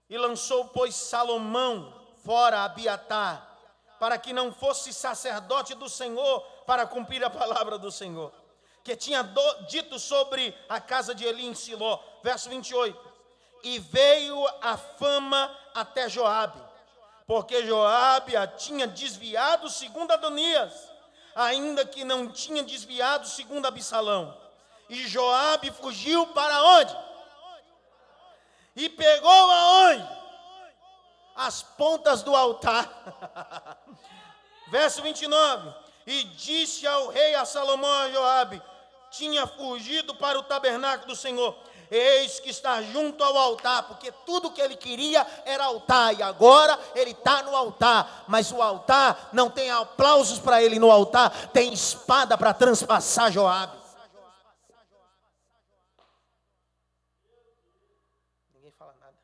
E 0.08 0.18
lançou, 0.18 0.68
pois, 0.68 0.94
Salomão 0.94 2.06
fora 2.26 2.64
Abiatar, 2.64 3.56
para 3.98 4.18
que 4.18 4.32
não 4.32 4.52
fosse 4.52 4.92
sacerdote 4.92 5.74
do 5.74 5.88
Senhor, 5.88 6.40
para 6.66 6.86
cumprir 6.86 7.24
a 7.24 7.30
palavra 7.30 7.78
do 7.78 7.90
Senhor, 7.90 8.32
que 8.86 8.94
tinha 8.94 9.20
do, 9.24 9.64
dito 9.64 9.98
sobre 9.98 10.56
a 10.68 10.80
casa 10.80 11.12
de 11.12 11.24
Eli 11.24 11.44
em 11.44 11.54
Siló. 11.54 11.98
Verso 12.22 12.48
28. 12.48 12.96
E 13.64 13.80
veio 13.80 14.46
a 14.62 14.76
fama 14.76 15.52
até 15.74 16.08
Joabe, 16.08 16.62
porque 17.26 17.66
Joabe 17.66 18.36
a 18.36 18.46
tinha 18.46 18.86
desviado 18.86 19.68
segundo 19.68 20.12
Adonias, 20.12 20.72
ainda 21.34 21.84
que 21.84 22.04
não 22.04 22.30
tinha 22.30 22.62
desviado 22.62 23.26
segundo 23.26 23.66
Absalão. 23.66 24.38
E 24.88 25.04
Joabe 25.08 25.72
fugiu 25.72 26.28
para 26.28 26.62
onde? 26.62 26.96
E 28.76 28.88
pegou 28.88 29.50
aonde? 29.50 30.08
As 31.34 31.60
pontas 31.60 32.22
do 32.22 32.36
altar. 32.36 32.88
Verso 34.70 35.02
29. 35.02 35.74
E 36.06 36.22
disse 36.22 36.86
ao 36.86 37.08
rei 37.08 37.34
a 37.34 37.44
Salomão 37.44 37.92
a 37.92 38.10
Joabe: 38.10 38.62
tinha 39.16 39.46
fugido 39.46 40.14
para 40.14 40.38
o 40.38 40.42
tabernáculo 40.42 41.08
do 41.08 41.16
Senhor 41.16 41.56
eis 41.90 42.40
que 42.40 42.50
está 42.50 42.82
junto 42.82 43.22
ao 43.22 43.36
altar, 43.36 43.84
porque 43.84 44.10
tudo 44.24 44.50
que 44.50 44.60
ele 44.60 44.76
queria 44.76 45.26
era 45.44 45.64
altar, 45.64 46.18
e 46.18 46.22
agora 46.22 46.78
ele 46.94 47.12
está 47.12 47.42
no 47.42 47.54
altar, 47.54 48.24
mas 48.26 48.50
o 48.52 48.62
altar 48.62 49.30
não 49.32 49.50
tem 49.50 49.70
aplausos 49.70 50.38
para 50.38 50.62
ele 50.62 50.78
no 50.78 50.90
altar, 50.90 51.48
tem 51.48 51.72
espada 51.72 52.36
para 52.36 52.54
transpassar 52.54 53.30
Joabe. 53.30 53.76
Ninguém 58.54 58.72
fala 58.72 58.94
nada. 59.00 59.16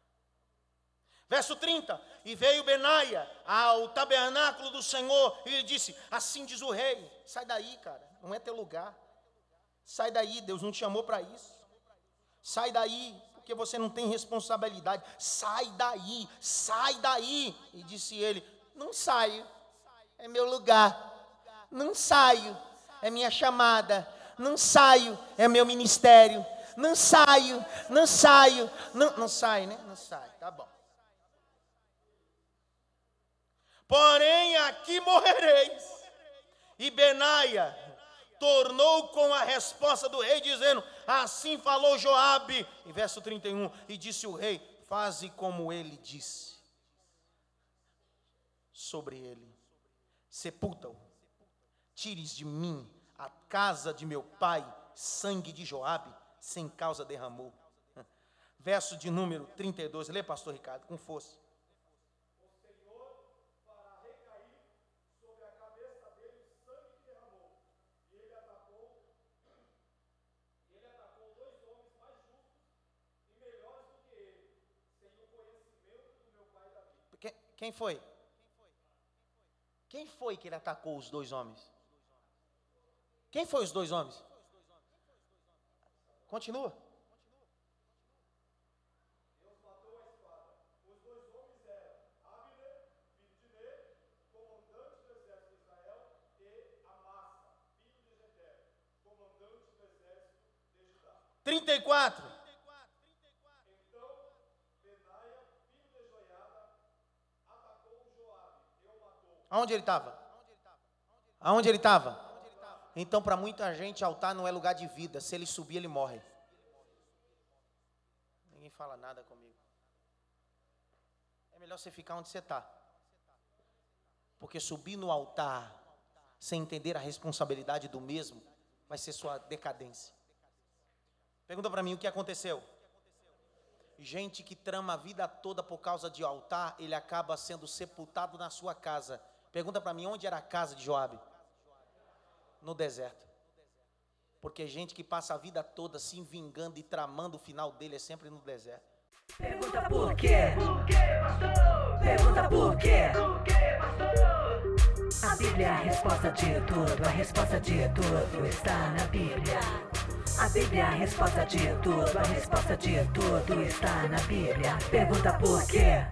Verso 1.29 1.57
30: 1.57 2.01
E 2.25 2.35
veio 2.35 2.65
Benaia 2.65 3.29
ao 3.47 3.89
tabernáculo 3.89 4.71
do 4.71 4.83
Senhor 4.83 5.39
e 5.47 5.63
disse: 5.63 5.97
Assim 6.11 6.45
diz 6.45 6.63
o 6.63 6.71
rei, 6.71 7.11
sai 7.27 7.45
daí, 7.45 7.77
cara, 7.79 8.03
não 8.23 8.35
é 8.35 8.39
teu 8.39 8.55
lugar. 8.55 9.02
Sai 9.85 10.11
daí, 10.11 10.41
Deus 10.43 10.63
não 10.63 10.73
te 10.73 10.79
chamou 10.79 11.05
para 11.05 11.21
isso. 11.21 11.53
Sai 12.43 12.73
daí, 12.73 13.15
porque 13.35 13.55
você 13.55 13.79
não 13.79 13.91
tem 13.91 14.09
responsabilidade. 14.09 15.03
Sai 15.19 15.67
daí, 15.77 16.29
sai 16.41 16.95
daí. 16.97 17.57
E 17.73 17.83
disse 17.83 18.17
ele: 18.17 18.45
Não 18.75 18.93
saio, 18.93 19.47
é 20.19 20.29
meu 20.29 20.49
lugar. 20.49 21.11
Não 21.71 21.95
saio, 21.95 22.57
é 23.01 23.11
minha 23.11 23.31
chamada. 23.31 24.09
Não 24.39 24.57
saio, 24.57 25.19
é 25.37 25.47
meu 25.49 25.65
ministério. 25.67 26.45
Não 26.77 26.97
saio, 26.97 27.65
não 27.91 28.07
saio, 28.07 28.71
não, 28.95 29.17
não 29.19 29.29
sai, 29.29 29.67
né? 29.67 29.79
Não 29.87 29.95
sai, 29.95 30.29
tá 30.41 30.51
bom. 30.51 30.67
Porém, 33.87 34.57
aqui 34.57 35.01
morrereis. 35.01 35.85
E 36.79 36.91
Benaia 36.91 37.92
tornou 38.43 39.07
com 39.11 39.33
a 39.33 39.45
resposta 39.45 40.09
do 40.09 40.21
rei, 40.21 40.41
dizendo: 40.41 40.83
Assim 41.07 41.57
falou 41.59 41.97
Joabe, 41.97 42.67
em 42.85 42.91
verso 42.91 43.21
31, 43.21 43.71
e 43.89 43.97
disse 43.97 44.27
o 44.27 44.35
rei: 44.35 44.61
Faze 44.89 45.31
como 45.31 45.73
ele 45.73 45.97
disse 45.99 46.61
sobre 48.73 49.17
ele, 49.17 49.49
sepulta-o, 50.29 50.97
tires 51.95 52.35
de 52.35 52.45
mim 52.45 52.91
a 53.17 53.31
casa 53.49 53.95
de 53.95 54.05
meu 54.05 54.25
pai, 54.25 54.67
sangue 54.93 55.53
de 55.53 55.65
Joabe, 55.65 56.13
sem 56.41 56.69
causa 56.69 57.05
derramou. 57.05 57.55
Verso 58.59 58.97
de 58.97 59.09
número 59.09 59.47
32, 59.57 60.09
lê, 60.09 60.21
pastor 60.21 60.53
Ricardo, 60.53 60.85
com 60.87 60.99
força. 60.99 61.37
Quem 77.63 77.71
foi? 77.71 78.03
Quem 79.89 80.05
foi 80.05 80.37
que 80.37 80.49
ele 80.49 80.57
atacou 80.57 80.99
os 80.99 81.09
dois 81.09 81.31
homens? 81.31 81.73
Quem 83.31 83.47
foi 83.47 83.63
os 83.63 83.71
dois 83.71 83.93
homens? 83.93 84.21
Continua. 86.27 86.77
Deus 89.41 89.61
matou 89.63 90.03
a 90.03 90.07
espada. 90.11 90.59
Os 90.91 90.99
dois 91.03 91.33
homens 91.37 91.65
eram 91.69 91.95
Abner, 92.25 92.83
filho 93.21 93.37
de 93.41 93.49
Ner, 93.51 93.97
comandante 94.33 95.05
do 95.07 95.13
exército 95.13 95.55
de 95.55 95.63
Israel, 95.63 96.17
e 96.41 96.85
Amasa, 96.85 97.55
filho 97.71 97.95
de 97.95 98.13
Jeter, 98.17 98.57
comandante 99.05 99.71
do 99.71 99.85
exército 99.85 100.51
de 100.75 100.85
Judá. 100.95 101.15
34. 101.45 102.43
Aonde 109.53 109.75
ele 109.75 109.83
estava? 109.83 110.19
Aonde 111.39 111.69
ele 111.69 111.77
estava? 111.77 112.19
Então, 112.97 113.23
para 113.23 113.37
muita 113.37 113.75
gente, 113.75 114.03
altar 114.03 114.35
não 114.35 114.49
é 114.49 114.51
lugar 114.51 114.73
de 114.73 114.87
vida. 114.87 115.21
Se 115.21 115.35
ele 115.35 115.45
subir, 115.45 115.77
ele 115.77 115.89
morre. 115.89 116.23
Ninguém 118.51 118.71
fala 118.71 118.97
nada 118.97 119.23
comigo. 119.25 119.55
É 121.53 121.59
melhor 121.59 121.79
você 121.79 121.91
ficar 121.91 122.15
onde 122.15 122.31
você 122.31 122.39
está. 122.39 122.67
Porque 124.39 124.59
subir 124.59 124.97
no 124.97 125.13
altar, 125.13 125.71
sem 126.39 126.63
entender 126.63 126.97
a 126.97 127.01
responsabilidade 127.01 127.89
do 127.89 128.01
mesmo, 128.01 128.43
vai 128.89 128.97
ser 128.97 129.13
sua 129.13 129.37
decadência. 129.37 130.15
Pergunta 131.47 131.69
para 131.69 131.83
mim 131.83 131.93
o 131.93 131.99
que 131.99 132.07
aconteceu. 132.07 132.63
Gente 133.99 134.43
que 134.43 134.57
trama 134.57 134.95
a 134.95 134.97
vida 134.97 135.29
toda 135.29 135.63
por 135.63 135.77
causa 135.77 136.09
de 136.09 136.25
altar, 136.25 136.75
ele 136.79 136.95
acaba 136.95 137.37
sendo 137.37 137.69
sepultado 137.69 138.39
na 138.39 138.49
sua 138.49 138.75
casa 138.75 139.23
Pergunta 139.53 139.81
para 139.83 139.93
mim, 139.93 140.07
onde 140.07 140.27
era 140.27 140.39
a 140.39 140.43
casa 140.43 140.75
de 140.75 140.83
Joabe? 140.83 141.19
No 142.63 142.75
deserto. 142.75 143.29
Porque 144.41 144.67
gente 144.67 144.95
que 144.95 145.05
passa 145.05 145.35
a 145.35 145.39
vida 145.39 145.63
toda 145.63 145.99
se 145.99 146.21
vingando 146.23 146.79
e 146.79 146.83
tramando 146.83 147.37
o 147.37 147.41
final 147.41 147.71
dele 147.73 147.97
é 147.97 147.99
sempre 147.99 148.31
no 148.31 148.41
deserto. 148.41 148.91
Pergunta 149.37 149.83
por 149.89 150.17
quê? 150.17 150.55
Pergunta 152.03 152.49
por 152.49 152.77
quê? 152.77 153.13
A 155.23 155.37
Bíblia 155.37 155.67
é 155.67 155.71
a 155.71 155.77
resposta 155.77 156.31
de 156.33 156.61
tudo, 156.63 157.07
a 157.07 157.11
resposta 157.11 157.61
de 157.61 157.89
tudo 157.91 158.47
está 158.47 158.91
na 158.91 159.05
Bíblia. 159.07 159.61
A 160.39 160.49
Bíblia 160.49 160.83
é 160.83 160.87
a 160.87 160.91
resposta 160.91 161.45
de 161.45 161.75
tudo, 161.83 162.19
a 162.19 162.23
resposta 162.23 162.77
de 162.77 163.05
tudo 163.13 163.63
está 163.63 164.09
na 164.09 164.19
Bíblia. 164.23 164.79
Pergunta 164.91 165.39
por 165.39 165.65
quê? 165.67 166.05